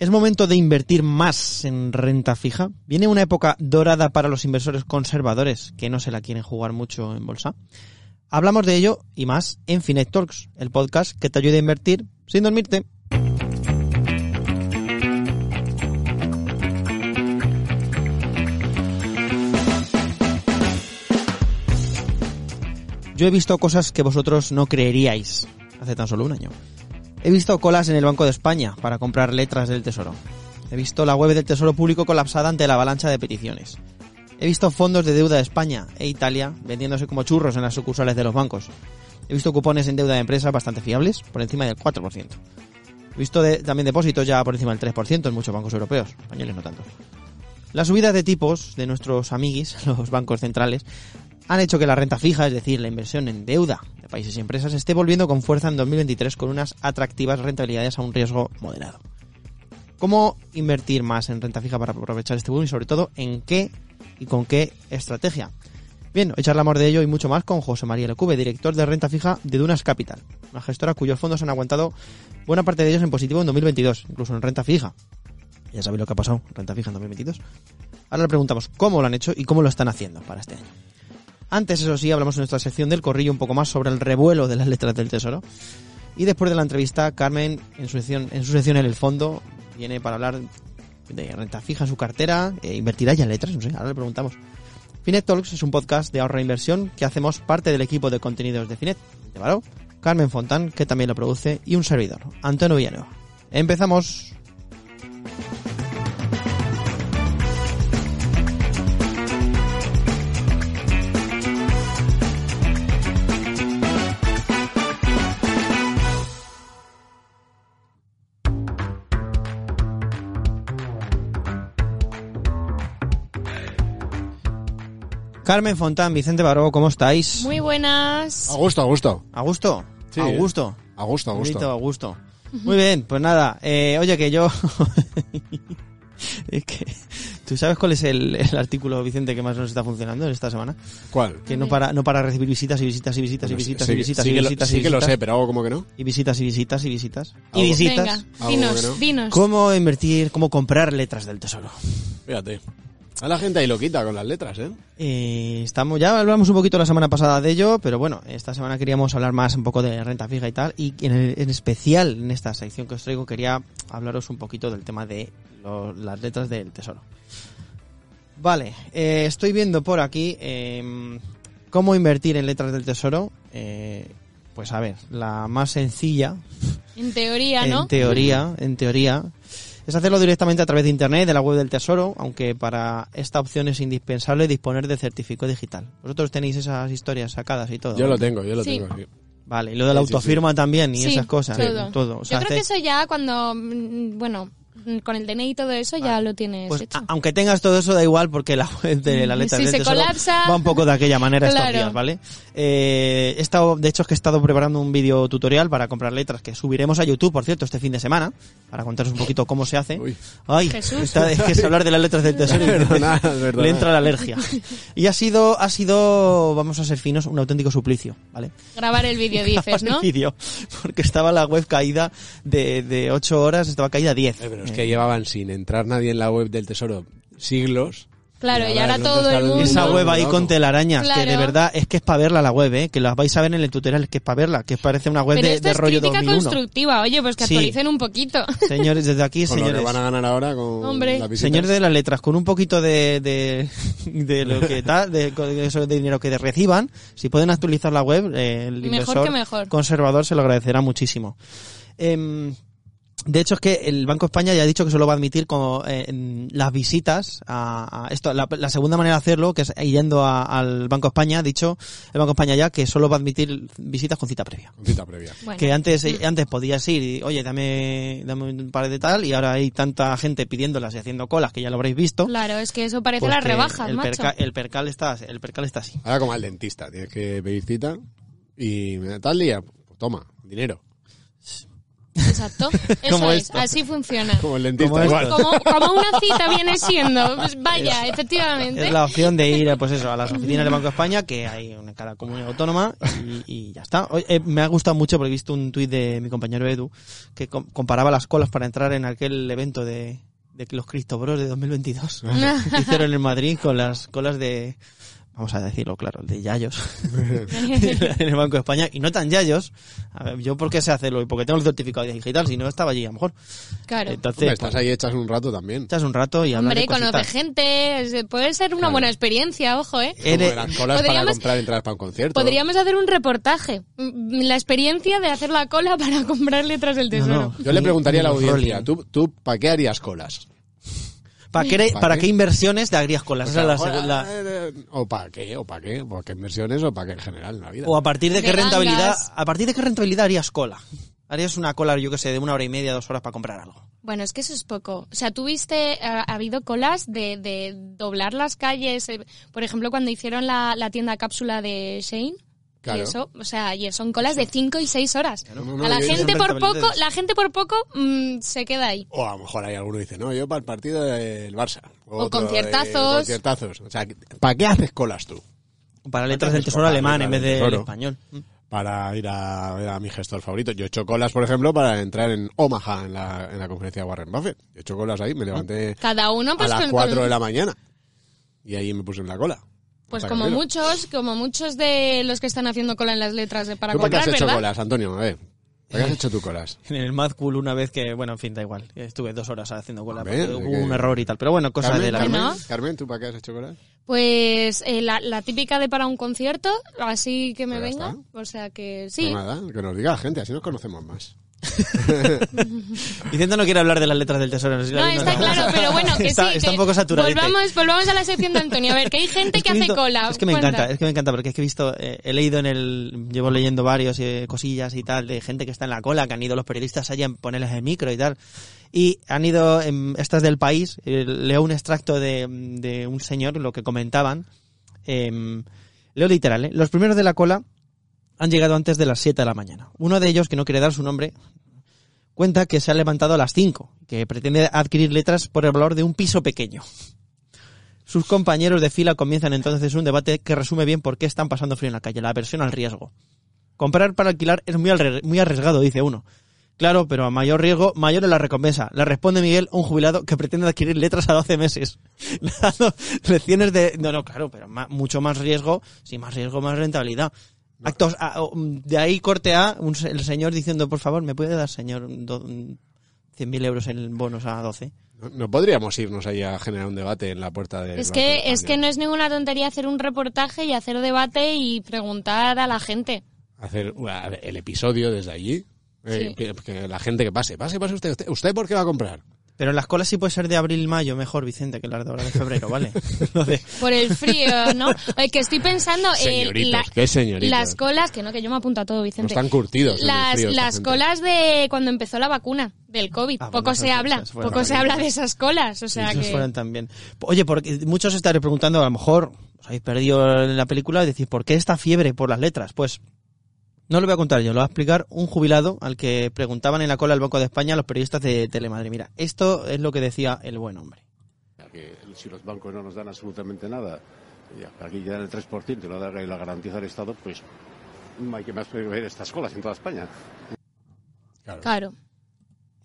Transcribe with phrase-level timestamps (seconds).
[0.00, 2.70] ¿Es momento de invertir más en renta fija?
[2.86, 7.14] ¿Viene una época dorada para los inversores conservadores que no se la quieren jugar mucho
[7.14, 7.54] en bolsa?
[8.30, 12.06] Hablamos de ello y más en Finet Talks, el podcast que te ayuda a invertir
[12.26, 12.86] sin dormirte.
[23.16, 25.46] Yo he visto cosas que vosotros no creeríais
[25.78, 26.48] hace tan solo un año.
[27.22, 30.14] He visto colas en el Banco de España para comprar letras del Tesoro.
[30.70, 33.76] He visto la web del Tesoro Público colapsada ante la avalancha de peticiones.
[34.38, 38.16] He visto fondos de deuda de España e Italia vendiéndose como churros en las sucursales
[38.16, 38.70] de los bancos.
[39.28, 42.26] He visto cupones en deuda de empresas bastante fiables, por encima del 4%.
[43.14, 46.62] He visto también depósitos ya por encima del 3% en muchos bancos europeos, españoles no
[46.62, 46.82] tanto.
[47.74, 50.86] Las subidas de tipos de nuestros amiguis, los bancos centrales,
[51.50, 54.40] han hecho que la renta fija, es decir, la inversión en deuda de países y
[54.40, 59.00] empresas, esté volviendo con fuerza en 2023 con unas atractivas rentabilidades a un riesgo moderado.
[59.98, 63.72] ¿Cómo invertir más en renta fija para aprovechar este boom y sobre todo en qué
[64.20, 65.50] y con qué estrategia?
[66.14, 69.08] Bien, hoy charlamos de ello y mucho más con José María Lecube, director de renta
[69.08, 70.20] fija de Dunas Capital,
[70.52, 71.92] una gestora cuyos fondos han aguantado
[72.46, 74.94] buena parte de ellos en positivo en 2022, incluso en renta fija.
[75.72, 77.40] Ya sabéis lo que ha pasado en renta fija en 2022.
[78.08, 80.89] Ahora le preguntamos cómo lo han hecho y cómo lo están haciendo para este año.
[81.50, 84.46] Antes, eso sí, hablamos en nuestra sección del corrillo un poco más sobre el revuelo
[84.46, 85.42] de las letras del tesoro.
[86.16, 89.42] Y después de la entrevista, Carmen, en su sección en, su sección en el fondo,
[89.76, 90.40] viene para hablar
[91.08, 93.94] de renta fija en su cartera, e invertirá ya en letras, no sé, ahora le
[93.94, 94.34] preguntamos.
[95.02, 98.20] Finet Talks es un podcast de ahorro e inversión que hacemos parte del equipo de
[98.20, 98.98] contenidos de Finet,
[99.32, 99.62] de Baró,
[100.00, 103.08] Carmen Fontán, que también lo produce, y un servidor, Antonio Villanueva.
[103.50, 104.34] Empezamos.
[125.50, 127.42] Carmen Fontán, Vicente Baró, ¿cómo estáis?
[127.42, 128.50] Muy buenas.
[128.50, 129.24] A gusto, a gusto.
[129.32, 129.84] ¿A gusto?
[130.10, 130.36] Sí, ¿A eh.
[130.36, 130.76] gusto?
[130.94, 131.70] A gusto, a Bonito, gusto.
[131.72, 132.16] a gusto.
[132.52, 133.58] Muy bien, pues nada.
[133.60, 134.46] Eh, oye, que yo...
[136.52, 136.86] es que...
[137.44, 140.52] ¿Tú sabes cuál es el, el artículo, Vicente, que más nos está funcionando en esta
[140.52, 140.76] semana?
[141.10, 141.42] ¿Cuál?
[141.42, 143.96] Que no para, no para recibir visitas y visitas y visitas y visitas sí, y
[143.96, 145.12] visitas sí y que lo- visitas y sí que lo visitas.
[145.14, 145.84] sé, pero hago como que no.
[145.96, 147.34] Y visitas y visitas y visitas.
[147.54, 148.24] Y visitas.
[148.38, 149.30] Venga, dinos.
[149.30, 151.68] ¿Cómo invertir, cómo comprar letras del tesoro?
[152.24, 152.60] Fíjate.
[153.22, 154.70] A la gente ahí lo quita con las letras, ¿eh?
[154.98, 158.78] Eh, estamos, ya hablamos un poquito la semana pasada de ello, pero bueno, esta semana
[158.78, 162.12] queríamos hablar más un poco de renta fija y tal, y en, el- en especial
[162.12, 163.60] en esta sección que os traigo quería
[163.90, 165.28] hablaros un poquito del tema de
[165.62, 167.02] lo- las letras del tesoro.
[168.40, 171.18] Vale, eh, estoy viendo por aquí em,
[171.68, 173.30] cómo invertir en letras del tesoro.
[173.52, 174.06] Eh,
[174.54, 176.36] pues a ver, la más sencilla,
[176.96, 177.82] En teoría, ¿no?
[177.82, 179.24] en teoría, en teoría,
[179.86, 183.40] es hacerlo directamente a través de internet, de la web del tesoro, aunque para esta
[183.40, 185.86] opción es indispensable disponer de certificado digital.
[186.02, 187.96] Vosotros tenéis esas historias sacadas y todo.
[187.96, 188.78] Yo lo tengo, yo lo Sí.
[188.78, 188.94] tengo.
[188.96, 189.06] sí.
[189.46, 191.58] Vale, y lo de la Sí, sí, autofirma también y Sí, esas cosas.
[191.58, 191.90] todo.
[191.90, 192.18] todo.
[192.20, 194.48] O sea, Yo creo que eso ya cuando, mm, bueno,
[195.02, 196.98] con el DNI y todo eso ya lo tienes pues, hecho.
[196.98, 199.72] a- aunque tengas todo eso da igual porque la web de la letra Si del
[199.72, 202.18] se tesoro colapsa- va un poco de aquella manera estos días, ¿vale?
[202.54, 206.12] Eh, he estado, de hecho es que he estado preparando un vídeo tutorial para comprar
[206.12, 208.32] letras que subiremos a YouTube, por cierto, este fin de semana,
[208.70, 209.98] para contaros un poquito cómo se hace.
[209.98, 210.16] Uy.
[210.46, 211.00] Ay, Jesús.
[211.02, 213.62] está- es que es hablar de las letras del tesoro y Perdona, perdona.
[213.62, 214.36] le entra la alergia.
[214.94, 218.50] Y ha sido, ha sido, vamos a ser finos, un auténtico suplicio, ¿vale?
[218.76, 219.96] Grabar el vídeo, dices, ¿no?
[219.96, 220.34] el vídeo,
[220.82, 222.10] porque estaba la web caída
[222.44, 224.40] de, de 8 horas, estaba caída 10.
[224.40, 227.04] Eh, pero es que llevaban sin entrar nadie en la web del tesoro
[227.36, 228.06] siglos.
[228.38, 229.62] Claro, y Y ahora ahora todo el mundo...
[229.64, 231.40] Esa web ahí con telarañas, que de Claro.
[231.40, 232.88] verdad es que es para verla la web, ¿eh?
[232.88, 235.22] que las vais a ver en el tutorial, que es para verla, que parece una
[235.22, 236.42] web Pero de, esto de es rollo crítica 2001.
[236.42, 237.54] constructiva, oye, pues que Sí.
[237.56, 238.38] actualicen un poquito.
[238.66, 239.80] Señores, desde aquí, Con lo señores.
[239.80, 241.36] que van a ganar ahora con Hombre.
[241.36, 243.68] Señores de las letras, con un poquito de, de,
[244.24, 248.00] de lo que tal, de, de eso de dinero que reciban, si pueden actualizar la
[248.00, 249.68] web, eh, el Mejor inversor que mejor.
[249.68, 251.36] conservador se lo agradecerá muchísimo.
[251.98, 252.54] Em,
[253.26, 255.16] de hecho es que el Banco de España ya ha dicho que solo va a
[255.16, 259.52] admitir como eh, en las visitas a, a esto la, la segunda manera de hacerlo
[259.54, 261.76] que es yendo a- al Banco de España ha dicho
[262.12, 264.86] el Banco de España ya que solo va a admitir visitas con cita previa Con
[264.86, 265.32] cita previa.
[265.44, 269.24] Bueno, que antes eh, antes podías ir y oye dame dame un par de tal
[269.24, 272.58] y ahora hay tanta gente pidiéndolas y haciendo colas que ya lo habréis visto claro,
[272.58, 274.10] es que eso parece pues las rebajas, el, macho.
[274.22, 277.64] perca- el percal está el percal está así Ahora como al dentista, tienes que pedir
[277.64, 277.96] cita
[278.56, 280.80] y me da tal día, pues toma, dinero.
[282.28, 282.70] Exacto.
[283.02, 283.58] Eso Como es, esto.
[283.58, 284.38] así funciona.
[284.40, 285.28] Como el dentista, igual.
[285.28, 287.36] Como, como una cita viene siendo.
[287.36, 288.86] Pues vaya, efectivamente.
[288.86, 291.46] Es la opción de ir, pues eso, a las oficinas del Banco de España, que
[291.46, 292.94] hay en cada comunidad autónoma,
[293.24, 294.08] y, y ya está.
[294.28, 296.90] Eh, me ha gustado mucho porque he visto un tuit de mi compañero Edu,
[297.34, 300.20] que com- comparaba las colas para entrar en aquel evento de,
[300.54, 302.22] de los Cristo Bros de 2022.
[302.70, 304.76] que hicieron en Madrid con las colas de,
[305.40, 306.78] vamos a decirlo claro, de Yayos,
[307.14, 307.48] en
[308.28, 309.72] el Banco de España, y no tan Yayos.
[310.12, 312.68] A ver, yo por qué sé hacerlo y porque tengo el certificado digital, si no
[312.68, 313.32] estaba allí a lo mejor.
[313.86, 314.10] Claro.
[314.10, 315.84] Entonces, Hombre, pues, estás ahí echas un rato también.
[315.84, 317.32] echas un rato y hablas Hombre, de conoce cositas.
[317.32, 318.92] gente, puede ser una Claro.
[318.92, 320.14] buena experiencia, ojo, ¿eh?
[320.16, 322.38] Como Eres- de las colas para comprar entradas para un concierto.
[322.40, 323.80] Podríamos hacer un reportaje.
[323.96, 327.54] Mm, La experiencia de hacer la cola para comprar letras del tesoro.
[327.58, 327.64] no.
[327.64, 328.84] Yo le preguntaría a la audiencia.
[328.84, 330.48] ¿tú, tú para qué harías colas?
[331.50, 332.20] ¿Para qué, ¿Para ¿Para qué?
[332.22, 333.48] qué inversiones te harías colas?
[333.48, 333.60] O Esa
[333.98, 335.56] es la eh, ¿O para qué?
[335.56, 336.04] ¿O para qué?
[336.04, 337.86] ¿Para qué inversiones o para qué en general en la vida?
[337.88, 340.78] O a partir de qué rentabilidad, a partir de qué rentabilidad harías cola.
[341.28, 343.60] Harías una cola, yo que sé, de una hora y media, dos horas para comprar
[343.60, 343.84] algo.
[344.02, 345.06] Bueno, es que eso es poco.
[345.12, 349.08] O sea, tuviste, ha, ha habido colas de, de doblar las calles.
[349.08, 349.20] eh,
[349.52, 352.34] Por ejemplo, cuando hicieron la, la tienda cápsula de Shane.
[352.82, 353.00] Claro.
[353.00, 355.44] Y eso, o sea, y son colas de 5 y 6 horas.
[355.54, 357.76] No, no, a la gente por poco, la gente por poco
[358.40, 359.06] se queda ahí.
[359.10, 361.82] O a lo mejor hay alguno que dice, no, yo para el partido del Barça.
[362.06, 362.88] O Otro, conciertazos.
[363.12, 363.80] eh, conciertazos.
[363.82, 364.06] O sea,
[364.40, 365.42] ¿para qué haces colas tú?
[366.10, 367.80] Para letras del tesoro alemán en vez del tesoro.
[367.80, 368.16] español.
[368.30, 368.38] Mm.
[368.70, 370.70] Para ir a ver a mi gestor favorito.
[370.72, 374.02] Yo he hecho colas, por ejemplo, para entrar en Omaha en la, en la conferencia
[374.04, 374.56] de Warren Buffett.
[374.58, 377.24] Yo he hecho colas ahí, me levanté Cada uno, pues, a las con- 4 con-
[377.24, 377.76] de la mañana.
[378.64, 379.60] Y ahí me puse en la cola.
[380.10, 383.76] Pues como muchos, como muchos de los que están haciendo cola en las letras de
[383.76, 384.56] para ¿Tú para qué comprar, has hecho ¿verdad?
[384.58, 385.14] colas, Antonio?
[385.16, 385.38] A ver.
[385.90, 386.78] ¿Para qué has hecho tú colas?
[386.90, 388.84] En el Mad Cool una vez que, bueno, en fin, da igual.
[388.94, 391.36] Estuve dos horas haciendo cola ver, porque ¿de hubo un error y tal.
[391.38, 392.56] Pero bueno, cosas Carmen, de la Carmen, ¿No?
[392.68, 393.76] Carmen, ¿tú para qué has hecho colas?
[394.06, 396.68] Pues eh, la, la típica de para un concierto,
[396.98, 398.16] así que me Pues venga.
[398.32, 399.32] O sea que Pues sí.
[399.32, 401.36] nada, que nos diga la gente, así nos conocemos más.
[403.30, 404.84] Vicente no quiere hablar de las letras del tesoro.
[404.84, 406.58] si la No, vi, está claro, pero bueno, que está, sí.
[406.58, 407.28] Está que un poco saturado.
[407.28, 408.92] Volvamos, volvamos a la sección de Antonio.
[408.92, 410.28] A ver, que hay gente Es que, hace visto- cola.
[410.30, 410.68] Es que me Cuenta.
[410.68, 413.28] encanta, es que me encanta porque es que he visto, eh, he leído en el,
[413.30, 416.34] llevo leyendo varios eh, cosillas y tal de gente que está en la cola, que
[416.34, 418.36] han ido los periodistas allá a ponerles el micro y tal.
[418.92, 423.56] Y han ido, en, estas del país, eh, leo un extracto de, de un señor,
[423.56, 424.46] lo que comentaban.
[425.06, 425.62] em,
[426.14, 426.70] leo literal, ¿eh?
[426.72, 427.62] Los primeros de la cola
[428.40, 429.90] han llegado antes de las 7 de la mañana.
[429.98, 431.34] Uno de ellos, que no quiere dar su nombre,
[432.32, 435.94] cuenta que se ha levantado a las 5, que pretende adquirir letras por el valor
[435.94, 436.82] de un piso pequeño.
[438.06, 441.76] Sus compañeros de fila comienzan entonces un debate que resume bien por qué están pasando
[441.76, 443.12] frío en la calle, la aversión al riesgo.
[443.76, 446.24] Comprar para alquilar es muy, arriesgado, dice uno.
[446.78, 448.88] Claro, pero a mayor riesgo, mayor es la recompensa.
[448.94, 451.98] Le responde Miguel, un jubilado que pretende adquirir letras a 12 meses.
[452.40, 452.52] Le
[453.34, 453.98] lecciones de...
[453.98, 455.82] No, no, claro, pero mucho más riesgo.
[456.04, 457.34] Si más riesgo, más rentabilidad.
[457.82, 461.34] Actos a- o, mm, de ahí corte A, un el señor diciendo, por favor, ¿me
[461.34, 462.76] puede dar, señor, do- mm,
[463.36, 464.92] 100.000 euros en bonos a 12?
[465.20, 468.00] No, no podríamos irnos ahí a generar un debate en la puerta de.
[468.00, 471.80] Es que, es que no es ninguna tontería hacer un reportaje y hacer debate y
[471.82, 473.22] preguntar a la gente.
[473.58, 474.08] Hacer uh,
[474.42, 475.66] el episodio desde allí.
[476.04, 476.34] Eh, Sí.
[476.34, 478.28] que, que la gente que pase, pase, pase usted, usted.
[478.30, 479.20] ¿Usted por qué va a comprar?
[479.60, 482.30] Pero las colas sí puede ser de abril-mayo mejor, Vicente, que las de ahora de
[482.30, 482.92] febrero, ¿vale?
[483.46, 484.90] De- Por el frío, ¿no?
[485.18, 487.50] Eh, que estoy pensando en señoritos.
[487.50, 489.34] las colas, que no, que yo me apunto a todo, No Vicente.
[489.34, 489.96] están curtidos.
[489.96, 493.36] en el las frío las colas de cuando empezó la vacuna del COVID.
[493.38, 495.82] Ah, poco bueno, se habla, poco se habla de esas colas.
[495.82, 496.30] O sea Esos que...
[496.30, 496.88] fueron también.
[497.20, 501.06] Oye, porque muchos estaréis preguntando, a lo mejor os habéis perdido en la película y
[501.06, 502.72] decís, ¿por qué esta fiebre por las letras?
[502.72, 503.02] Pues
[503.90, 506.80] no lo voy a contar yo, lo va a explicar un jubilado al que preguntaban
[506.80, 508.90] en la cola del Banco de España los periodistas de Telemadrid.
[508.90, 511.02] Mira, esto es lo que decía el buen hombre.
[511.72, 514.00] que si los bancos no nos dan absolutamente nada,
[514.58, 517.42] y aquí ya dan el 3% y lo da la garantiza el Estado, pues
[518.18, 520.08] no hay que más ver estas colas en toda España.
[521.44, 521.60] Claro.
[521.60, 521.94] Claro.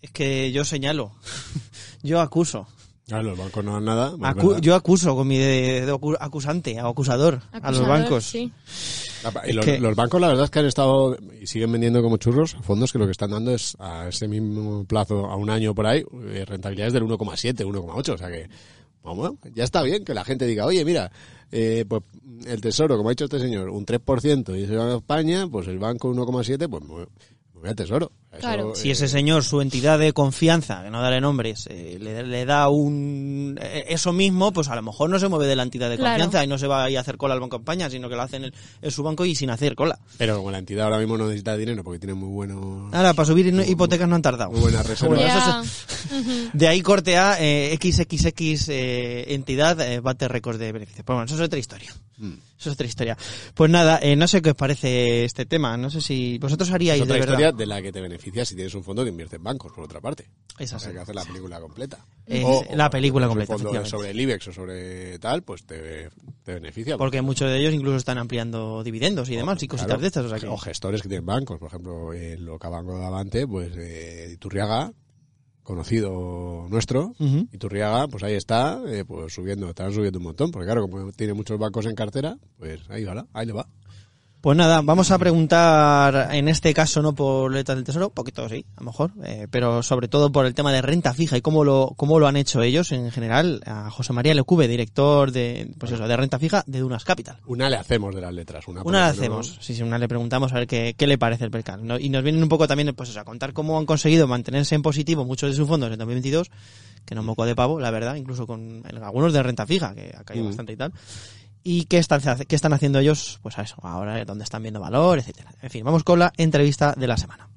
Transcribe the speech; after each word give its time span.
Es 0.02 0.10
que 0.12 0.52
yo 0.52 0.64
señalo, 0.64 1.12
yo 2.02 2.20
acuso, 2.20 2.66
Claro, 3.06 3.22
los 3.30 3.38
bancos 3.38 3.64
no 3.64 3.74
dan 3.74 3.84
nada. 3.84 4.10
pues 4.18 4.22
Acu- 4.34 4.48
verdad. 4.48 4.60
yo 4.62 4.74
acuso 4.74 5.14
con 5.14 5.28
mi 5.28 5.38
dedo 5.38 6.00
acu- 6.00 6.16
acusante, 6.18 6.80
o 6.82 6.88
acusador, 6.88 7.34
a 7.52 7.56
los 7.70 7.80
Acusador, 7.80 7.88
bancos. 7.88 8.24
sí. 8.24 8.52
Y 9.46 9.52
los, 9.52 9.64
que- 9.64 9.78
los 9.78 9.94
bancos, 9.96 10.20
la 10.20 10.28
verdad 10.28 10.44
es 10.44 10.50
que 10.50 10.58
han 10.60 10.66
estado 10.66 11.16
y 11.40 11.46
siguen 11.46 11.72
vendiendo 11.72 12.02
como 12.02 12.16
churros 12.16 12.56
fondos 12.62 12.92
que 12.92 12.98
lo 12.98 13.06
que 13.06 13.12
están 13.12 13.30
dando 13.30 13.52
es 13.52 13.76
a 13.78 14.08
ese 14.08 14.28
mismo 14.28 14.84
plazo, 14.84 15.26
a 15.26 15.36
un 15.36 15.50
año 15.50 15.74
por 15.74 15.86
ahí, 15.86 16.04
eh, 16.28 16.44
rentabilidades 16.46 16.92
del 16.92 17.04
1,7, 17.04 17.64
1,8. 17.64 18.14
O 18.14 18.18
sea 18.18 18.28
que, 18.30 18.48
vamos, 19.02 19.32
ya 19.54 19.64
está 19.64 19.82
bien 19.82 20.04
que 20.04 20.14
la 20.14 20.24
gente 20.24 20.46
diga, 20.46 20.66
oye, 20.66 20.84
mira, 20.84 21.10
eh, 21.52 21.84
pues 21.88 22.02
el 22.46 22.60
tesoro, 22.60 22.96
como 22.96 23.08
ha 23.08 23.12
dicho 23.12 23.24
este 23.24 23.38
señor, 23.38 23.68
un 23.70 23.84
3% 23.86 24.56
y 24.60 24.66
se 24.66 24.76
va 24.76 24.92
a 24.92 24.96
España, 24.96 25.46
pues 25.48 25.68
el 25.68 25.78
banco 25.78 26.12
1,7, 26.12 26.68
pues 26.68 26.84
muy, 26.84 27.04
muy 27.54 27.68
al 27.68 27.76
tesoro. 27.76 28.10
Eso. 28.38 28.74
Si 28.74 28.88
eh, 28.88 28.92
ese 28.92 29.08
señor, 29.08 29.44
su 29.44 29.60
entidad 29.60 29.98
de 29.98 30.12
confianza, 30.12 30.82
que 30.84 30.90
no 30.90 31.00
daré 31.02 31.20
nombres, 31.20 31.66
eh, 31.70 31.98
le, 32.00 32.22
le 32.22 32.44
da 32.44 32.68
un 32.68 33.58
eh, 33.60 33.84
eso 33.88 34.12
mismo, 34.12 34.52
pues 34.52 34.68
a 34.68 34.74
lo 34.76 34.82
mejor 34.82 35.10
no 35.10 35.18
se 35.18 35.28
mueve 35.28 35.46
de 35.46 35.56
la 35.56 35.62
entidad 35.62 35.88
de 35.90 35.96
Claro. 35.96 36.12
confianza 36.14 36.44
y 36.44 36.46
no 36.46 36.58
se 36.58 36.66
va 36.66 36.84
a 36.84 36.90
ir 36.90 36.98
a 36.98 37.00
hacer 37.00 37.16
cola 37.16 37.34
al 37.34 37.40
Banco 37.40 37.56
de 37.58 37.62
España, 37.62 37.88
sino 37.90 38.08
que 38.08 38.16
lo 38.16 38.22
hace 38.22 38.36
en, 38.36 38.44
el- 38.44 38.54
en 38.82 38.90
su 38.90 39.02
banco 39.02 39.24
y 39.24 39.34
sin 39.34 39.50
hacer 39.50 39.74
cola. 39.74 39.98
Pero 40.18 40.36
como 40.38 40.50
la 40.50 40.58
entidad 40.58 40.84
ahora 40.86 40.98
mismo 40.98 41.16
no 41.18 41.24
necesita 41.26 41.56
dinero 41.56 41.82
porque 41.84 41.98
tiene 41.98 42.14
muy 42.14 42.28
bueno, 42.28 42.90
Ahora, 42.92 43.14
para 43.14 43.26
subir 43.26 43.46
hipotecas 43.68 44.08
no 44.08 44.14
han 44.16 44.22
tardado. 44.22 44.50
muy 44.50 44.60
buenas 44.60 44.86
reservas. 44.86 45.66
De 46.52 46.68
ahí 46.68 46.80
corte 46.82 47.16
a 47.16 47.36
eh, 47.40 47.76
XXX 47.80 48.68
eh, 48.68 49.34
entidad 49.34 49.80
eh, 49.80 50.00
bate 50.00 50.28
récords 50.28 50.58
de 50.58 50.72
beneficios. 50.72 51.04
Pero 51.04 51.16
bueno, 51.16 51.26
eso 51.26 51.34
es 51.34 51.40
otra 51.40 51.58
historia. 51.58 51.92
Mm. 52.18 52.32
Eso 52.58 52.70
es 52.70 52.74
otra 52.74 52.86
historia. 52.86 53.16
Pues 53.54 53.70
nada, 53.70 53.98
eh, 54.02 54.16
no 54.16 54.26
sé 54.26 54.40
qué 54.40 54.50
os 54.50 54.56
parece 54.56 55.24
este 55.24 55.44
tema. 55.46 55.76
No 55.76 55.90
sé 55.90 56.00
si 56.00 56.38
vosotros 56.38 56.70
haríais 56.70 56.98
Es 57.00 57.04
otra 57.04 57.14
de 57.14 57.20
historia 57.20 57.46
verdad. 57.48 57.58
de 57.58 57.66
la 57.66 57.82
que 57.82 57.92
te 57.92 58.00
beneficia. 58.00 58.16
beneficia 58.16 58.44
si 58.46 58.54
tienes 58.54 58.74
un 58.74 58.82
fondo 58.82 59.02
que 59.04 59.10
invierte 59.10 59.36
en 59.36 59.42
bancos, 59.44 59.72
por 59.72 59.84
otra 59.84 60.00
parte. 60.00 60.30
O 60.58 60.62
hay 60.62 60.66
que 60.94 60.98
hacer 61.00 61.14
la 61.14 61.24
película 61.24 61.60
completa. 61.60 61.98
Es 62.24 62.42
O- 62.44 62.64
la 62.74 62.86
o 62.86 62.90
película 62.90 63.26
un 63.26 63.30
completa, 63.32 63.52
fondo 63.52 63.68
efectivamente. 63.70 63.90
sobre 63.90 64.10
el 64.10 64.20
IBEX 64.20 64.48
o 64.48 64.52
sobre 64.54 65.18
tal, 65.18 65.42
pues 65.42 65.64
te, 65.66 66.08
te 66.44 66.54
beneficia. 66.54 66.96
Porque 66.96 67.20
muchos 67.20 67.50
de 67.50 67.58
ellos 67.58 67.74
incluso 67.74 67.96
están 67.98 68.16
ampliando 68.16 68.82
dividendos 68.82 69.28
y 69.28 69.36
demás 69.36 69.62
y 69.62 69.68
cositas 69.68 69.86
Claro. 69.88 70.00
de 70.00 70.06
estas. 70.06 70.24
O 70.24 70.28
sea 70.30 70.38
que... 70.38 70.46
O 70.46 70.56
gestores 70.56 71.02
que 71.02 71.08
tienen 71.08 71.26
bancos, 71.26 71.58
por 71.58 71.68
ejemplo, 71.68 72.14
en 72.14 72.44
lo 72.44 72.58
que 72.58 72.68
Banco 72.68 72.98
de 72.98 73.04
Avante, 73.04 73.46
pues 73.46 73.70
eh, 73.76 74.30
Iturriaga, 74.32 74.92
conocido 75.66 76.66
nuestro, 76.70 77.12
Ujú. 77.18 77.48
Iturriaga, 77.52 78.06
pues 78.06 78.22
ahí 78.22 78.34
está, 78.34 78.80
eh, 78.86 79.04
pues 79.04 79.34
subiendo, 79.34 79.68
están 79.68 79.92
subiendo 79.92 80.18
un 80.18 80.24
montón, 80.24 80.50
porque 80.52 80.66
claro, 80.66 80.82
como 80.88 81.10
tiene 81.12 81.34
muchos 81.34 81.58
bancos 81.58 81.86
en 81.86 81.96
cartera, 81.96 82.38
pues 82.56 82.80
ahí 82.88 83.04
va, 83.04 83.26
ahí 83.32 83.46
le 83.46 83.52
va. 83.52 83.66
Pues 84.46 84.56
nada, 84.56 84.80
vamos 84.80 85.10
a 85.10 85.18
preguntar 85.18 86.28
en 86.32 86.46
este 86.46 86.72
caso 86.72 87.02
no 87.02 87.16
por 87.16 87.52
letras 87.52 87.78
del 87.78 87.84
tesoro, 87.84 88.10
poquito 88.10 88.48
sí, 88.48 88.64
a 88.76 88.80
lo 88.80 88.86
mejor, 88.86 89.10
eh, 89.24 89.48
pero 89.50 89.82
sobre 89.82 90.06
todo 90.06 90.30
por 90.30 90.46
el 90.46 90.54
tema 90.54 90.72
de 90.72 90.82
renta 90.82 91.12
fija 91.12 91.36
y 91.36 91.40
cómo 91.40 91.64
lo 91.64 91.94
cómo 91.96 92.20
lo 92.20 92.28
han 92.28 92.36
hecho 92.36 92.62
ellos 92.62 92.92
en 92.92 93.10
general 93.10 93.60
a 93.66 93.90
José 93.90 94.12
María 94.12 94.34
Lecube, 94.34 94.68
director 94.68 95.32
de 95.32 95.74
pues 95.80 95.90
eso, 95.90 96.06
de 96.06 96.16
renta 96.16 96.38
fija 96.38 96.62
de 96.68 96.78
Dunas 96.78 97.02
Capital. 97.02 97.38
Una 97.46 97.68
le 97.68 97.74
hacemos 97.74 98.14
de 98.14 98.20
las 98.20 98.32
letras, 98.32 98.68
una, 98.68 98.82
Una 98.84 99.00
menos, 99.00 99.18
hacemos, 99.18 99.58
sí, 99.60 99.74
sí, 99.74 99.82
una 99.82 99.98
le 99.98 100.06
preguntamos 100.06 100.52
a 100.52 100.60
ver 100.60 100.68
qué, 100.68 100.94
qué 100.96 101.08
le 101.08 101.18
parece 101.18 101.42
el 101.42 101.50
percal. 101.50 101.84
¿no? 101.84 101.98
Y 101.98 102.08
nos 102.08 102.22
vienen 102.22 102.40
un 102.40 102.48
poco 102.48 102.68
también 102.68 102.94
pues 102.94 103.08
eso, 103.08 103.18
a 103.18 103.24
contar 103.24 103.52
cómo 103.52 103.76
han 103.80 103.84
conseguido 103.84 104.28
mantenerse 104.28 104.76
en 104.76 104.82
positivo 104.82 105.24
muchos 105.24 105.50
de 105.50 105.56
sus 105.56 105.66
fondos 105.66 105.90
en 105.90 105.98
2022, 105.98 106.52
que 107.04 107.16
no 107.16 107.24
moco 107.24 107.46
de 107.46 107.56
pavo, 107.56 107.80
la 107.80 107.90
verdad, 107.90 108.14
incluso 108.14 108.46
con 108.46 108.84
algunos 109.02 109.32
de 109.32 109.42
renta 109.42 109.66
fija, 109.66 109.92
que 109.92 110.14
ha 110.16 110.22
caído 110.22 110.44
Mm. 110.44 110.48
bastante 110.50 110.72
y 110.72 110.76
tal. 110.76 110.92
Y 111.68 111.86
qué 111.86 111.98
están, 111.98 112.20
qué 112.46 112.54
están 112.54 112.72
haciendo 112.74 113.00
ellos, 113.00 113.40
pues 113.42 113.58
a 113.58 113.62
eso, 113.62 113.74
ahora 113.82 114.24
dónde 114.24 114.44
están 114.44 114.62
viendo 114.62 114.78
valor, 114.78 115.18
etcétera. 115.18 115.50
En 115.60 115.68
fin, 115.68 115.84
vamos 115.84 116.04
con 116.04 116.20
la 116.20 116.32
entrevista 116.36 116.94
de 116.96 117.08
la 117.08 117.16
semana. 117.16 117.48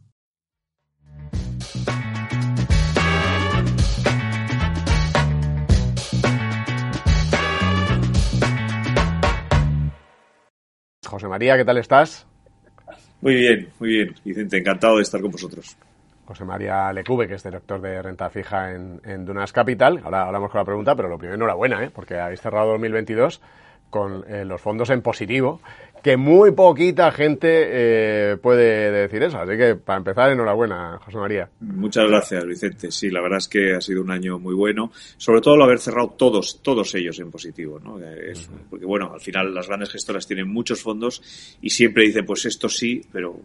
José 11.06 11.28
María, 11.28 11.56
¿qué 11.56 11.66
tal 11.66 11.78
estás? 11.78 12.26
Muy 13.22 13.36
bien, 13.36 13.70
muy 13.78 13.90
bien. 13.90 14.16
Vicente, 14.26 14.58
encantado 14.58 14.96
de 14.96 15.04
estar 15.04 15.22
con 15.22 15.30
vosotros. 15.30 15.78
José 16.26 16.46
María 16.46 16.92
Lecube, 16.94 17.28
que 17.28 17.36
es 17.36 17.44
director 17.44 17.80
de 17.80 18.02
renta 18.02 18.32
fija 18.32 18.74
en, 18.74 19.02
en 19.04 19.24
Dunas 19.24 19.54
Capital. 19.54 20.02
Ahora 20.04 20.24
hablamos 20.24 20.50
con 20.50 20.58
la 20.58 20.66
pregunta, 20.66 20.96
pero 20.96 21.10
lo 21.10 21.20
primero, 21.20 21.36
enhorabuena, 21.36 21.84
¿eh? 21.84 21.92
porque 21.94 22.20
habéis 22.20 22.42
cerrado 22.42 22.72
2022 22.72 23.40
con 23.90 24.24
eh, 24.28 24.46
los 24.46 24.62
fondos 24.62 24.90
en 24.90 25.02
positivo, 25.02 25.62
que 26.04 26.16
muy 26.16 26.52
poquita 26.52 27.12
gente 27.12 27.48
eh, 27.52 28.38
puede 28.38 28.90
decir 28.92 29.22
eso. 29.24 29.38
Así 29.40 29.58
que, 29.58 29.76
para 29.76 29.98
empezar, 29.98 30.32
enhorabuena, 30.32 30.98
José 31.04 31.18
María. 31.18 31.50
Muchas 31.60 32.08
gracias, 32.08 32.46
Vicente. 32.46 32.90
Sí, 32.92 33.10
la 33.10 33.20
verdad 33.22 33.40
es 33.40 33.48
que 33.50 33.74
ha 33.74 33.82
sido 33.82 34.02
un 34.02 34.12
año 34.12 34.40
muy 34.40 34.54
bueno. 34.56 34.92
Sobre 35.18 35.42
todo 35.42 35.56
el 35.56 35.62
haber 35.62 35.80
cerrado 35.80 36.10
todos, 36.18 36.62
todos 36.62 36.96
ellos 36.96 37.20
en 37.20 37.32
positivo, 37.32 37.80
¿no? 37.80 38.00
Eh, 38.00 38.32
Es- 38.32 38.50
porque 38.70 38.86
bueno, 38.86 39.12
al 39.14 39.20
final 39.20 39.54
las 39.54 39.68
grandes 39.68 39.90
gestoras 39.90 40.26
tienen 40.26 40.48
muchos 40.48 40.82
fondos 40.82 41.22
y 41.62 41.70
siempre 41.72 42.04
dicen, 42.06 42.26
pues 42.26 42.46
esto 42.46 42.70
sí, 42.70 43.02
pero 43.12 43.38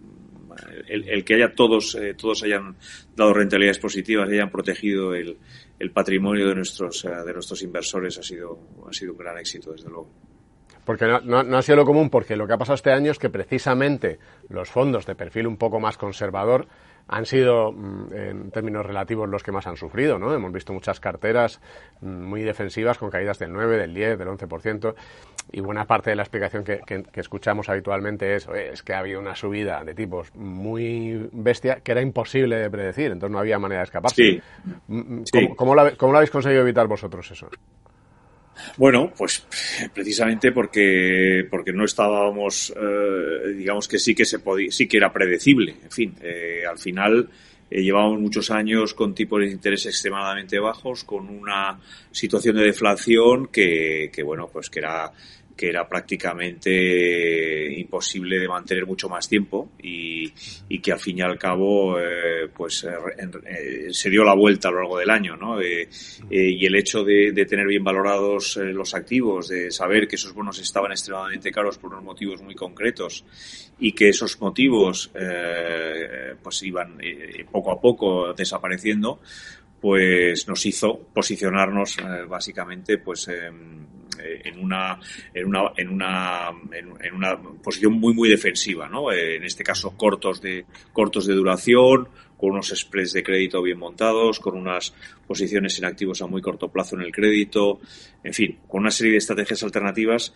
el, 0.87 1.09
el 1.09 1.25
que 1.25 1.35
haya 1.35 1.53
todos, 1.55 1.97
eh, 1.97 2.15
todos 2.15 2.45
hayan 2.45 2.77
dado 3.17 3.35
rentabilidades 3.35 3.81
positivas 3.81 4.29
y 4.31 4.35
hayan 4.35 4.51
protegido 4.51 5.13
el, 5.15 5.37
el 5.81 5.91
patrimonio 5.91 6.47
de 6.49 6.55
nuestros, 6.55 7.05
eh, 7.05 7.09
de 7.27 7.33
nuestros 7.33 7.61
inversores 7.63 8.17
ha 8.19 8.23
sido, 8.23 8.61
ha 8.89 8.93
sido 8.93 9.11
un 9.13 9.19
gran 9.19 9.37
éxito, 9.39 9.73
desde 9.73 9.89
luego. 9.89 10.09
Porque 10.85 11.07
no, 11.07 11.21
no- 11.21 11.43
no 11.43 11.57
ha 11.59 11.63
sido 11.63 11.77
lo 11.77 11.85
común, 11.85 12.11
porque 12.11 12.37
lo 12.37 12.47
que 12.47 12.53
ha 12.53 12.59
pasado 12.59 12.75
este 12.75 12.93
año 12.93 13.11
es 13.11 13.19
que 13.19 13.31
precisamente 13.31 14.19
los 14.49 14.71
fondos 14.71 15.07
de 15.07 15.15
perfil 15.15 15.47
un 15.47 15.57
poco 15.57 15.81
más 15.81 15.97
conservador 15.97 16.67
han 17.07 17.27
sido, 17.27 17.71
mm, 17.73 18.07
en 18.15 18.51
términos 18.51 18.85
relativos, 18.87 19.29
los 19.29 19.43
que 19.43 19.53
más 19.53 19.67
han 19.67 19.77
sufrido, 19.77 20.19
¿no? 20.19 20.33
Hemos 20.33 20.53
visto 20.53 20.73
muchas 20.73 21.01
carteras 21.01 21.61
mm, 22.01 22.07
muy 22.23 22.43
defensivas 22.43 22.97
con 22.99 23.11
caídas 23.11 23.39
del 23.39 23.53
9, 23.53 23.77
del 23.77 23.93
10, 23.93 24.19
del 24.19 24.29
11%, 24.29 24.95
y 25.53 25.61
buena 25.61 25.85
parte 25.87 26.09
de 26.11 26.17
la 26.17 26.23
explicación 26.23 26.65
que, 26.65 26.81
que- 26.87 27.03
que 27.03 27.21
escuchamos 27.21 27.69
habitualmente 27.69 28.35
es, 28.35 28.49
"Oye, 28.49 28.73
es 28.73 28.83
que 28.83 28.95
ha 28.95 29.01
habido 29.01 29.21
una 29.21 29.37
subida 29.37 29.85
de 29.85 29.95
tipos 29.95 30.35
muy 30.35 31.29
bestia 31.33 31.81
que 31.83 31.93
era 31.93 32.01
imposible 32.01 32.57
de 32.57 32.71
predecir, 32.71 33.13
entonces 33.13 33.31
no 33.33 33.39
había 33.39 33.59
manera 33.59 33.81
de 33.81 33.85
escaparse. 33.85 34.17
Sí. 34.23 34.43
Mm, 34.89 35.23
Sí. 35.25 35.31
¿Cómo, 35.45 35.57
cómo 35.57 35.75
lo, 35.75 35.81
habe- 35.83 35.97
cómo 35.99 36.13
lo 36.13 36.19
habéis 36.19 36.31
conseguido 36.31 36.63
evitar 36.63 36.87
vosotros 36.87 37.31
eso? 37.31 37.49
Bueno, 38.77 39.13
pues 39.17 39.47
precisamente 39.93 40.53
porque 40.53 41.47
porque 41.51 41.73
no 41.73 41.85
estábamos, 41.85 42.73
eh, 42.77 43.53
digamos 43.57 43.89
que 43.89 43.99
sí 43.99 44.15
que 44.15 44.25
se 44.25 44.39
podía, 44.39 44.71
sí 44.71 44.87
que 44.87 44.97
era 44.97 45.13
predecible. 45.13 45.77
En 45.83 45.91
fin, 45.91 46.15
eh, 46.23 46.63
al 46.69 46.79
final 46.79 47.29
eh, 47.71 47.83
llevamos 47.83 48.21
muchos 48.21 48.51
años 48.51 48.95
con 48.95 49.15
tipos 49.15 49.41
de 49.41 49.51
interés 49.51 49.87
extremadamente 49.87 50.59
bajos, 50.59 51.05
con 51.05 51.29
una 51.29 51.79
situación 52.11 52.57
de 52.57 52.65
deflación 52.65 53.49
que, 53.49 54.11
que 54.13 54.23
bueno, 54.23 54.49
pues 54.53 54.71
que 54.71 54.81
era 54.81 55.13
que 55.57 55.69
era 55.69 55.89
prácticamente 55.89 57.73
imposible 57.79 58.39
de 58.39 58.49
mantener 58.49 58.87
mucho 58.87 59.09
más 59.09 59.29
tiempo 59.29 59.71
y, 59.83 60.33
que 60.81 60.93
al 60.93 61.01
fin 61.01 61.19
y 61.19 61.23
al 61.23 61.39
cabo 61.39 61.99
eh, 61.99 62.49
pues 62.55 62.85
eh, 62.85 62.91
eh, 63.47 63.89
se 63.91 64.11
dio 64.11 64.23
la 64.25 64.35
vuelta 64.35 64.69
a 64.69 64.71
lo 64.71 64.81
largo 64.81 64.99
del 64.99 65.09
año 65.09 65.37
¿no? 65.37 65.63
Y 65.63 66.67
el 66.67 66.75
hecho 66.75 67.05
de, 67.05 67.33
de 67.33 67.47
tener 67.47 67.67
bien 67.67 67.85
valorados 67.85 68.57
los 68.57 68.95
activos 68.95 69.49
de 69.49 69.71
saber 69.71 70.07
que 70.07 70.17
esos 70.17 70.35
bonos 70.35 70.59
estaban 70.59 70.91
extremadamente 70.91 71.51
caros 71.51 71.79
por 71.79 71.93
unos 71.93 72.05
motivos 72.05 72.43
muy 72.43 72.55
concretos 72.55 73.25
y 73.79 73.93
que 73.93 74.09
esos 74.11 74.41
motivos 74.41 75.11
pues 76.43 76.63
iban 76.63 76.99
poco 77.51 77.73
a 77.73 77.81
poco 77.81 78.35
desapareciendo 78.35 79.21
pues 79.85 80.49
nos 80.49 80.65
hizo 80.65 80.99
posicionarnos 81.13 81.99
eh, 81.99 82.25
básicamente 82.27 82.97
pues 82.97 83.29
em, 83.29 83.83
eh, 84.19 84.41
en 84.47 84.59
una 84.59 84.99
en 85.35 85.47
una 85.47 85.73
en 85.77 85.89
una 85.91 86.49
en, 86.73 87.15
una 87.15 87.37
posición 87.63 87.93
muy 87.93 88.15
muy 88.15 88.31
defensiva 88.31 88.89
no 88.89 89.13
Eh, 89.13 89.37
en 89.37 89.45
este 89.45 89.63
caso 89.63 89.91
cortos 89.91 90.41
de 90.41 90.65
cortos 90.91 91.27
de 91.27 91.35
duración 91.35 92.09
con 92.39 92.53
unos 92.53 92.73
spreads 92.75 93.13
de 93.13 93.23
crédito 93.23 93.61
bien 93.61 93.79
montados 93.79 94.41
con 94.41 94.57
unas 94.57 94.95
posiciones 95.27 95.79
en 95.79 95.85
activos 95.85 96.23
a 96.23 96.27
muy 96.27 96.41
corto 96.41 96.73
plazo 96.73 96.97
en 96.97 97.03
el 97.03 97.13
crédito 97.13 97.79
en 98.23 98.33
fin 98.33 98.61
con 98.67 98.81
una 98.81 98.91
serie 98.91 99.13
de 99.13 99.19
estrategias 99.19 99.65
alternativas 99.65 100.33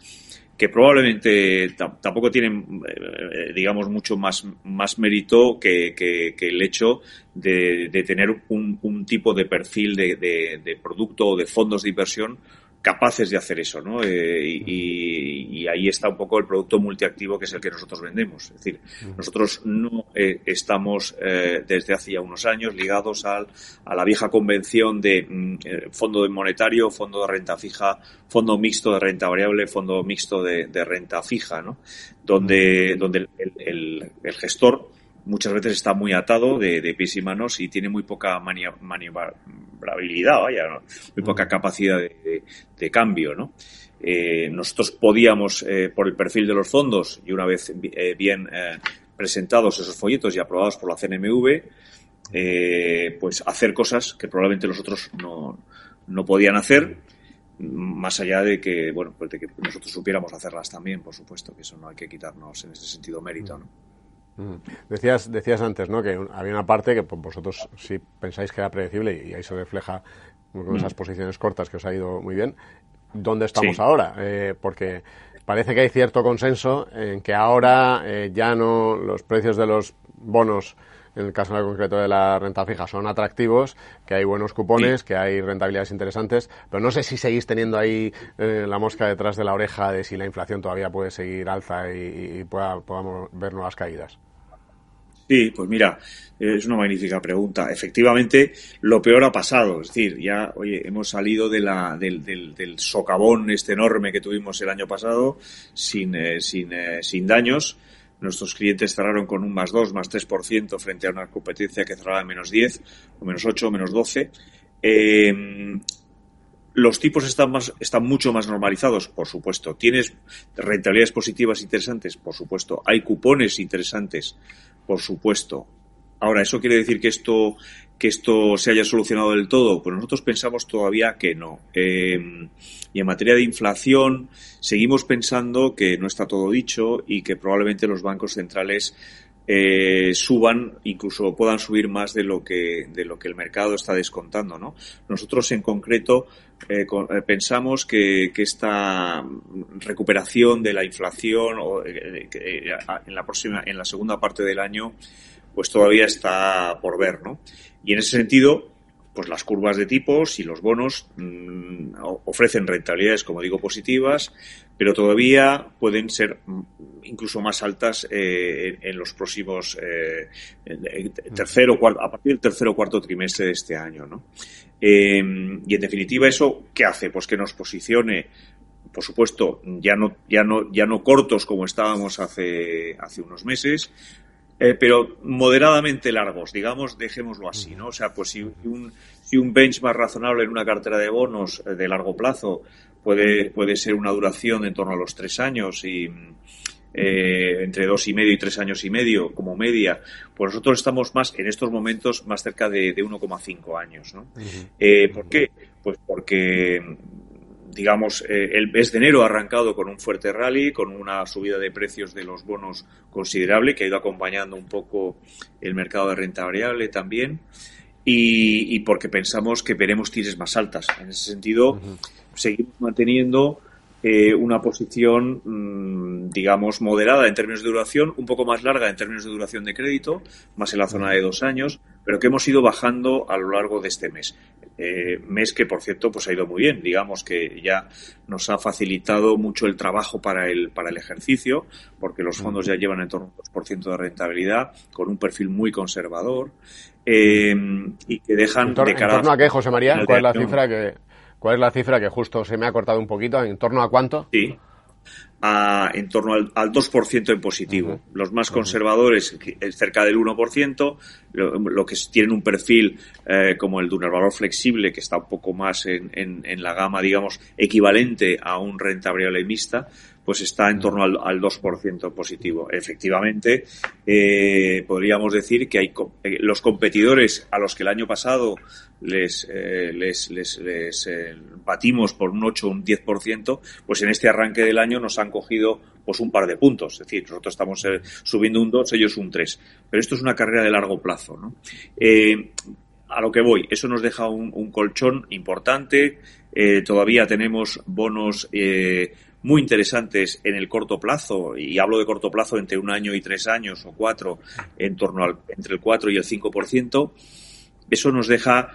que 0.58 0.68
probablemente 0.68 1.70
tam- 1.76 2.00
tampoco 2.00 2.30
tienen, 2.30 2.82
eh, 2.86 3.52
digamos, 3.54 3.88
mucho 3.88 4.16
más, 4.16 4.44
más 4.64 4.98
mérito 4.98 5.58
que, 5.60 5.94
que- 5.96 6.34
el 6.48 6.60
hecho 6.60 7.00
de, 7.32 7.88
de 7.90 8.02
tener 8.02 8.28
un, 8.48 8.78
un 8.82 9.06
tipo 9.06 9.32
de 9.32 9.44
perfil 9.44 9.94
de- 10.16 10.16
de 10.62 10.76
producto 10.76 11.28
o 11.28 11.36
de 11.36 11.46
fondos 11.46 11.84
de 11.84 11.90
inversión 11.90 12.38
capaces 12.80 13.28
de 13.30 13.37
hacer 13.37 13.58
eso, 13.61 13.80
¿no? 13.82 14.02
Eh, 14.02 14.62
y, 14.66 15.66
ahí 15.68 15.88
está 15.88 16.08
un 16.08 16.16
poco 16.16 16.38
el 16.38 16.47
producto 16.47 16.78
multiactivo 16.78 17.38
que 17.38 17.44
es 17.44 17.52
el 17.52 17.61
que 17.61 17.70
nosotros 17.70 18.00
vendemos. 18.00 18.44
Es 18.44 18.54
decir, 18.54 18.80
nosotros 19.16 19.61
no 19.66 20.06
eh, 20.14 20.40
estamos 20.47 21.14
eh, 21.20 21.62
desde 21.66 21.92
hace 21.92 22.12
ya 22.12 22.20
unos 22.23 22.47
años 22.47 22.75
ligados 22.75 23.25
al, 23.26 23.49
a 23.85 23.94
la 23.94 24.04
vieja 24.04 24.30
convención 24.30 25.00
de 25.00 25.26
mm, 25.28 25.58
fondo 25.90 26.23
de 26.23 26.30
monetario, 26.30 26.90
fondo 26.90 27.20
de 27.23 27.26
renta 27.32 27.56
fija, 27.58 27.99
fondo 28.28 28.56
mixto 28.56 28.92
de 28.94 29.00
renta 29.00 29.28
variable, 29.28 29.66
fondo 29.66 30.02
mixto 30.02 30.42
de, 30.42 30.68
de 30.68 30.85
renta 30.85 31.23
fija, 31.23 31.61
¿no? 31.61 31.78
Donde, 32.25 32.97
donde 32.97 33.28
el, 33.38 33.52
el- 33.58 34.12
el 34.23 34.35
gestor 34.35 34.88
muchas 35.26 35.52
veces 35.52 35.73
está 35.73 35.92
muy 35.92 36.12
atado 36.14 36.58
de, 36.58 36.80
de 36.80 36.94
pies 36.94 37.16
y 37.16 37.23
manos 37.23 37.61
y 37.61 37.68
tiene 37.68 37.90
muy 37.90 38.02
poca 38.04 38.38
mania- 38.40 38.75
maniobrabilidad, 39.78 40.40
vaya, 40.42 40.68
¿no? 40.68 40.82
muy 41.16 41.25
poca 41.25 41.47
capacidad 41.49 41.99
de, 41.99 42.08
de- 42.25 42.42
de 42.78 42.90
cambio, 42.90 43.35
¿no? 43.35 43.52
Eh, 44.00 44.49
nosotros 44.50 44.92
podíamos, 44.92 45.64
eh, 45.68 45.90
por 45.94 46.06
el 46.06 46.14
perfil 46.14 46.47
de 46.47 46.54
los 46.54 46.68
fondos 46.68 47.20
y 47.26 47.32
una 47.32 47.44
vez 47.47 47.73
eh, 47.82 48.14
bien 48.16 48.49
eh, 48.52 48.78
presentados 49.16 49.80
esos 49.80 49.97
folletos 49.97 50.37
y 50.37 50.38
aprobados 50.38 50.76
por 50.76 50.88
la 50.88 50.97
CNMV, 50.97 51.62
eh, 52.32 53.16
pues 53.18 53.42
hacer 53.47 53.75
cosas 53.75 54.14
que 54.14 54.28
probablemente 54.28 54.66
los 54.68 54.78
otros 54.78 55.11
no, 55.20 55.58
no 56.06 56.25
podían 56.25 56.56
hacer, 56.56 56.97
más 57.58 58.20
allá 58.20 58.42
de 58.42 58.61
que, 58.61 58.92
bueno, 58.92 59.12
pues 59.18 59.30
de 59.30 59.40
que 59.40 59.47
nosotros 59.56 59.90
supiéramos 59.90 60.32
hacerlas 60.32 60.70
también, 60.70 61.00
por 61.00 61.12
supuesto, 61.14 61.54
que 61.56 61.62
eso 61.62 61.76
no 61.76 61.88
hay 61.88 61.97
que 61.97 62.08
quitarnos 62.08 62.62
en 62.64 62.70
ese 62.73 62.87
sentido 62.87 63.20
mérito, 63.20 63.58
¿no? 63.58 63.68
Mm. 64.38 64.54
Decías, 64.88 65.30
decías 65.30 65.61
antes, 65.61 65.88
¿no? 65.90 66.02
Que 66.02 66.18
había 66.33 66.52
una 66.52 66.64
parte 66.64 66.95
que 66.95 67.02
pues, 67.02 67.21
vosotros 67.21 67.68
sí 67.76 67.99
pensáis 68.21 68.52
que 68.52 68.61
era 68.61 68.71
predecible 68.71 69.23
y 69.26 69.35
ahí 69.35 69.42
se 69.42 69.54
refleja 69.54 70.02
con 70.52 70.76
esas 70.76 70.95
posiciones 70.95 71.38
cortas 71.38 71.68
que 71.68 71.76
os 71.76 71.85
ha 71.85 71.92
ido 71.92 72.23
muy 72.23 72.35
bien. 72.37 72.57
¿Dónde 73.12 73.47
estamos 73.47 73.76
Sí. 73.76 73.83
ahora? 73.83 74.14
Eh, 74.18 74.54
porque 74.61 75.02
parece 75.45 75.75
que 75.75 75.80
hay 75.80 75.88
cierto 75.88 76.23
consenso 76.23 76.88
en 76.92 77.21
que 77.21 77.35
ahora 77.35 78.02
eh, 78.04 78.30
ya 78.33 78.54
no 78.54 78.97
los 78.97 79.23
precios 79.25 79.57
de 79.57 79.66
los 79.66 79.95
bonos, 80.14 80.76
en 81.16 81.26
el 81.26 81.33
caso 81.33 81.59
en 81.59 81.64
concreto 81.64 81.97
de 81.97 82.07
la 82.09 82.38
renta 82.38 82.64
fija, 82.66 82.87
son 82.87 83.07
atractivos, 83.09 83.76
que 84.07 84.14
hay 84.14 84.25
buenos 84.25 84.52
cupones, 84.54 85.04
que 85.04 85.16
hay 85.16 85.40
rentabilidades 85.40 85.90
interesantes, 85.90 86.49
pero 86.71 86.80
no 86.80 86.90
sé 86.92 87.02
si 87.02 87.16
seguís 87.16 87.47
teniendo 87.47 87.78
ahí 87.78 88.12
eh, 88.38 88.66
la 88.68 88.78
mosca 88.78 89.07
detrás 89.09 89.37
de 89.37 89.45
la 89.45 89.54
oreja 89.54 89.90
de 89.90 90.04
si 90.04 90.16
la 90.16 90.26
inflación 90.26 90.61
todavía 90.62 90.90
puede 90.90 91.11
seguir 91.11 91.49
alza 91.49 91.92
y, 91.92 92.40
y 92.40 92.45
pueda- 92.45 92.80
podamos 92.83 93.30
ver 93.33 93.52
nuevas 93.54 93.75
caídas. 93.75 94.18
Sí, 95.28 95.52
pues 95.54 95.68
mira, 95.68 95.99
es 96.38 96.64
una 96.66 96.76
magnífica 96.76 97.20
pregunta. 97.20 97.70
Efectivamente, 97.70 98.52
lo 98.80 99.02
peor 99.02 99.25
ha 99.25 99.32
pasado. 99.32 99.82
Es 99.82 99.88
decir, 99.88 100.18
ya, 100.18 100.52
oye, 100.56 100.87
hemos 100.87 101.11
salido 101.11 101.49
de 101.49 101.61
la, 101.61 101.97
del, 101.99 102.25
del, 102.25 102.54
del 102.54 102.78
socavón 102.78 103.50
este 103.50 103.75
enorme 103.75 104.11
que 104.11 104.20
tuvimos 104.20 104.61
el 104.62 104.70
año 104.70 104.87
pasado 104.87 105.38
sin, 105.75 106.14
eh, 106.14 106.40
sin, 106.40 106.73
eh, 106.73 107.02
sin 107.02 107.26
daños. 107.26 107.76
Nuestros 108.20 108.54
clientes 108.54 108.94
cerraron 108.94 109.26
con 109.26 109.44
un 109.44 109.52
más 109.52 109.70
2, 109.70 109.92
más 109.92 110.11
3% 110.11 110.78
frente 110.80 111.06
a 111.06 111.11
una 111.11 111.26
competencia 111.26 111.85
que 111.85 111.94
cerraba 111.94 112.23
en 112.23 112.26
menos 112.26 112.50
10, 112.50 112.80
o 113.20 113.25
menos 113.25 113.44
8, 113.44 113.68
o 113.68 113.70
menos 113.70 113.92
12. 113.92 114.30
Eh, 114.82 115.78
los 116.78 117.00
tipos 117.00 117.25
están, 117.25 117.50
más, 117.50 117.73
están 117.80 118.04
mucho 118.04 118.32
más 118.32 118.47
normalizados, 118.47 119.08
por 119.08 119.26
supuesto. 119.26 119.75
Tienes 119.75 120.14
rentabilidades 120.56 121.12
positivas 121.12 121.61
interesantes, 121.61 122.16
por 122.16 122.35
supuesto. 122.35 122.82
Hay 122.87 123.02
cupones 123.02 123.58
interesantes, 123.58 124.37
por 124.88 125.02
supuesto. 125.02 125.66
Ahora, 126.18 126.40
¿eso 126.40 126.61
quiere 126.61 126.76
decir 126.76 126.99
que 126.99 127.09
esto, 127.09 127.57
que 127.99 128.09
esto 128.09 128.57
se 128.57 128.71
haya 128.71 128.85
solucionado 128.85 129.33
del 129.33 129.47
todo? 129.47 129.83
Pues 129.83 129.95
nosotros 129.95 130.23
pensamos 130.23 130.66
todavía 130.66 131.18
que 131.18 131.35
no. 131.35 131.61
Eh, 131.75 132.18
y 132.95 133.00
en 133.00 133.07
materia 133.07 133.35
de 133.35 133.42
inflación, 133.42 134.30
seguimos 134.61 135.04
pensando 135.04 135.75
que 135.75 135.99
no 135.99 136.07
está 136.07 136.26
todo 136.26 136.50
dicho 136.50 137.04
y 137.07 137.21
que 137.21 137.37
probablemente 137.37 137.87
los 137.87 138.00
bancos 138.00 138.33
centrales 138.33 138.97
eh, 139.50 140.12
suban, 140.12 140.74
incluso 140.84 141.34
puedan 141.34 141.58
subir 141.58 141.88
más 141.88 142.12
de 142.12 142.22
lo 142.22 142.44
que 142.44 142.86
de 142.92 143.06
lo 143.06 143.18
que 143.18 143.28
el 143.28 143.34
mercado 143.34 143.74
está 143.74 143.94
descontando, 143.94 144.58
¿no? 144.58 144.74
Nosotros 145.08 145.50
en 145.52 145.62
concreto 145.62 146.26
eh, 146.68 146.82
eh, 146.82 147.22
pensamos 147.26 147.86
que, 147.86 148.30
que, 148.34 148.42
esta 148.42 149.24
recuperación 149.80 150.62
de 150.62 150.74
la 150.74 150.84
inflación 150.84 151.56
o, 151.60 151.82
eh, 151.82 152.28
en 153.06 153.14
la 153.14 153.24
próxima 153.24 153.62
en 153.64 153.78
la 153.78 153.86
segunda 153.86 154.20
parte 154.20 154.42
del 154.42 154.58
año 154.58 154.92
pues 155.54 155.70
todavía 155.70 156.04
está 156.04 156.78
por 156.82 156.98
ver, 156.98 157.22
¿no? 157.22 157.40
Y 157.84 157.94
en 157.94 158.00
ese 158.00 158.18
sentido, 158.18 158.68
pues 159.18 159.28
las 159.28 159.42
curvas 159.42 159.76
de 159.76 159.84
tipos 159.84 160.38
y 160.38 160.44
los 160.44 160.60
bonos 160.60 161.08
mmm, 161.16 161.92
ofrecen 162.26 162.68
rentabilidades, 162.68 163.25
como 163.25 163.40
digo, 163.42 163.58
positivas, 163.58 164.32
pero 164.76 164.94
todavía 164.94 165.70
pueden 165.80 166.08
ser 166.08 166.38
incluso 167.02 167.40
más 167.40 167.64
altas 167.64 168.06
eh, 168.12 168.78
en, 168.80 168.96
los 168.96 169.14
próximos 169.14 169.76
eh, 169.82 170.28
tercero, 171.34 171.80
cuarto, 171.80 172.00
a 172.00 172.08
partir 172.08 172.34
del 172.34 172.40
tercer 172.40 172.68
o 172.68 172.76
cuarto 172.76 173.00
trimestre 173.00 173.46
de 173.46 173.50
este 173.50 173.75
año. 173.75 174.22
Eh, 174.80 175.18
y 175.66 175.75
en 175.75 175.80
definitiva, 175.80 176.28
eso 176.28 176.68
¿qué 176.72 176.84
hace? 176.84 177.10
Pues 177.10 177.26
que 177.26 177.37
nos 177.37 177.54
posicione 177.54 178.26
por 178.92 179.02
supuesto, 179.02 179.60
ya 179.64 179.96
no, 179.96 180.16
ya 180.28 180.44
no, 180.44 180.72
ya 180.72 180.87
no 180.87 181.02
cortos 181.02 181.44
como 181.44 181.64
estábamos 181.64 182.20
hace, 182.20 182.96
hace 182.98 183.20
unos 183.20 183.44
meses, 183.44 183.92
eh, 184.60 184.74
pero 184.74 185.16
moderadamente 185.22 186.12
largos, 186.12 186.52
digamos, 186.52 186.98
dejémoslo 186.98 187.48
así, 187.48 187.74
¿no? 187.76 187.88
O 187.88 187.92
sea, 187.92 188.12
pues 188.12 188.30
si 188.30 188.42
un, 188.42 188.92
si 189.22 189.36
un 189.36 189.52
benchmark 189.52 189.96
razonable 189.96 190.44
en 190.44 190.50
una 190.50 190.64
cartera 190.64 190.98
de 190.98 191.08
bonos 191.08 191.62
de 191.64 191.88
largo 191.88 192.16
plazo 192.16 192.62
puede, 193.02 193.50
puede 193.50 193.76
ser 193.76 193.94
una 193.94 194.10
duración 194.10 194.64
en 194.64 194.74
torno 194.74 194.92
a 194.92 194.96
los 194.96 195.14
tres 195.14 195.38
años 195.40 195.84
y 195.84 196.10
eh, 196.94 197.62
entre 197.62 197.86
dos 197.86 198.08
y 198.08 198.14
medio 198.14 198.32
y 198.32 198.38
tres 198.38 198.58
años 198.58 198.84
y 198.84 198.90
medio 198.90 199.32
como 199.32 199.56
media, 199.56 200.00
pues 200.34 200.52
nosotros 200.52 200.78
estamos 200.78 201.14
más 201.14 201.32
en 201.38 201.46
estos 201.46 201.70
momentos 201.70 202.26
más 202.26 202.42
cerca 202.42 202.68
de, 202.68 202.92
de 202.92 203.04
1,5 203.04 203.80
años, 203.80 204.14
¿no? 204.14 204.22
Uh 204.22 204.40
-huh. 204.40 204.68
eh, 204.80 205.08
¿Por 205.08 205.28
qué? 205.28 205.50
Pues 205.82 205.98
porque 206.06 206.96
digamos, 207.70 208.25
eh, 208.28 208.50
el 208.54 208.70
mes 208.72 208.92
de 208.92 208.98
enero 208.98 209.22
ha 209.22 209.26
arrancado 209.26 209.75
con 209.75 209.88
un 209.88 209.98
fuerte 209.98 210.32
rally, 210.32 210.72
con 210.72 210.90
una 210.90 211.25
subida 211.26 211.58
de 211.58 211.70
precios 211.70 212.14
de 212.14 212.25
los 212.25 212.44
bonos 212.44 212.87
considerable, 213.10 213.75
que 213.75 213.84
ha 213.84 213.87
ido 213.87 213.96
acompañando 213.96 214.56
un 214.56 214.66
poco 214.66 215.16
el 215.60 215.75
mercado 215.75 216.08
de 216.08 216.14
renta 216.16 216.44
variable 216.44 216.88
también, 216.88 217.40
y, 218.04 218.75
y 218.75 218.80
porque 218.80 219.08
pensamos 219.08 219.62
que 219.62 219.75
veremos 219.75 220.10
tires 220.10 220.38
más 220.38 220.56
altas. 220.56 220.87
En 221.00 221.10
ese 221.10 221.30
sentido, 221.30 221.72
uh 221.72 221.76
-huh. 221.76 221.98
seguimos 222.34 222.80
manteniendo 222.80 223.60
eh, 224.02 224.32
una 224.32 224.62
posición, 224.62 225.42
mmm, 225.44 226.30
digamos, 226.30 226.80
moderada 226.80 227.26
en 227.26 227.34
términos 227.34 227.62
de 227.62 227.68
duración, 227.68 228.14
un 228.16 228.26
poco 228.26 228.44
más 228.44 228.62
larga 228.62 228.88
en 228.88 228.96
términos 228.96 229.25
de 229.25 229.30
duración 229.30 229.64
de 229.64 229.75
crédito, 229.75 230.22
más 230.56 230.72
en 230.72 230.78
la 230.78 230.87
zona 230.87 231.10
de 231.10 231.20
dos 231.20 231.42
años, 231.42 231.80
pero 232.04 232.18
que 232.18 232.28
hemos 232.28 232.46
ido 232.46 232.62
bajando 232.62 233.26
a 233.28 233.37
lo 233.37 233.50
largo 233.50 233.80
de 233.80 233.88
este 233.88 234.08
mes. 234.08 234.37
Eh, 234.78 235.18
mes 235.26 235.52
que, 235.52 235.66
por 235.66 235.82
cierto, 235.82 236.11
pues 236.11 236.28
ha 236.28 236.32
ido 236.32 236.47
muy 236.47 236.62
bien. 236.62 236.80
Digamos 236.80 237.25
que 237.25 237.61
ya 237.61 237.88
nos 238.28 238.49
ha 238.49 238.58
facilitado 238.58 239.37
mucho 239.37 239.66
el 239.66 239.76
trabajo 239.76 240.20
para 240.20 240.48
el, 240.48 240.70
para 240.70 240.90
el 240.90 240.96
ejercicio, 240.96 241.66
porque 241.98 242.22
los 242.22 242.38
fondos 242.38 242.66
ya 242.66 242.76
llevan 242.76 243.00
en 243.00 243.09
torno 243.09 243.26
a 243.26 243.59
un 243.59 243.64
2% 243.64 243.90
de 243.90 243.96
rentabilidad, 243.96 244.72
con 244.92 245.09
un 245.09 245.18
perfil 245.18 245.48
muy 245.48 245.72
conservador, 245.72 246.52
eh, 247.05 247.55
y 248.07 248.20
que 248.20 248.37
dejan 248.37 248.68
¿En, 248.68 248.74
tor 248.74 248.87
de 248.87 248.94
cara... 248.94 249.14
¿En 249.14 249.18
torno 249.22 249.33
a 249.33 249.37
qué, 249.37 249.48
José 249.48 249.70
María? 249.70 250.00
¿Cuál 250.07 250.18
es 250.18 250.22
la 250.22 250.33
cifra 250.33 250.68
que, 250.68 250.94
¿Cuál 251.38 251.55
es 251.55 251.61
la 251.61 251.70
cifra 251.70 252.00
que 252.00 252.09
justo 252.09 252.44
se 252.44 252.57
me 252.57 252.66
ha 252.66 252.72
cortado 252.72 252.98
un 252.98 253.07
poquito? 253.07 253.42
¿En 253.42 253.57
torno 253.59 253.83
a 253.83 253.90
cuánto? 253.90 254.29
Sí. 254.33 254.57
A, 255.40 255.92
en 255.94 256.09
torno 256.09 256.35
al, 256.35 256.51
al 256.57 256.72
2% 256.72 257.33
en 257.33 257.40
positivo. 257.40 257.92
Uh 257.92 257.96
-huh. 257.96 258.12
Los 258.12 258.33
más 258.33 258.51
conservadores, 258.51 259.38
cerca 259.70 260.05
del 260.05 260.16
1%, 260.16 260.96
lo, 261.33 261.59
lo 261.59 261.87
que 261.87 261.94
tienen 262.11 262.33
un 262.33 262.42
perfil 262.42 262.98
eh, 263.24 263.57
como 263.57 263.79
el 263.79 263.88
de 263.88 263.94
un 263.94 264.01
valor 264.01 264.33
flexible, 264.33 264.92
que 264.92 265.01
está 265.01 265.16
un 265.18 265.29
poco 265.29 265.53
más 265.53 265.87
en, 265.87 266.11
en, 266.12 266.42
en, 266.44 266.61
la 266.61 266.74
gama, 266.74 267.01
digamos, 267.01 267.40
equivalente 267.57 268.37
a 268.42 268.59
un 268.59 268.79
renta 268.81 269.12
variable 269.12 269.44
mixta, 269.44 269.87
pues 270.29 270.42
está 270.42 270.68
en 270.68 270.79
torno 270.79 271.03
al, 271.03 271.16
al 271.22 271.40
2% 271.40 272.12
positivo. 272.12 272.68
Efectivamente, 272.70 273.64
eh, 274.07 274.85
podríamos 274.87 275.33
decir 275.33 275.70
que 275.70 275.79
hay 275.79 275.92
eh, 276.22 276.37
los 276.40 276.61
competidores 276.61 277.48
a 277.51 277.59
los 277.59 277.74
que 277.74 277.83
el 277.83 277.88
año 277.88 278.07
pasado 278.07 278.57
les, 279.00 279.46
eh, 279.50 279.92
les, 279.92 280.30
les, 280.30 280.58
les 280.58 281.06
eh, 281.06 281.37
batimos 281.64 282.14
por 282.14 282.30
un 282.30 282.44
8 282.44 282.66
o 282.66 282.70
un 282.70 282.84
10%, 282.84 283.61
pues 283.87 284.02
en 284.02 284.08
este 284.11 284.28
arranque 284.28 284.62
del 284.62 284.78
año 284.78 285.00
nos 285.00 285.18
han 285.18 285.30
cogido 285.30 285.80
pues 286.08 286.20
un 286.20 286.30
par 286.30 286.46
de 286.46 286.56
puntos. 286.56 286.94
Es 286.94 287.00
decir, 287.00 287.24
nosotros 287.24 287.52
estamos 287.52 287.84
eh, 287.84 288.00
subiendo 288.22 288.62
un 288.62 288.70
2, 288.70 288.94
ellos 288.94 289.18
un 289.18 289.30
3. 289.30 289.61
Pero 289.90 290.00
esto 290.00 290.14
es 290.14 290.22
una 290.22 290.34
carrera 290.34 290.64
de 290.64 290.70
largo 290.70 291.02
plazo. 291.02 291.37
¿no? 291.37 291.56
Eh, 291.98 292.52
a 293.11 293.20
lo 293.20 293.30
que 293.30 293.42
voy, 293.42 293.66
eso 293.68 293.88
nos 293.88 294.00
deja 294.00 294.26
un, 294.26 294.50
un 294.54 294.70
colchón 294.70 295.26
importante. 295.28 296.18
Eh, 296.50 296.80
todavía 296.80 297.26
tenemos 297.26 297.82
bonos 297.84 298.48
muy 299.42 299.61
interesantes 299.61 300.40
en 300.44 300.54
el 300.54 300.66
corto 300.66 300.98
plazo, 300.98 301.58
y 301.58 301.78
hablo 301.78 301.98
de 301.98 302.06
corto 302.06 302.30
plazo 302.30 302.56
entre 302.56 302.78
un 302.78 302.90
año 302.90 303.14
y 303.14 303.20
tres 303.20 303.46
años 303.46 303.84
o 303.84 303.92
cuatro, 303.92 304.38
en 304.78 304.96
torno 304.96 305.22
al, 305.22 305.37
entre 305.48 305.74
el 305.74 305.80
4 305.80 306.11
y 306.11 306.16
el 306.16 306.24
5%. 306.24 307.11
Eso 307.90 308.12
nos 308.12 308.29
deja 308.29 308.68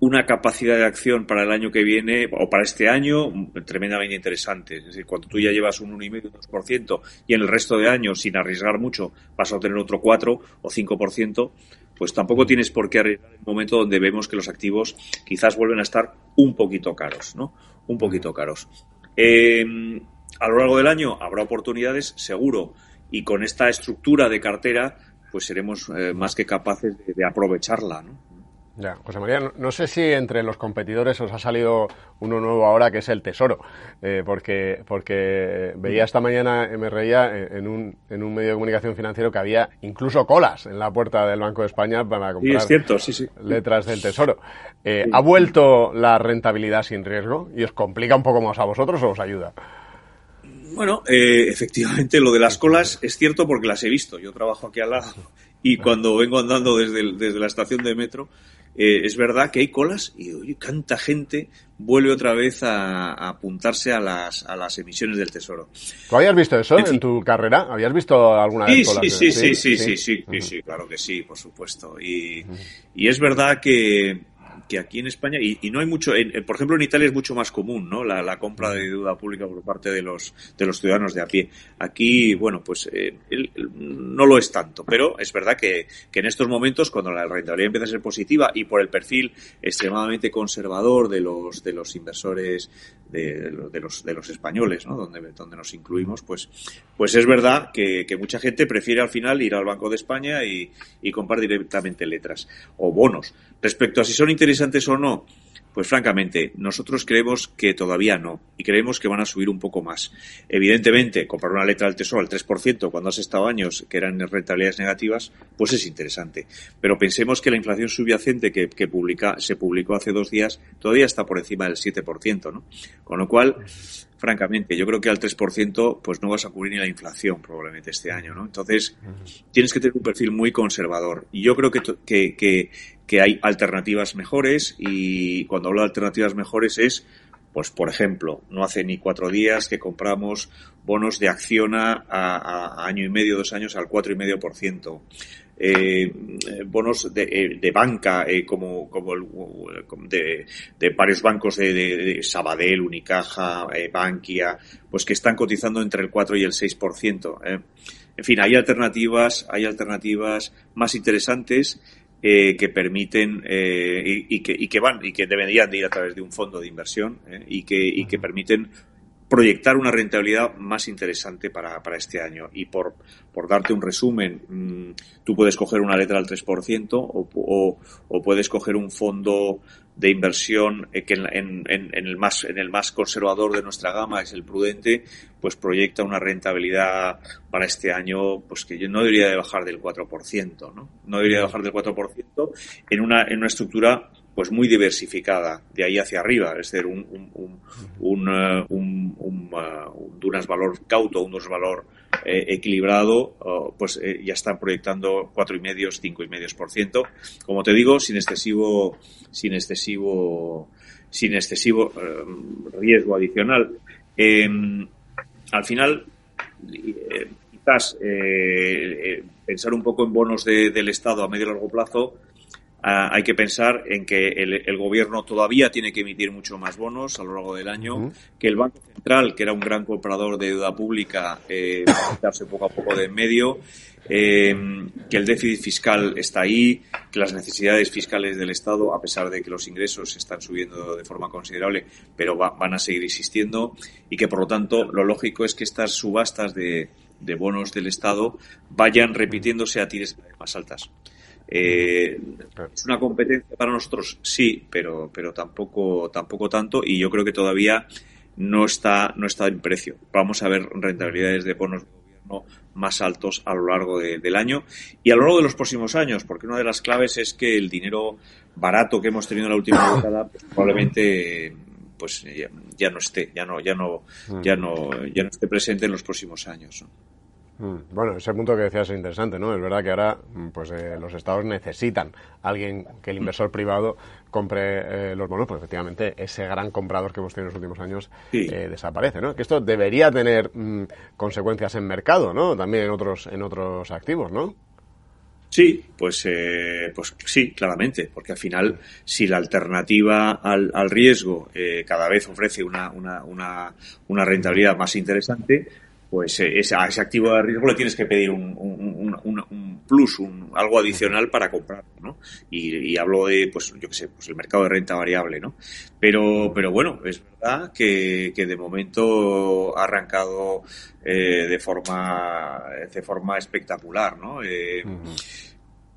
una 0.00 0.24
capacidad 0.24 0.76
de 0.76 0.86
acción 0.86 1.26
para 1.26 1.42
el 1.42 1.52
año 1.52 1.70
que 1.70 1.84
viene 1.84 2.26
o 2.32 2.48
para 2.48 2.62
este 2.62 2.88
año 2.88 3.30
tremendamente 3.66 4.14
interesante. 4.14 4.78
Es 4.78 4.86
decir, 4.86 5.04
cuando 5.04 5.28
tú 5.28 5.38
ya 5.38 5.50
llevas 5.50 5.80
un 5.80 5.98
1,5-2% 5.98 7.00
y 7.26 7.34
en 7.34 7.42
el 7.42 7.48
resto 7.48 7.76
de 7.76 7.88
años, 7.88 8.20
sin 8.22 8.36
arriesgar 8.36 8.78
mucho, 8.78 9.12
vas 9.36 9.52
a 9.52 9.56
obtener 9.56 9.76
otro 9.76 10.00
4 10.00 10.40
o 10.62 10.68
5%, 10.68 11.50
pues 11.96 12.14
tampoco 12.14 12.46
tienes 12.46 12.70
por 12.70 12.88
qué 12.88 13.00
arriesgar 13.00 13.32
en 13.32 13.40
un 13.40 13.52
momento 13.52 13.76
donde 13.76 14.00
vemos 14.00 14.26
que 14.26 14.36
los 14.36 14.48
activos 14.48 14.96
quizás 15.26 15.56
vuelven 15.56 15.80
a 15.80 15.82
estar 15.82 16.14
un 16.36 16.56
poquito 16.56 16.96
caros, 16.96 17.36
¿no? 17.36 17.52
Un 17.86 17.98
poquito 17.98 18.32
caros. 18.32 18.68
Eh, 19.14 19.66
a 20.40 20.48
lo 20.48 20.58
largo 20.58 20.78
del 20.78 20.86
año 20.86 21.18
habrá 21.20 21.42
oportunidades, 21.42 22.14
seguro, 22.16 22.72
y 23.10 23.22
con 23.22 23.42
esta 23.42 23.68
estructura 23.68 24.30
de 24.30 24.40
cartera, 24.40 24.96
pues 25.30 25.44
seremos 25.44 25.90
eh, 25.94 26.14
más 26.14 26.34
que 26.34 26.46
capaces 26.46 26.96
de, 26.96 27.12
de 27.12 27.24
aprovecharla, 27.26 28.00
¿no? 28.00 28.29
Ya, 28.76 28.96
José 29.04 29.18
María, 29.18 29.40
no, 29.40 29.52
no, 29.58 29.72
sé 29.72 29.86
si 29.86 30.00
entre 30.00 30.42
los 30.42 30.56
competidores 30.56 31.20
os 31.20 31.32
ha 31.32 31.38
salido 31.38 31.88
uno 32.20 32.40
nuevo 32.40 32.64
ahora 32.64 32.90
que 32.90 32.98
es 32.98 33.08
el 33.08 33.20
Tesoro, 33.20 33.58
eh, 34.00 34.22
porque, 34.24 34.82
porque 34.86 35.72
veía 35.76 36.04
esta 36.04 36.20
mañana, 36.20 36.68
me 36.78 36.88
reía 36.88 37.36
en 37.36 37.66
un, 37.66 37.96
en 38.08 38.22
un 38.22 38.34
medio 38.34 38.50
de 38.50 38.54
comunicación 38.54 38.94
financiero 38.94 39.30
que 39.32 39.38
había 39.38 39.68
incluso 39.82 40.24
colas 40.24 40.66
en 40.66 40.78
la 40.78 40.90
puerta 40.90 41.26
del 41.26 41.40
Banco 41.40 41.62
de 41.62 41.66
España 41.66 42.08
para 42.08 42.32
comprar 42.32 42.52
sí, 42.52 42.56
es 42.56 42.66
cierto, 42.66 42.98
sí, 42.98 43.12
sí. 43.12 43.26
letras 43.44 43.86
del 43.86 44.00
Tesoro. 44.00 44.38
Eh, 44.84 45.04
¿Ha 45.12 45.20
vuelto 45.20 45.92
la 45.92 46.18
rentabilidad 46.18 46.82
sin 46.84 47.04
riesgo 47.04 47.50
y 47.54 47.64
os 47.64 47.72
complica 47.72 48.14
un 48.14 48.22
poco 48.22 48.40
más 48.40 48.58
a 48.58 48.64
vosotros 48.64 49.02
o 49.02 49.10
os 49.10 49.20
ayuda? 49.20 49.52
Bueno, 50.74 51.02
eh, 51.08 51.48
efectivamente 51.48 52.20
lo 52.20 52.32
de 52.32 52.38
las 52.38 52.56
colas 52.56 52.98
es 53.02 53.18
cierto 53.18 53.46
porque 53.46 53.66
las 53.66 53.82
he 53.82 53.88
visto. 53.88 54.18
Yo 54.18 54.32
trabajo 54.32 54.68
aquí 54.68 54.80
al 54.80 54.90
lado 54.90 55.12
y 55.62 55.76
cuando 55.76 56.16
vengo 56.16 56.38
andando 56.38 56.76
desde, 56.76 57.00
el, 57.00 57.18
desde 57.18 57.38
la 57.38 57.46
estación 57.46 57.82
de 57.82 57.94
metro, 57.94 58.28
eh, 58.76 59.04
es 59.04 59.16
verdad 59.16 59.50
que 59.50 59.60
hay 59.60 59.68
colas 59.68 60.14
y 60.16 60.32
oye, 60.32 60.54
tanta 60.54 60.96
gente 60.96 61.48
vuelve 61.76 62.12
otra 62.12 62.34
vez 62.34 62.62
a, 62.62 63.12
apuntarse 63.12 63.92
a 63.92 64.00
las, 64.00 64.44
a 64.44 64.54
las, 64.56 64.78
emisiones 64.78 65.18
del 65.18 65.30
Tesoro. 65.30 65.68
¿Tú 66.08 66.16
habías 66.16 66.34
visto 66.34 66.58
eso 66.58 66.78
en, 66.78 67.00
tu 67.00 67.20
carrera? 67.22 67.66
¿Habías 67.70 67.92
visto 67.92 68.34
alguna 68.34 68.66
vez 68.66 68.86
colas? 68.86 69.02
Sí, 69.02 69.10
sí, 69.10 69.32
sí, 69.32 69.54
sí, 69.54 69.76
sí, 69.76 70.24
sí, 70.30 70.40
sí, 70.40 70.62
claro 70.62 70.86
que 70.86 70.98
sí, 70.98 71.22
por 71.22 71.36
supuesto. 71.36 71.96
Y 72.00 72.44
es 72.94 73.18
verdad 73.18 73.60
que, 73.60 74.29
que 74.70 74.78
aquí 74.78 75.00
en 75.00 75.08
España, 75.08 75.40
y, 75.40 75.58
no 75.72 75.80
hay 75.80 75.86
mucho, 75.86 76.12
por 76.46 76.54
ejemplo 76.54 76.76
en 76.76 76.82
Italia 76.82 77.08
es 77.08 77.12
mucho 77.12 77.34
más 77.34 77.50
común, 77.50 77.90
¿no? 77.90 78.04
La, 78.04 78.38
compra 78.38 78.70
de 78.70 78.84
deuda 78.84 79.18
pública 79.18 79.44
por 79.48 79.62
parte 79.62 79.90
de 79.90 80.00
los, 80.00 80.32
de 80.56 80.64
los 80.64 80.80
ciudadanos 80.80 81.12
de 81.12 81.20
a 81.20 81.26
pie. 81.26 81.50
Aquí, 81.80 82.34
bueno, 82.36 82.62
pues 82.62 82.88
eh, 82.92 83.16
no 83.74 84.26
lo 84.26 84.38
es 84.38 84.52
tanto, 84.52 84.84
pero 84.84 85.18
es 85.18 85.32
verdad 85.32 85.56
que, 85.56 85.88
que 86.12 86.20
en 86.20 86.26
estos 86.26 86.46
momentos, 86.46 86.92
cuando 86.92 87.10
la 87.10 87.26
rentabilidad 87.26 87.66
empieza 87.66 87.84
a 87.86 87.88
ser 87.88 88.00
positiva 88.00 88.52
y 88.54 88.62
por 88.62 88.80
el 88.80 88.88
perfil 88.88 89.32
extremadamente 89.60 90.30
conservador 90.30 91.08
de 91.08 91.20
los, 91.20 91.64
de 91.64 91.72
los 91.72 91.96
inversores 91.96 92.70
de, 93.10 93.50
de 93.72 93.80
los, 93.80 94.04
de 94.04 94.14
los 94.14 94.30
españoles, 94.30 94.86
¿no? 94.86 94.96
Donde, 94.96 95.32
donde 95.32 95.56
nos 95.56 95.74
incluimos, 95.74 96.22
pues, 96.22 96.48
pues 96.96 97.12
es 97.16 97.26
verdad 97.26 97.72
que, 97.74 98.06
que 98.06 98.16
mucha 98.16 98.38
gente 98.38 98.68
prefiere 98.68 99.00
al 99.00 99.08
final 99.08 99.42
ir 99.42 99.56
al 99.56 99.64
Banco 99.64 99.88
de 99.90 99.96
España 99.96 100.44
y, 100.44 100.70
y 101.02 101.10
comprar 101.10 101.40
directamente 101.40 102.06
letras 102.06 102.46
o 102.76 102.92
bonos. 102.92 103.34
Respecto 103.62 104.00
a 104.00 104.04
si 104.04 104.12
son 104.12 104.30
interesantes 104.30 104.86
o 104.88 104.96
no, 104.96 105.26
pues 105.72 105.86
francamente, 105.86 106.52
nosotros 106.56 107.04
creemos 107.04 107.48
que 107.48 107.74
todavía 107.74 108.18
no 108.18 108.40
y 108.56 108.64
creemos 108.64 108.98
que 108.98 109.08
van 109.08 109.20
a 109.20 109.24
subir 109.24 109.48
un 109.48 109.58
poco 109.58 109.82
más. 109.82 110.12
Evidentemente, 110.48 111.26
comprar 111.26 111.52
una 111.52 111.64
letra 111.64 111.86
del 111.86 111.96
Tesoro 111.96 112.20
al 112.20 112.28
3% 112.28 112.90
cuando 112.90 113.08
has 113.08 113.18
estado 113.18 113.46
años 113.46 113.86
que 113.88 113.96
eran 113.96 114.18
rentabilidades 114.18 114.80
negativas, 114.80 115.32
pues 115.56 115.72
es 115.72 115.86
interesante. 115.86 116.46
Pero 116.80 116.98
pensemos 116.98 117.40
que 117.40 117.50
la 117.50 117.56
inflación 117.56 117.88
subyacente 117.88 118.50
que, 118.50 118.68
que 118.68 118.88
publica, 118.88 119.36
se 119.38 119.56
publicó 119.56 119.94
hace 119.94 120.12
dos 120.12 120.30
días 120.30 120.60
todavía 120.80 121.06
está 121.06 121.24
por 121.24 121.38
encima 121.38 121.66
del 121.66 121.76
7%, 121.76 122.52
¿no? 122.52 122.64
Con 123.04 123.18
lo 123.18 123.28
cual, 123.28 123.56
francamente, 124.18 124.76
yo 124.76 124.86
creo 124.86 125.00
que 125.00 125.08
al 125.08 125.20
3% 125.20 126.00
pues 126.02 126.20
no 126.20 126.30
vas 126.30 126.44
a 126.44 126.50
cubrir 126.50 126.72
ni 126.72 126.78
la 126.78 126.86
inflación 126.86 127.40
probablemente 127.40 127.90
este 127.90 128.10
año, 128.10 128.34
¿no? 128.34 128.44
Entonces, 128.44 128.96
tienes 129.52 129.72
que 129.72 129.78
tener 129.78 129.96
un 129.96 130.02
perfil 130.02 130.32
muy 130.32 130.50
conservador. 130.50 131.26
Y 131.30 131.42
yo 131.42 131.54
creo 131.54 131.70
que, 131.70 131.80
que, 132.04 132.34
que 132.36 132.70
que 133.10 133.20
hay 133.20 133.40
alternativas 133.42 134.14
mejores 134.14 134.76
y 134.78 135.44
cuando 135.46 135.68
hablo 135.68 135.80
de 135.80 135.88
alternativas 135.88 136.36
mejores 136.36 136.78
es, 136.78 137.04
pues 137.52 137.72
por 137.72 137.88
ejemplo, 137.88 138.42
no 138.50 138.62
hace 138.62 138.84
ni 138.84 138.98
cuatro 138.98 139.30
días 139.30 139.68
que 139.68 139.80
compramos 139.80 140.48
bonos 140.84 141.18
de 141.18 141.28
acción 141.28 141.74
a, 141.74 142.86
año 142.86 143.04
y 143.04 143.08
medio, 143.08 143.36
dos 143.36 143.52
años 143.52 143.74
al 143.74 143.88
cuatro 143.88 144.12
y 144.12 144.16
medio 144.16 144.38
por 144.38 144.54
ciento. 144.54 145.02
Eh, 145.58 146.08
bonos 146.66 147.12
de, 147.12 147.22
eh, 147.24 147.58
de 147.60 147.70
banca 147.72 148.24
eh, 148.28 148.46
como, 148.46 148.88
como, 148.88 149.12
de, 150.08 150.46
de, 150.78 150.90
varios 150.90 151.20
bancos 151.20 151.56
de, 151.56 151.74
de 151.74 152.22
Sabadell, 152.22 152.80
Unicaja, 152.80 153.66
Bankia, 153.92 154.56
pues 154.88 155.04
que 155.04 155.14
están 155.14 155.34
cotizando 155.34 155.82
entre 155.82 156.04
el 156.04 156.10
4 156.10 156.36
y 156.36 156.44
el 156.44 156.52
6%. 156.52 157.62
En 158.16 158.24
fin, 158.24 158.38
hay 158.38 158.54
alternativas, 158.54 159.46
hay 159.50 159.64
alternativas 159.64 160.52
más 160.74 160.94
interesantes 160.94 161.80
eh, 162.22 162.56
que 162.56 162.68
permiten 162.68 163.42
eh, 163.46 164.26
y, 164.28 164.40
que, 164.40 164.54
y, 164.58 164.68
que, 164.68 164.78
van 164.78 165.00
y 165.02 165.12
que 165.12 165.26
deberían 165.26 165.70
de 165.70 165.78
ir 165.78 165.86
a 165.86 165.88
través 165.88 166.14
de 166.14 166.20
un 166.20 166.30
fondo 166.30 166.60
de 166.60 166.66
inversión 166.66 167.18
eh, 167.26 167.44
y, 167.48 167.62
que, 167.62 167.76
y 167.78 168.04
que 168.04 168.18
permiten 168.18 168.70
proyectar 169.30 169.76
una 169.76 169.92
rentabilidad 169.92 170.56
más 170.56 170.88
interesante 170.88 171.50
para, 171.50 171.80
para 171.84 171.96
este 171.96 172.20
año. 172.20 172.50
Y 172.52 172.66
por, 172.66 172.96
por 173.32 173.46
darte 173.48 173.72
un 173.72 173.80
resumen, 173.80 174.42
mmm, 174.48 174.90
tú 175.22 175.36
puedes 175.36 175.54
coger 175.54 175.80
una 175.80 175.96
letra 175.96 176.18
al 176.18 176.26
3% 176.26 176.88
o, 176.94 177.28
o, 177.32 177.78
o 178.08 178.22
puedes 178.22 178.48
coger 178.48 178.74
un 178.74 178.90
fondo 178.90 179.60
de 179.94 180.10
inversión 180.10 180.88
eh, 180.92 181.04
que 181.04 181.14
en, 181.14 181.26
en, 181.68 181.90
en, 181.92 182.06
el 182.06 182.16
más, 182.16 182.42
en 182.42 182.58
el 182.58 182.70
más 182.70 182.90
conservador 182.90 183.52
de 183.52 183.62
nuestra 183.62 183.92
gama 183.92 184.20
es 184.20 184.32
el 184.32 184.42
prudente, 184.42 185.04
pues 185.40 185.54
proyecta 185.54 186.02
una 186.02 186.18
rentabilidad 186.18 187.20
para 187.50 187.66
este 187.66 187.92
año 187.92 188.40
pues 188.40 188.64
que 188.64 188.88
no 188.88 188.98
debería 189.00 189.28
de 189.28 189.36
bajar 189.36 189.64
del 189.64 189.80
4%, 189.80 190.74
¿no? 190.74 190.88
No 191.06 191.16
debería 191.18 191.38
de 191.38 191.44
bajar 191.44 191.62
del 191.62 191.72
4% 191.72 192.50
en 192.90 193.00
una, 193.00 193.22
en 193.22 193.38
una 193.38 193.46
estructura 193.46 194.10
pues 194.34 194.50
muy 194.50 194.68
diversificada 194.68 195.62
de 195.74 195.84
ahí 195.84 195.98
hacia 195.98 196.20
arriba, 196.20 196.54
es 196.58 196.70
decir, 196.70 196.86
un, 196.86 197.06
un, 197.10 197.30
un, 197.34 197.60
un, 198.00 198.28
uh, 198.28 198.64
un, 198.68 199.14
un, 199.18 199.50
uh, 199.52 199.90
un 199.90 200.20
Dunas 200.20 200.46
valor 200.46 200.86
cauto, 200.86 201.22
un 201.22 201.32
Dunas 201.32 201.48
valor 201.48 201.84
eh, 202.24 202.44
equilibrado, 202.48 203.36
uh, 203.40 203.74
pues 203.76 204.00
eh, 204.02 204.20
ya 204.24 204.34
están 204.34 204.58
proyectando 204.58 205.30
cuatro 205.34 205.56
y 205.56 205.60
medios, 205.60 206.00
cinco 206.00 206.22
y 206.22 206.28
medios 206.28 206.54
por 206.54 206.70
ciento. 206.70 207.02
Como 207.44 207.62
te 207.62 207.72
digo, 207.72 207.98
sin 207.98 208.16
excesivo, 208.16 208.98
sin 209.30 209.52
excesivo, 209.52 210.68
sin 211.10 211.34
excesivo 211.34 211.92
eh, 211.96 212.78
riesgo 212.80 213.16
adicional. 213.16 213.78
Em, 214.16 214.86
al 215.52 215.64
final, 215.64 216.04
eh, 216.72 217.28
quizás 217.50 217.96
eh, 218.00 219.22
pensar 219.44 219.74
un 219.74 219.82
poco 219.82 220.04
en 220.04 220.12
bonos 220.12 220.44
de, 220.44 220.70
del 220.70 220.88
Estado 220.88 221.24
a 221.24 221.28
medio 221.28 221.46
y 221.46 221.48
largo 221.48 221.68
plazo 221.68 222.14
Uh, 222.82 223.12
hay 223.12 223.22
que 223.22 223.34
pensar 223.34 223.84
en 223.86 224.06
que 224.06 224.28
el, 224.28 224.54
el, 224.66 224.76
gobierno 224.78 225.22
todavía 225.22 225.70
tiene 225.70 225.92
que 225.92 226.00
emitir 226.00 226.32
mucho 226.32 226.56
más 226.56 226.78
bonos 226.78 227.20
a 227.20 227.24
lo 227.24 227.34
largo 227.34 227.54
del 227.54 227.68
año, 227.68 227.96
uh 227.96 228.06
-huh. 228.06 228.12
que 228.38 228.48
el 228.48 228.56
Banco 228.56 228.78
Central, 228.94 229.34
que 229.34 229.42
era 229.42 229.52
un 229.52 229.60
gran 229.60 229.84
comprador 229.84 230.38
de 230.38 230.46
deuda 230.46 230.74
pública, 230.74 231.40
eh, 231.46 231.84
va 231.86 231.92
a 231.92 232.14
quitarse 232.16 232.46
poco 232.46 232.64
a 232.64 232.68
poco 232.70 232.96
de 232.96 233.04
en 233.04 233.14
medio, 233.14 233.58
eh, 234.08 234.56
que 235.10 235.16
el 235.18 235.26
déficit 235.26 235.62
fiscal 235.62 236.14
está 236.16 236.40
ahí, 236.40 236.82
que 237.12 237.18
las 237.18 237.34
necesidades 237.34 237.90
fiscales 237.90 238.38
del 238.38 238.48
Estado, 238.48 238.94
a 238.94 239.00
pesar 239.00 239.28
de 239.28 239.42
que 239.42 239.50
los 239.50 239.68
ingresos 239.68 240.16
están 240.16 240.40
subiendo 240.40 240.96
de 240.96 241.04
forma 241.04 241.28
considerable, 241.28 241.84
pero 242.16 242.34
va, 242.34 242.50
van 242.50 242.72
a 242.72 242.78
seguir 242.78 243.04
existiendo 243.04 243.76
y 244.08 244.16
que, 244.16 244.26
por 244.26 244.40
lo 244.40 244.46
tanto, 244.46 244.84
lo 244.90 245.04
lógico 245.04 245.44
es 245.44 245.54
que 245.54 245.64
estas 245.64 245.92
subastas 245.92 246.54
de, 246.54 246.88
de 247.20 247.34
bonos 247.34 247.72
del 247.72 247.86
Estado 247.88 248.38
vayan 248.70 249.12
repitiéndose 249.12 249.80
a 249.80 249.88
tires 249.88 250.16
más 250.38 250.56
altas. 250.56 250.90
Eh, 251.50 252.18
¿Es 252.72 252.84
una 252.84 252.98
competencia 252.98 253.56
para 253.56 253.72
nosotros? 253.72 254.18
Sí, 254.22 254.64
pero, 254.70 255.10
pero 255.12 255.32
tampoco, 255.32 256.10
tampoco 256.10 256.48
tanto 256.48 256.82
y 256.84 256.98
yo 256.98 257.10
creo 257.10 257.24
que 257.24 257.32
todavía 257.32 257.86
no 258.36 258.64
está, 258.64 259.12
no 259.16 259.26
está 259.26 259.48
en 259.48 259.60
precio. 259.60 259.96
Vamos 260.12 260.42
a 260.42 260.48
ver 260.48 260.68
rentabilidades 260.72 261.44
de 261.44 261.54
bonos 261.54 261.82
de 261.82 261.88
gobierno 261.90 262.44
más 262.74 263.00
altos 263.00 263.42
a 263.44 263.54
lo 263.54 263.66
largo 263.66 263.98
de, 263.98 264.18
del 264.18 264.36
año 264.36 264.64
y 265.02 265.10
a 265.10 265.16
lo 265.16 265.22
largo 265.22 265.38
de 265.38 265.42
los 265.42 265.56
próximos 265.56 265.96
años, 265.96 266.24
porque 266.24 266.46
una 266.46 266.56
de 266.56 266.64
las 266.64 266.80
claves 266.80 267.18
es 267.18 267.34
que 267.34 267.58
el 267.58 267.68
dinero 267.68 268.18
barato 268.54 269.00
que 269.00 269.08
hemos 269.08 269.26
tenido 269.26 269.46
en 269.46 269.50
la 269.50 269.56
última 269.56 269.96
década 269.96 270.28
pues, 270.28 270.44
probablemente 270.44 271.54
pues 271.98 272.22
ya, 272.22 272.48
ya, 272.78 272.90
no 272.90 272.98
esté, 272.98 273.30
ya 273.34 273.44
no, 273.44 273.60
ya 273.60 273.74
no, 273.74 274.04
ya 274.42 274.56
no, 274.56 275.04
ya 275.06 275.24
no 275.24 275.28
esté 275.28 275.46
presente 275.46 275.84
en 275.84 275.92
los 275.92 276.02
próximos 276.02 276.48
años. 276.48 276.80
¿no? 276.82 277.09
Mm, 277.60 277.94
bueno, 277.94 278.16
ese 278.16 278.32
punto 278.32 278.56
que 278.56 278.62
decías 278.62 278.88
es 278.88 278.96
interesante, 278.96 279.38
¿no? 279.38 279.54
Es 279.54 279.60
verdad 279.60 279.82
que 279.82 279.90
ahora 279.90 280.16
mm, 280.34 280.48
pues 280.48 280.70
eh, 280.70 280.96
los 280.98 281.12
estados 281.12 281.44
necesitan 281.44 282.10
alguien 282.42 282.86
que 283.02 283.10
el 283.10 283.18
inversor 283.18 283.50
privado 283.50 283.98
compre 284.30 285.10
eh, 285.12 285.16
los 285.16 285.28
bonos, 285.28 285.46
pues 285.46 285.58
efectivamente 285.58 286.14
ese 286.16 286.46
gran 286.46 286.70
comprador 286.70 287.12
que 287.12 287.20
hemos 287.20 287.34
tenido 287.34 287.50
en 287.50 287.54
los 287.54 287.62
últimos 287.62 287.78
años 287.80 288.10
sí. 288.30 288.48
eh, 288.50 288.68
desaparece, 288.70 289.20
¿no? 289.20 289.36
Que 289.36 289.42
esto 289.42 289.60
debería 289.60 290.10
tener 290.10 290.50
consecuencias 291.16 291.74
en 291.74 291.86
mercado, 291.86 292.32
¿no? 292.32 292.56
También 292.56 292.84
en 292.84 292.90
otros 292.90 293.26
en 293.26 293.42
otros 293.42 293.90
activos, 293.90 294.32
¿no? 294.32 294.54
Sí, 295.50 295.84
pues, 295.98 296.24
eh, 296.26 296.92
pues 296.94 297.14
sí, 297.26 297.50
claramente, 297.50 298.08
porque 298.14 298.32
al 298.32 298.38
final, 298.38 298.78
si 299.04 299.26
la 299.26 299.36
alternativa 299.36 300.30
al, 300.30 300.70
al 300.72 300.88
riesgo 300.88 301.50
eh, 301.52 301.84
cada 301.84 302.08
vez 302.08 302.28
ofrece 302.28 302.62
una, 302.62 302.90
una, 302.92 303.24
una, 303.24 303.74
una 304.06 304.24
rentabilidad 304.24 304.76
más 304.76 304.94
interesante, 304.94 305.66
pues 306.10 306.40
eh, 306.40 306.58
ese, 306.58 306.74
activo 306.74 307.32
de 307.32 307.42
riesgo 307.42 307.68
le 307.68 307.74
tienes 307.74 307.94
que 307.94 308.04
pedir 308.04 308.30
un, 308.30 308.54
un, 308.58 309.16
un, 309.22 309.44
un 309.48 309.80
plus, 309.86 310.18
algo 310.54 310.80
adicional 310.80 311.30
para 311.30 311.50
comprarlo, 311.50 311.92
¿no? 312.00 312.18
Y, 312.50 312.96
hablo 312.96 313.26
de, 313.26 313.48
pues, 313.52 313.72
yo 313.78 313.88
qué 313.88 313.94
sé, 313.94 314.08
pues 314.08 314.28
el 314.28 314.34
mercado 314.34 314.64
de 314.64 314.70
renta 314.70 314.96
variable, 314.96 315.38
¿no? 315.38 315.54
Pero, 316.00 316.52
pero 316.52 316.72
bueno, 316.72 317.00
es 317.04 317.22
verdad 317.22 317.72
que, 317.72 318.32
que 318.34 318.44
de 318.44 318.56
momento 318.56 319.78
ha 319.78 319.84
arrancado 319.84 320.62
eh, 321.04 321.46
de 321.48 321.58
forma, 321.60 322.64
de 322.92 323.02
forma 323.02 323.38
espectacular, 323.38 324.18
¿no? 324.18 324.42
Eh. 324.42 324.82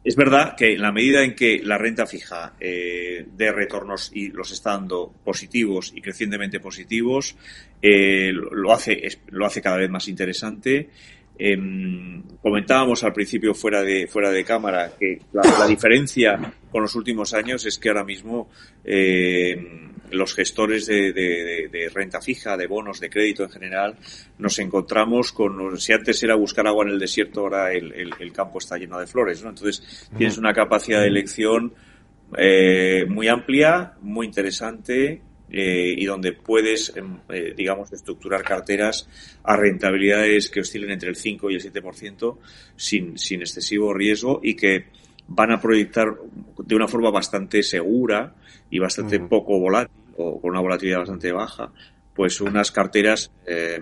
Es 0.04 0.18
verdad 0.18 0.56
que 0.58 0.74
en 0.74 0.82
la 0.82 0.92
medida 0.92 1.24
en 1.24 1.34
que 1.34 1.62
la 1.64 1.78
renta 1.78 2.06
fija 2.06 2.54
eh, 2.60 3.26
dé 3.38 3.52
retornos 3.54 4.12
y 4.14 4.30
los 4.30 4.52
está 4.52 4.72
dando 4.72 5.14
positivos 5.24 5.94
y 5.96 6.02
crecientemente 6.02 6.60
positivos, 6.60 7.38
eh, 7.82 8.32
lo, 8.34 8.74
hace, 8.74 9.02
lo 9.28 9.46
hace 9.46 9.62
cada 9.62 9.78
vez 9.78 9.90
más 9.90 10.10
interesante. 10.10 10.90
Eh, 11.40 11.58
comentábamos 12.42 13.04
al 13.04 13.14
principio 13.14 13.56
fuera 13.56 13.82
de, 13.82 14.08
fuera 14.08 14.30
de 14.30 14.44
cámara 14.44 14.92
que 15.00 15.20
la, 15.32 15.42
la, 15.58 15.68
diferencia 15.68 16.54
con 16.70 16.84
los 16.84 16.94
últimos 16.96 17.34
años 17.34 17.66
es 17.66 17.80
que 17.80 17.90
ahora 17.90 18.04
mismo 18.04 18.52
eh, 18.84 19.56
los 20.14 20.34
gestores 20.34 20.86
de, 20.86 21.12
de, 21.12 21.70
de, 21.72 21.90
renta 21.90 22.22
fija, 22.22 22.56
de 22.56 22.68
bonos, 22.68 23.00
de 23.00 23.10
crédito 23.10 23.44
en 23.44 23.50
general, 23.50 23.96
nos 24.38 24.60
encontramos 24.60 25.32
con, 25.32 25.80
si 25.80 25.94
antes 25.94 26.22
era 26.24 26.36
buscar 26.36 26.68
agua 26.68 26.86
en 26.86 26.92
el 26.92 27.00
desierto, 27.00 27.42
ahora 27.42 27.74
el, 27.74 27.92
el, 27.94 28.12
el 28.20 28.32
campo 28.32 28.60
está 28.60 28.78
lleno 28.78 29.00
de 29.00 29.08
flores, 29.08 29.44
¿no? 29.44 29.50
Entonces 29.50 30.10
tienes 30.18 30.38
una 30.38 30.54
capacidad 30.54 31.02
de 31.02 31.08
elección 31.08 31.74
eh, 32.38 33.06
muy 33.08 33.28
amplia, 33.28 33.94
muy 34.02 34.26
interesante, 34.28 35.22
eh, 35.56 35.94
y 35.96 36.06
donde 36.06 36.34
puedes, 36.34 36.94
eh, 37.30 37.54
digamos, 37.56 37.94
estructurar 37.94 38.42
carteras 38.42 39.08
a 39.44 39.56
rentabilidades 39.56 40.50
que 40.50 40.62
oscilen 40.62 40.90
entre 40.90 41.10
el 41.10 41.16
5 41.16 41.52
y 41.52 41.56
el 41.56 41.62
7% 41.62 42.38
sin, 42.76 43.20
sin 43.20 43.42
excesivo 43.42 43.94
riesgo 43.94 44.40
y 44.42 44.56
que 44.56 44.86
van 45.28 45.52
a 45.52 45.62
proyectar 45.62 46.16
de 46.58 46.76
una 46.76 46.88
forma 46.88 47.12
bastante 47.12 47.62
segura 47.62 48.34
y 48.72 48.80
bastante 48.80 49.20
poco 49.20 49.60
volátil 49.60 50.03
o 50.18 50.40
con 50.40 50.52
una 50.52 50.62
volatilidad 50.62 51.00
bastante 51.00 51.32
baja, 51.32 51.72
pues 52.14 52.42
unas 52.42 52.72
carteras 52.72 53.32
eh, 53.46 53.80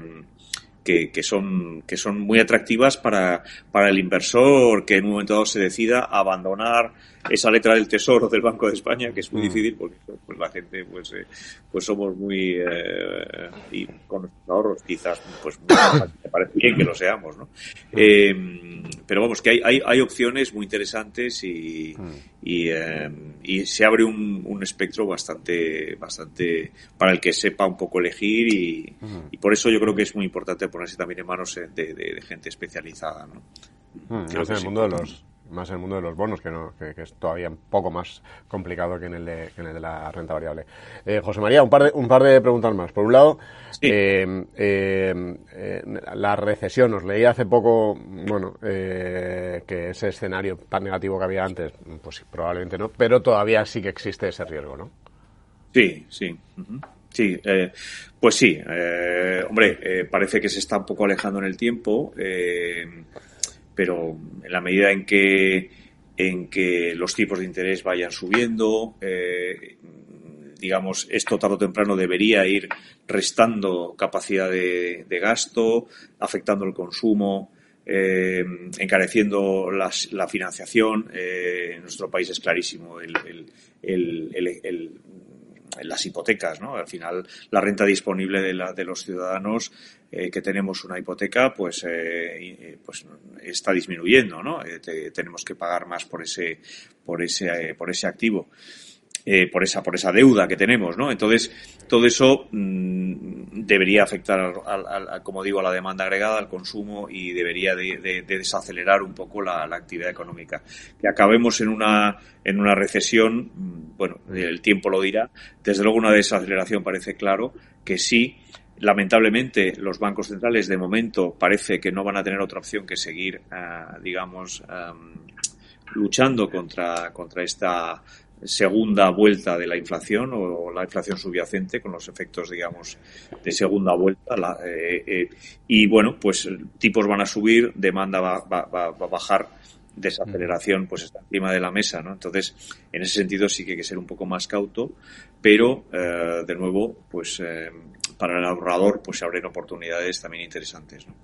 que, 0.84 1.12
que, 1.12 1.24
son, 1.24 1.84
que 1.84 1.98
son 1.98 2.20
muy 2.20 2.40
atractivas 2.40 2.98
para, 2.98 3.44
para 3.72 3.90
el 3.90 4.00
inversor 4.00 4.86
que 4.86 4.98
en 4.98 5.06
un 5.06 5.12
momento 5.12 5.34
dado 5.34 5.46
se 5.46 5.60
decida 5.60 6.06
abandonar 6.06 6.94
esa 7.30 7.52
letra 7.52 7.76
del 7.76 7.88
tesoro 7.88 8.28
del 8.28 8.42
Banco 8.42 8.68
de 8.68 8.74
España, 8.74 9.12
que 9.14 9.20
es 9.20 9.32
muy 9.32 9.44
mm. 9.44 9.46
difícil 9.46 9.76
porque 9.76 9.98
pues, 10.26 10.40
la 10.40 10.50
gente 10.50 10.84
pues, 10.86 11.14
eh, 11.14 11.26
pues 11.72 11.86
somos 11.86 12.16
muy 12.16 12.56
eh, 12.58 13.50
y 13.72 13.86
con 14.08 14.24
nuestros 14.24 14.50
ahorros 14.50 14.84
quizás 14.84 15.22
pues 15.44 15.60
me 15.62 16.30
parece 16.32 16.54
bien 16.56 16.76
que 16.76 16.84
lo 16.84 16.96
seamos, 16.96 17.38
¿no? 17.38 17.50
Eh, 17.92 18.34
pero 19.06 19.22
vamos, 19.22 19.42
que 19.42 19.52
hay, 19.52 19.62
hay, 19.64 19.82
hay, 19.86 20.02
opciones 20.02 20.54
muy 20.54 20.66
interesantes 20.66 21.44
y, 21.44 21.96
mm. 21.98 22.12
y, 22.44 22.70
y 23.44 23.66
se 23.66 23.86
abre 23.86 24.04
un, 24.04 24.44
un, 24.46 24.64
espectro 24.64 25.06
bastante, 25.06 25.96
bastante 25.96 26.72
para 26.98 27.12
el 27.12 27.20
que 27.20 27.34
sepa 27.34 27.66
un 27.66 27.78
poco 27.78 28.00
elegir 28.00 28.54
y, 28.54 28.96
mm. 29.00 29.20
y, 29.32 29.38
por 29.38 29.54
eso 29.54 29.70
yo 29.70 29.80
creo 29.80 29.96
que 29.96 30.04
es 30.04 30.16
muy 30.16 30.26
importante 30.26 30.68
ponerse 30.68 30.98
también 30.98 31.20
en 31.20 31.26
manos 31.26 31.56
de, 31.56 31.68
de, 31.68 31.94
de 31.94 32.22
gente 32.22 32.50
especializada, 32.50 33.28
¿no? 33.28 33.42
en 34.10 34.52
el 34.52 34.64
mundo 34.64 34.84
de 34.84 34.90
los 34.90 35.24
más 35.52 35.70
en 35.70 35.76
el 35.76 35.82
mundo 35.82 35.98
de 35.98 36.02
los 36.02 36.16
bonos, 36.16 36.42
que, 36.42 36.50
no, 36.50 36.74
que, 36.78 37.02
es 37.02 37.14
todavía 37.14 37.50
un 37.50 37.58
poco 37.58 37.92
más 37.92 38.22
complicado 38.48 39.00
que 39.00 39.06
en 39.06 39.16
el 39.16 39.26
de, 39.26 39.50
en 39.58 39.68
el 39.68 39.74
de 39.74 39.80
la 39.80 40.12
renta 40.12 40.34
variable. 40.34 40.66
Eh, 41.06 41.22
José 41.24 41.42
María, 41.42 41.62
un 41.62 41.70
par, 41.70 41.84
de, 41.84 41.92
un 41.94 42.08
par 42.08 42.24
de 42.24 42.42
preguntas 42.42 42.74
más. 42.74 42.92
Por 42.92 43.06
un 43.06 43.14
lado, 43.14 43.40
eh, 43.82 44.46
eh, 44.56 45.84
la 46.16 46.36
recesión, 46.36 46.94
os 46.94 47.04
leí 47.04 47.26
hace 47.26 47.46
poco, 47.46 47.96
bueno, 47.96 48.56
que 48.62 49.90
ese 49.90 50.10
escenario 50.10 50.58
tan 50.70 50.84
negativo 50.84 51.20
que 51.20 51.26
había 51.26 51.44
antes, 51.44 51.74
pues 52.02 52.26
probablemente 52.32 52.78
no, 52.78 52.90
pero 52.90 53.22
todavía 53.22 53.66
sí 53.66 53.82
que 53.82 53.90
existe 53.90 54.30
ese 54.30 54.46
riesgo, 54.46 54.78
¿no? 54.78 54.90
Sí, 55.74 56.06
sí. 56.10 56.38
Sí, 57.14 57.42
pues 58.20 58.36
sí. 58.36 58.58
hombre, 59.50 60.06
parece 60.10 60.40
que 60.40 60.48
se 60.48 60.60
está 60.60 60.78
un 60.78 60.86
poco 60.86 61.06
alejando 61.06 61.40
en 61.40 61.46
el 61.46 61.58
tiempo 61.58 62.14
pero 63.82 64.16
en 64.44 64.52
la 64.52 64.62
medida 64.62 64.92
en 64.92 65.08
que, 65.08 65.72
en 66.16 66.52
que 66.52 66.94
los 66.94 67.16
tipos 67.16 67.40
de 67.40 67.46
interés 67.46 67.82
vayan 67.82 68.12
subiendo, 68.12 68.96
eh, 69.02 69.78
digamos, 70.60 71.08
esto 71.10 71.40
tarde 71.40 71.56
o 71.56 71.58
temprano 71.58 71.96
debería 71.96 72.46
ir 72.46 72.70
restando 73.08 73.96
capacidad 73.98 74.52
de, 74.52 75.04
gasto, 75.20 75.88
afectando 76.20 76.64
el 76.64 76.76
consumo, 76.76 77.52
eh, 77.84 78.46
encareciendo 78.78 79.72
la 79.72 80.28
financiación. 80.28 81.10
Eh, 81.12 81.72
en 81.78 81.82
nuestro 81.82 82.08
país 82.08 82.30
es 82.30 82.40
clarísimo 82.40 83.00
las 85.82 86.06
hipotecas, 86.06 86.62
¿no? 86.62 86.76
Al 86.76 86.88
final, 86.88 87.28
la 87.50 87.62
renta 87.62 87.84
disponible 87.84 88.44
de 88.44 88.84
los 88.84 89.04
ciudadanos 89.04 89.72
eh, 90.12 90.30
que 90.30 90.42
tenemos 90.42 90.84
una 90.84 91.00
hipoteca, 91.00 91.54
pues, 91.54 91.86
eh, 91.88 92.78
pues 92.86 93.06
está 93.42 93.72
disminuyendo, 93.72 94.44
¿no? 94.44 94.64
Eh, 94.64 94.80
tenemos 95.14 95.46
que 95.46 95.56
pagar 95.56 95.88
más 95.88 96.06
por 96.06 96.22
ese, 96.22 96.60
por 97.06 97.22
ese, 97.24 97.76
por 97.78 97.90
ese 97.90 98.08
activo. 98.08 98.50
Eh, 99.24 99.48
por 99.52 99.64
esa 99.64 99.84
por 99.84 99.94
esa 99.94 100.12
deuda 100.12 100.48
que 100.48 100.58
tenemos, 100.58 100.98
¿no? 100.98 101.12
Entonces 101.12 101.52
todo 101.88 102.08
eso 102.08 102.48
mmm, 102.50 103.44
debería 103.52 104.02
afectar, 104.02 104.52
como 105.22 105.44
digo, 105.44 105.60
a 105.60 105.64
la 105.64 105.72
demanda 105.72 106.06
agregada, 106.06 106.40
al 106.40 106.50
consumo 106.50 107.08
y 107.08 107.32
debería 107.32 107.76
de, 107.76 107.98
de, 107.98 108.24
de 108.24 108.38
desacelerar 108.40 109.04
un 109.04 109.14
poco 109.14 109.44
la, 109.44 109.68
la, 109.68 109.76
actividad 109.76 110.10
económica. 110.10 110.64
Que 111.00 111.08
acabemos 111.08 111.62
en 111.62 111.68
una 111.68 112.18
en 112.44 112.60
una 112.60 112.74
recesión, 112.74 113.52
mm, 113.54 113.98
bueno, 113.98 114.22
el 114.34 114.60
tiempo 114.62 114.90
lo 114.90 115.00
dirá. 115.00 115.30
Desde 115.64 115.84
luego 115.84 116.00
una 116.00 116.12
desaceleración 116.12 116.84
parece 116.84 117.14
claro 117.14 117.54
que 117.86 118.00
sí. 118.00 118.38
Lamentablemente, 118.82 119.74
los 119.78 119.98
bancos 119.98 120.28
centrales 120.28 120.68
de 120.68 120.78
momento 120.78 121.36
parece 121.38 121.80
que 121.80 121.92
no 121.92 122.04
van 122.04 122.18
a 122.18 122.24
tener 122.24 122.40
otra 122.42 122.60
opción 122.60 122.86
que 122.86 122.98
seguir, 122.98 123.42
uh, 123.52 124.02
digamos, 124.02 124.64
luchando 125.94 126.50
contra, 126.50 127.12
contra 127.14 127.44
esta 127.44 128.02
segunda 128.44 129.10
vuelta 129.10 129.58
de 129.58 129.68
la 129.68 129.78
inflación 129.78 130.32
o 130.34 130.72
la 130.72 130.84
inflación 130.84 131.18
subyacente 131.18 131.80
con 131.80 131.92
los 131.92 132.08
efectos, 132.08 132.50
digamos, 132.50 132.98
de 133.44 133.52
segunda 133.52 133.94
vuelta. 133.94 134.36
Eh, 134.66 135.04
eh, 135.06 135.30
y 135.68 135.88
bueno, 135.88 136.18
pues 136.20 136.50
tipos 136.78 137.08
van 137.08 137.22
a 137.22 137.26
subir, 137.26 137.72
demanda 137.76 138.20
va, 138.20 138.40
va, 138.40 138.66
va, 138.66 138.86
a 138.88 139.08
bajar, 139.08 139.48
desaceleración 139.96 140.88
pues 140.88 141.04
está 141.04 141.20
encima 141.20 141.52
de 141.52 141.60
la 141.60 141.72
mesa, 141.72 142.02
¿no? 142.02 142.14
Entonces, 142.14 142.56
en 142.92 143.02
ese 143.02 143.20
sentido 143.20 143.48
sí 143.48 143.66
que 143.66 143.72
hay 143.72 143.78
que 143.78 143.84
ser 143.84 143.98
un 143.98 144.08
poco 144.08 144.26
más 144.26 144.48
cauto, 144.48 144.94
pero 145.42 145.86
eh, 145.92 146.44
de 146.46 146.56
nuevo, 146.56 146.96
pues 147.10 147.40
eh, 147.42 147.70
para 148.22 148.38
el 148.38 148.46
ahorrador 148.46 149.02
pues 149.04 149.18
se 149.18 149.26
abren 149.26 149.44
oportunidades 149.48 150.22
también 150.22 150.44
interesantes, 150.44 151.08
¿no? 151.08 151.16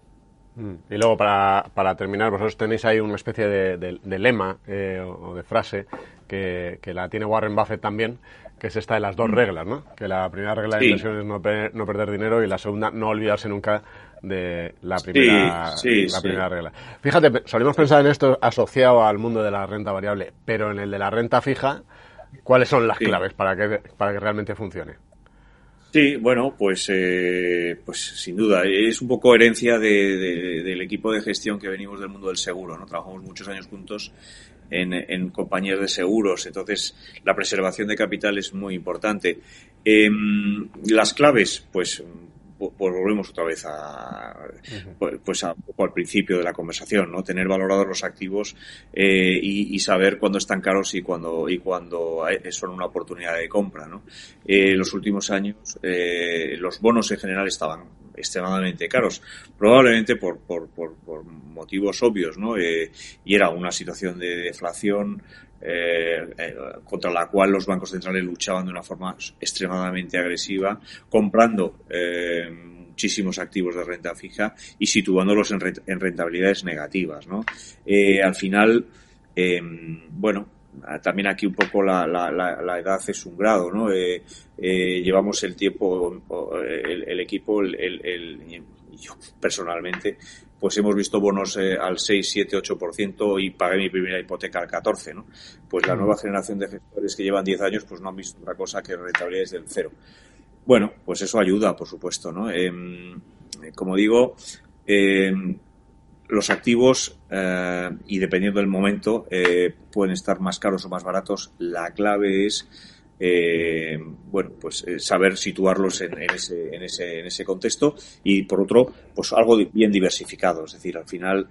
Mm. 0.56 0.76
Y 0.90 0.98
luego, 0.98 1.16
para, 1.16 1.70
para 1.76 1.96
terminar, 1.96 2.32
vosotros 2.32 2.58
tenéis 2.58 2.84
ahí 2.86 3.00
una 3.00 3.14
especie 3.14 3.48
de, 3.48 3.78
de, 3.78 4.00
de 4.04 4.20
lema 4.20 4.58
eh, 4.66 5.00
o 5.00 5.36
de 5.36 5.44
frase 5.44 5.86
que, 6.28 6.80
que, 6.82 6.96
la 6.96 7.08
tiene 7.08 7.28
Warren 7.28 7.56
Buffett 7.56 7.80
también, 7.80 8.18
que 8.58 8.66
es 8.66 8.76
esta 8.76 8.96
de 8.96 9.02
las 9.02 9.16
dos 9.16 9.30
mm. 9.30 9.34
reglas, 9.34 9.68
¿no? 9.68 9.84
Que 9.96 10.08
la 10.08 10.28
primera 10.32 10.56
regla 10.56 10.78
de 10.78 10.82
sí. 10.82 10.86
inversión 10.88 11.20
es 11.20 11.26
no, 11.26 11.40
pe 11.40 11.70
no, 11.72 11.86
perder 11.86 12.10
dinero 12.10 12.44
y 12.44 12.48
la 12.48 12.58
segunda, 12.58 12.90
no 12.90 13.10
olvidarse 13.10 13.48
nunca 13.48 13.84
de 14.24 14.74
la 14.82 14.98
primera, 14.98 15.78
sí, 15.78 16.10
sí, 16.10 16.16
la 16.16 16.22
primera 16.22 16.50
regla. 16.50 16.72
Fíjate, 17.00 17.44
solemos 17.46 17.76
pensar 17.76 18.02
en 18.02 18.08
esto 18.08 18.40
asociado 18.42 19.06
al 19.06 19.20
mundo 19.20 19.44
de 19.44 19.52
la 19.52 19.68
renta 19.68 19.92
variable, 19.92 20.34
pero 20.44 20.72
en 20.72 20.80
el 20.80 20.90
de 20.90 20.98
la 20.98 21.12
renta 21.12 21.42
fija, 21.42 21.84
¿cuáles 22.44 22.68
son 22.68 22.88
las 22.88 22.98
claves 22.98 23.36
para 23.36 23.56
que, 23.56 23.80
para 23.96 24.14
que 24.14 24.20
realmente 24.20 24.56
funcione? 24.56 24.96
Sí, 25.92 26.18
bueno, 26.18 26.54
pues, 26.58 26.90
eh, 26.90 27.80
pues 27.86 27.98
sin 27.98 28.36
duda, 28.36 28.64
es 28.66 29.02
un 29.02 29.08
poco 29.08 29.34
herencia 29.34 29.80
de, 29.80 30.18
de, 30.18 30.64
del 30.64 30.82
equipo 30.82 31.12
de 31.12 31.22
gestión 31.22 31.60
que 31.60 31.70
venimos 31.70 32.00
del 32.00 32.10
mundo 32.10 32.28
del 32.28 32.38
seguro, 32.38 32.78
¿no? 32.78 32.86
Trabajamos 32.86 33.24
muchos 33.24 33.48
años 33.48 33.68
juntos 33.68 34.12
en, 34.70 34.94
en 34.94 35.30
compañías 35.30 35.80
de 35.80 35.88
seguros, 35.88 36.46
entonces 36.46 36.96
la 37.24 37.36
preservación 37.36 37.88
de 37.88 37.96
capital 37.96 38.38
es 38.38 38.54
muy 38.54 38.76
importante. 38.76 39.40
Eh, 39.86 40.10
las 40.86 41.14
claves, 41.14 41.66
pues 41.72 42.04
pues 42.04 42.04
volvemos 42.58 43.30
otra 43.30 43.44
vez 43.44 43.66
a, 43.66 44.36
pues 45.24 45.44
a, 45.44 45.54
un 45.54 45.62
poco 45.62 45.84
al 45.84 45.94
principio 45.94 46.38
de 46.38 46.44
la 46.44 46.54
conversación, 46.54 47.12
¿no? 47.12 47.24
Tener 47.24 47.48
valorados 47.48 47.88
los 47.88 48.04
activos 48.04 48.56
eh, 48.94 49.40
y, 49.42 49.76
y, 49.76 49.80
saber 49.80 50.18
cuándo 50.18 50.38
están 50.38 50.62
caros 50.62 50.94
y 50.96 51.02
cuándo 51.02 51.50
y 51.50 51.60
cuando 51.60 52.26
son 52.50 52.72
una 52.72 52.86
oportunidad 52.86 53.38
de 53.38 53.48
compra, 53.48 53.88
¿no? 53.88 54.04
Eh, 54.46 54.76
los 54.76 54.94
últimos 54.94 55.30
años 55.30 55.78
eh, 55.82 56.56
los 56.58 56.80
bonos 56.80 57.12
en 57.12 57.18
general 57.18 57.48
estaban 57.48 57.84
extremadamente 58.16 58.88
caros, 58.88 59.22
probablemente 59.58 60.16
por, 60.16 60.40
por, 60.40 60.68
por, 60.70 60.96
por 60.96 61.24
motivos 61.24 62.02
obvios, 62.02 62.38
¿no? 62.38 62.58
Eh, 62.58 62.92
y 63.24 63.36
era 63.36 63.50
una 63.50 63.72
situación 63.72 64.18
de 64.18 64.38
deflación 64.38 65.22
eh, 65.62 66.28
eh, 66.38 66.56
contra 66.84 67.12
la 67.12 67.28
cual 67.28 67.52
los 67.52 67.66
bancos 67.66 67.92
centrales 67.92 68.24
luchaban 68.24 68.66
de 68.66 68.72
una 68.72 68.84
forma 68.84 69.16
extremadamente 69.40 70.18
agresiva, 70.18 70.80
comprando 71.10 71.80
eh, 71.90 72.50
muchísimos 72.98 73.38
activos 73.38 73.76
de 73.76 73.84
renta 73.84 74.16
fija 74.16 74.56
y 74.80 74.88
situándolos 74.88 75.52
en, 75.52 75.60
en 75.86 76.00
rentabilidades 76.00 76.64
negativas. 76.64 77.28
¿no? 77.28 77.44
Eh, 77.86 78.22
al 78.22 78.34
final, 78.34 78.86
eh, 79.36 79.60
bueno, 80.10 80.48
también 81.02 81.28
aquí 81.28 81.46
un 81.46 81.54
poco 81.54 81.82
la, 81.84 82.08
la, 82.08 82.32
la, 82.32 82.62
la, 82.62 82.80
edad 82.80 83.00
es 83.08 83.26
un 83.26 83.38
grado, 83.38 83.72
¿no? 83.72 83.92
Eh, 83.92 84.22
llevamos 84.58 85.42
el 85.44 85.56
tiempo, 85.56 86.22
el, 86.64 87.04
el 87.04 87.20
equipo, 87.20 87.62
el, 87.62 87.74
el, 87.76 88.06
el, 88.06 88.64
yo 89.00 89.16
personalmente, 89.40 90.18
pues 90.60 90.78
hemos 90.78 90.96
visto 90.96 91.20
bonos 91.20 91.58
eh, 91.58 91.78
al 91.80 92.00
6, 92.00 92.30
7, 92.30 92.58
8% 92.58 93.44
y 93.44 93.52
pagué 93.52 93.78
mi 93.78 93.90
primera 93.90 94.20
hipoteca 94.20 94.60
al 94.60 94.68
14, 94.68 95.14
¿no? 95.14 95.26
Pues 95.70 95.86
la 95.86 95.96
nueva 95.96 96.18
generación 96.18 96.60
de 96.60 96.68
gestores 96.68 97.16
que 97.16 97.24
llevan 97.24 97.46
10 97.46 97.62
años 97.62 97.86
pues 97.86 98.02
no 98.02 98.10
han 98.10 98.16
visto 98.16 98.40
otra 98.42 98.56
cosa 98.56 98.82
que 98.82 98.96
rentabilidades 98.96 99.52
del 99.52 99.64
cero. 99.68 99.92
Bueno, 100.68 100.92
pues 101.06 101.22
eso 101.22 101.40
ayuda, 101.40 101.78
por 101.78 101.88
supuesto, 101.88 102.30
¿no? 102.34 102.52
Eh, 102.52 102.70
como 103.74 103.96
digo, 103.96 104.36
eh, 104.86 105.32
los 106.28 106.50
activos, 106.50 107.18
eh, 107.30 107.90
y 108.06 108.20
dependiendo 108.20 108.60
del 108.60 108.68
momento, 108.68 109.26
pueden 109.94 110.12
estar 110.12 110.42
más 110.42 110.60
caros 110.60 110.84
o 110.84 110.90
más 110.90 111.06
baratos. 111.06 111.54
La 111.58 111.92
clave 111.92 112.46
es 112.46 112.68
eh, 113.20 113.98
bueno, 114.32 114.52
pues 114.60 114.84
eh, 114.88 115.00
saber 115.00 115.38
situarlos 115.38 116.02
en, 116.02 116.14
en, 116.22 116.32
ese, 116.32 116.76
en, 116.76 116.84
ese, 116.84 117.20
en 117.20 117.26
ese 117.28 117.44
contexto 117.46 117.96
y 118.24 118.44
por 118.44 118.62
otro, 118.62 118.92
pues 119.16 119.34
algo 119.34 119.58
bien 119.58 119.92
diversificado. 119.92 120.66
Es 120.66 120.74
decir, 120.74 120.98
al 120.98 121.06
final, 121.08 121.48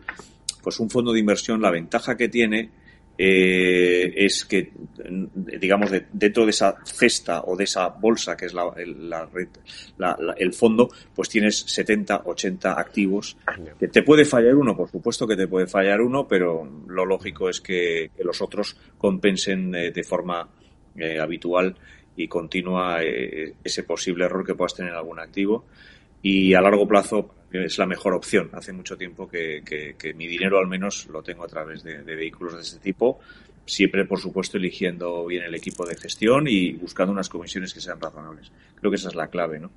pues 0.62 0.78
un 0.80 0.88
fondo 0.90 1.12
de 1.12 1.20
inversión, 1.20 1.60
la 1.62 1.70
ventaja 1.70 2.16
que 2.16 2.28
tiene 2.28 2.70
eh, 3.18 4.12
es 4.14 4.44
que, 4.44 4.70
digamos, 5.58 5.90
de- 5.90 6.04
dentro 6.12 6.44
de 6.44 6.50
esa 6.50 6.76
cesta 6.84 7.42
o 7.46 7.56
de 7.56 7.64
esa 7.64 7.88
bolsa 7.88 8.36
que 8.36 8.44
es 8.44 8.52
la, 8.52 8.70
el, 8.76 9.08
la 9.08 9.24
red- 9.24 9.48
la- 9.96 10.16
la- 10.20 10.34
el 10.34 10.52
fondo, 10.52 10.90
pues 11.14 11.28
tienes 11.30 11.56
70, 11.60 12.22
80 12.26 12.78
activos. 12.78 13.36
Que 13.80 13.88
te 13.88 14.02
puede 14.02 14.24
fallar 14.26 14.54
uno, 14.54 14.76
por 14.76 14.90
supuesto 14.90 15.26
que 15.26 15.34
te 15.36 15.48
puede 15.48 15.66
fallar 15.66 16.00
uno, 16.02 16.28
pero 16.28 16.68
lo 16.88 17.06
lógico 17.06 17.48
es 17.48 17.60
que, 17.62 18.10
que 18.14 18.22
los 18.22 18.42
otros 18.42 18.76
compensen 18.98 19.74
eh, 19.74 19.90
de 19.92 20.04
forma 20.04 20.46
eh, 20.98 21.18
habitual 21.20 21.76
y 22.16 22.28
continua 22.28 23.02
eh, 23.02 23.54
ese 23.62 23.82
posible 23.82 24.24
error 24.24 24.44
que 24.44 24.54
puedas 24.54 24.74
tener 24.74 24.92
en 24.92 24.98
algún 24.98 25.20
activo. 25.20 25.64
Y 26.22 26.54
a 26.54 26.60
largo 26.60 26.88
plazo 26.88 27.34
es 27.52 27.78
la 27.78 27.86
mejor 27.86 28.14
opción. 28.14 28.50
Hace 28.52 28.72
mucho 28.72 28.96
tiempo 28.96 29.28
que, 29.28 29.62
que- 29.64 29.94
que 29.98 30.14
mi 30.14 30.26
dinero 30.26 30.58
al 30.58 30.66
menos 30.66 31.06
lo 31.08 31.22
tengo 31.22 31.44
a 31.44 31.48
través 31.48 31.82
de, 31.82 32.02
de 32.02 32.16
vehículos 32.16 32.54
de 32.54 32.62
este 32.62 32.78
tipo, 32.80 33.20
siempre 33.64 34.04
por 34.06 34.18
supuesto 34.20 34.56
eligiendo 34.56 35.26
bien 35.26 35.44
el 35.44 35.54
equipo 35.54 35.84
de 35.86 35.94
gestión 35.96 36.46
y 36.48 36.72
buscando 36.72 37.12
unas 37.12 37.28
comisiones 37.28 37.72
que 37.74 37.80
sean 37.80 38.00
razonables. 38.00 38.50
Creo 38.76 38.90
que 38.90 38.96
esa 38.96 39.08
es 39.08 39.14
la 39.14 39.28
clave, 39.28 39.58
¿no? 39.60 39.70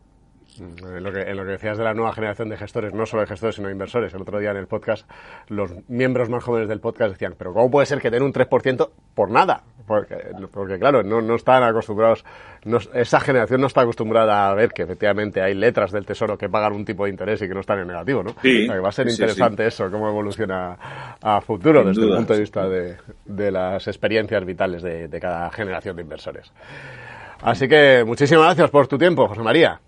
En 0.60 1.04
lo, 1.04 1.12
que, 1.12 1.22
en 1.22 1.38
lo 1.38 1.44
que 1.46 1.52
decías 1.52 1.78
de 1.78 1.84
la 1.84 1.94
nueva 1.94 2.14
generación 2.14 2.50
de 2.50 2.58
gestores, 2.58 2.94
no 2.94 3.06
solo 3.06 3.22
de 3.22 3.28
gestores, 3.28 3.56
sino 3.56 3.68
de 3.68 3.74
inversores. 3.74 4.14
El 4.14 4.22
otro 4.22 4.40
día 4.40 4.52
en 4.52 4.58
el 4.58 4.68
podcast, 4.68 5.10
los 5.48 5.72
miembros 5.88 6.30
más 6.30 6.44
jóvenes 6.44 6.68
del 6.70 6.80
podcast 6.80 7.12
decían, 7.12 7.36
pero 7.38 7.54
¿cómo 7.54 7.70
puede 7.72 7.86
ser 7.86 8.00
que 8.02 8.10
den 8.10 8.24
un 8.24 8.34
3% 8.34 8.90
por 9.16 9.32
nada? 9.32 9.64
Porque, 9.88 10.16
porque 10.52 10.78
claro, 10.78 11.02
no, 11.02 11.20
no 11.22 11.36
están 11.36 11.64
acostumbrados, 11.64 12.24
no- 12.66 12.78
esa 12.94 13.20
generación 13.20 13.60
no 13.62 13.68
está 13.68 13.82
acostumbrada 13.82 14.50
a 14.50 14.54
ver 14.54 14.70
que 14.72 14.84
efectivamente 14.84 15.42
hay 15.42 15.56
letras 15.56 15.92
del 15.92 16.06
tesoro 16.06 16.38
que 16.38 16.48
pagan 16.48 16.74
un 16.74 16.86
tipo 16.86 17.06
de 17.06 17.10
interés 17.12 17.42
y 17.42 17.48
que 17.48 17.54
no 17.56 17.62
están 17.62 17.80
en 17.80 17.88
negativo, 17.88 18.22
¿no? 18.22 18.36
Sí, 18.42 18.64
O 18.64 18.66
sea, 18.68 18.76
que 18.76 18.82
va 18.82 18.90
a 18.90 18.92
ser 18.92 19.06
sí, 19.10 19.16
sí, 19.16 19.22
interesante 19.24 19.66
eso, 19.66 19.90
cómo 19.90 20.08
evoluciona 20.10 20.78
a 21.22 21.42
futuro 21.42 21.80
Sin 21.80 21.88
desde 21.90 22.02
duda, 22.04 22.12
el 22.12 22.18
punto 22.18 22.34
de 22.34 22.40
vista 22.40 22.70
de, 22.70 22.98
de 23.26 23.52
las 23.52 23.88
experiencias 23.88 24.46
vitales 24.46 24.84
de, 24.84 25.08
de 25.08 25.20
cada 25.20 25.50
generación 25.50 25.96
de 25.96 26.04
inversores. 26.04 26.52
Así 27.42 27.68
que 27.70 28.04
muchísimas 28.06 28.44
gracias 28.46 28.70
por 28.70 28.88
tu 28.88 28.98
tiempo, 28.98 29.28
José 29.28 29.42
María. 29.42 29.80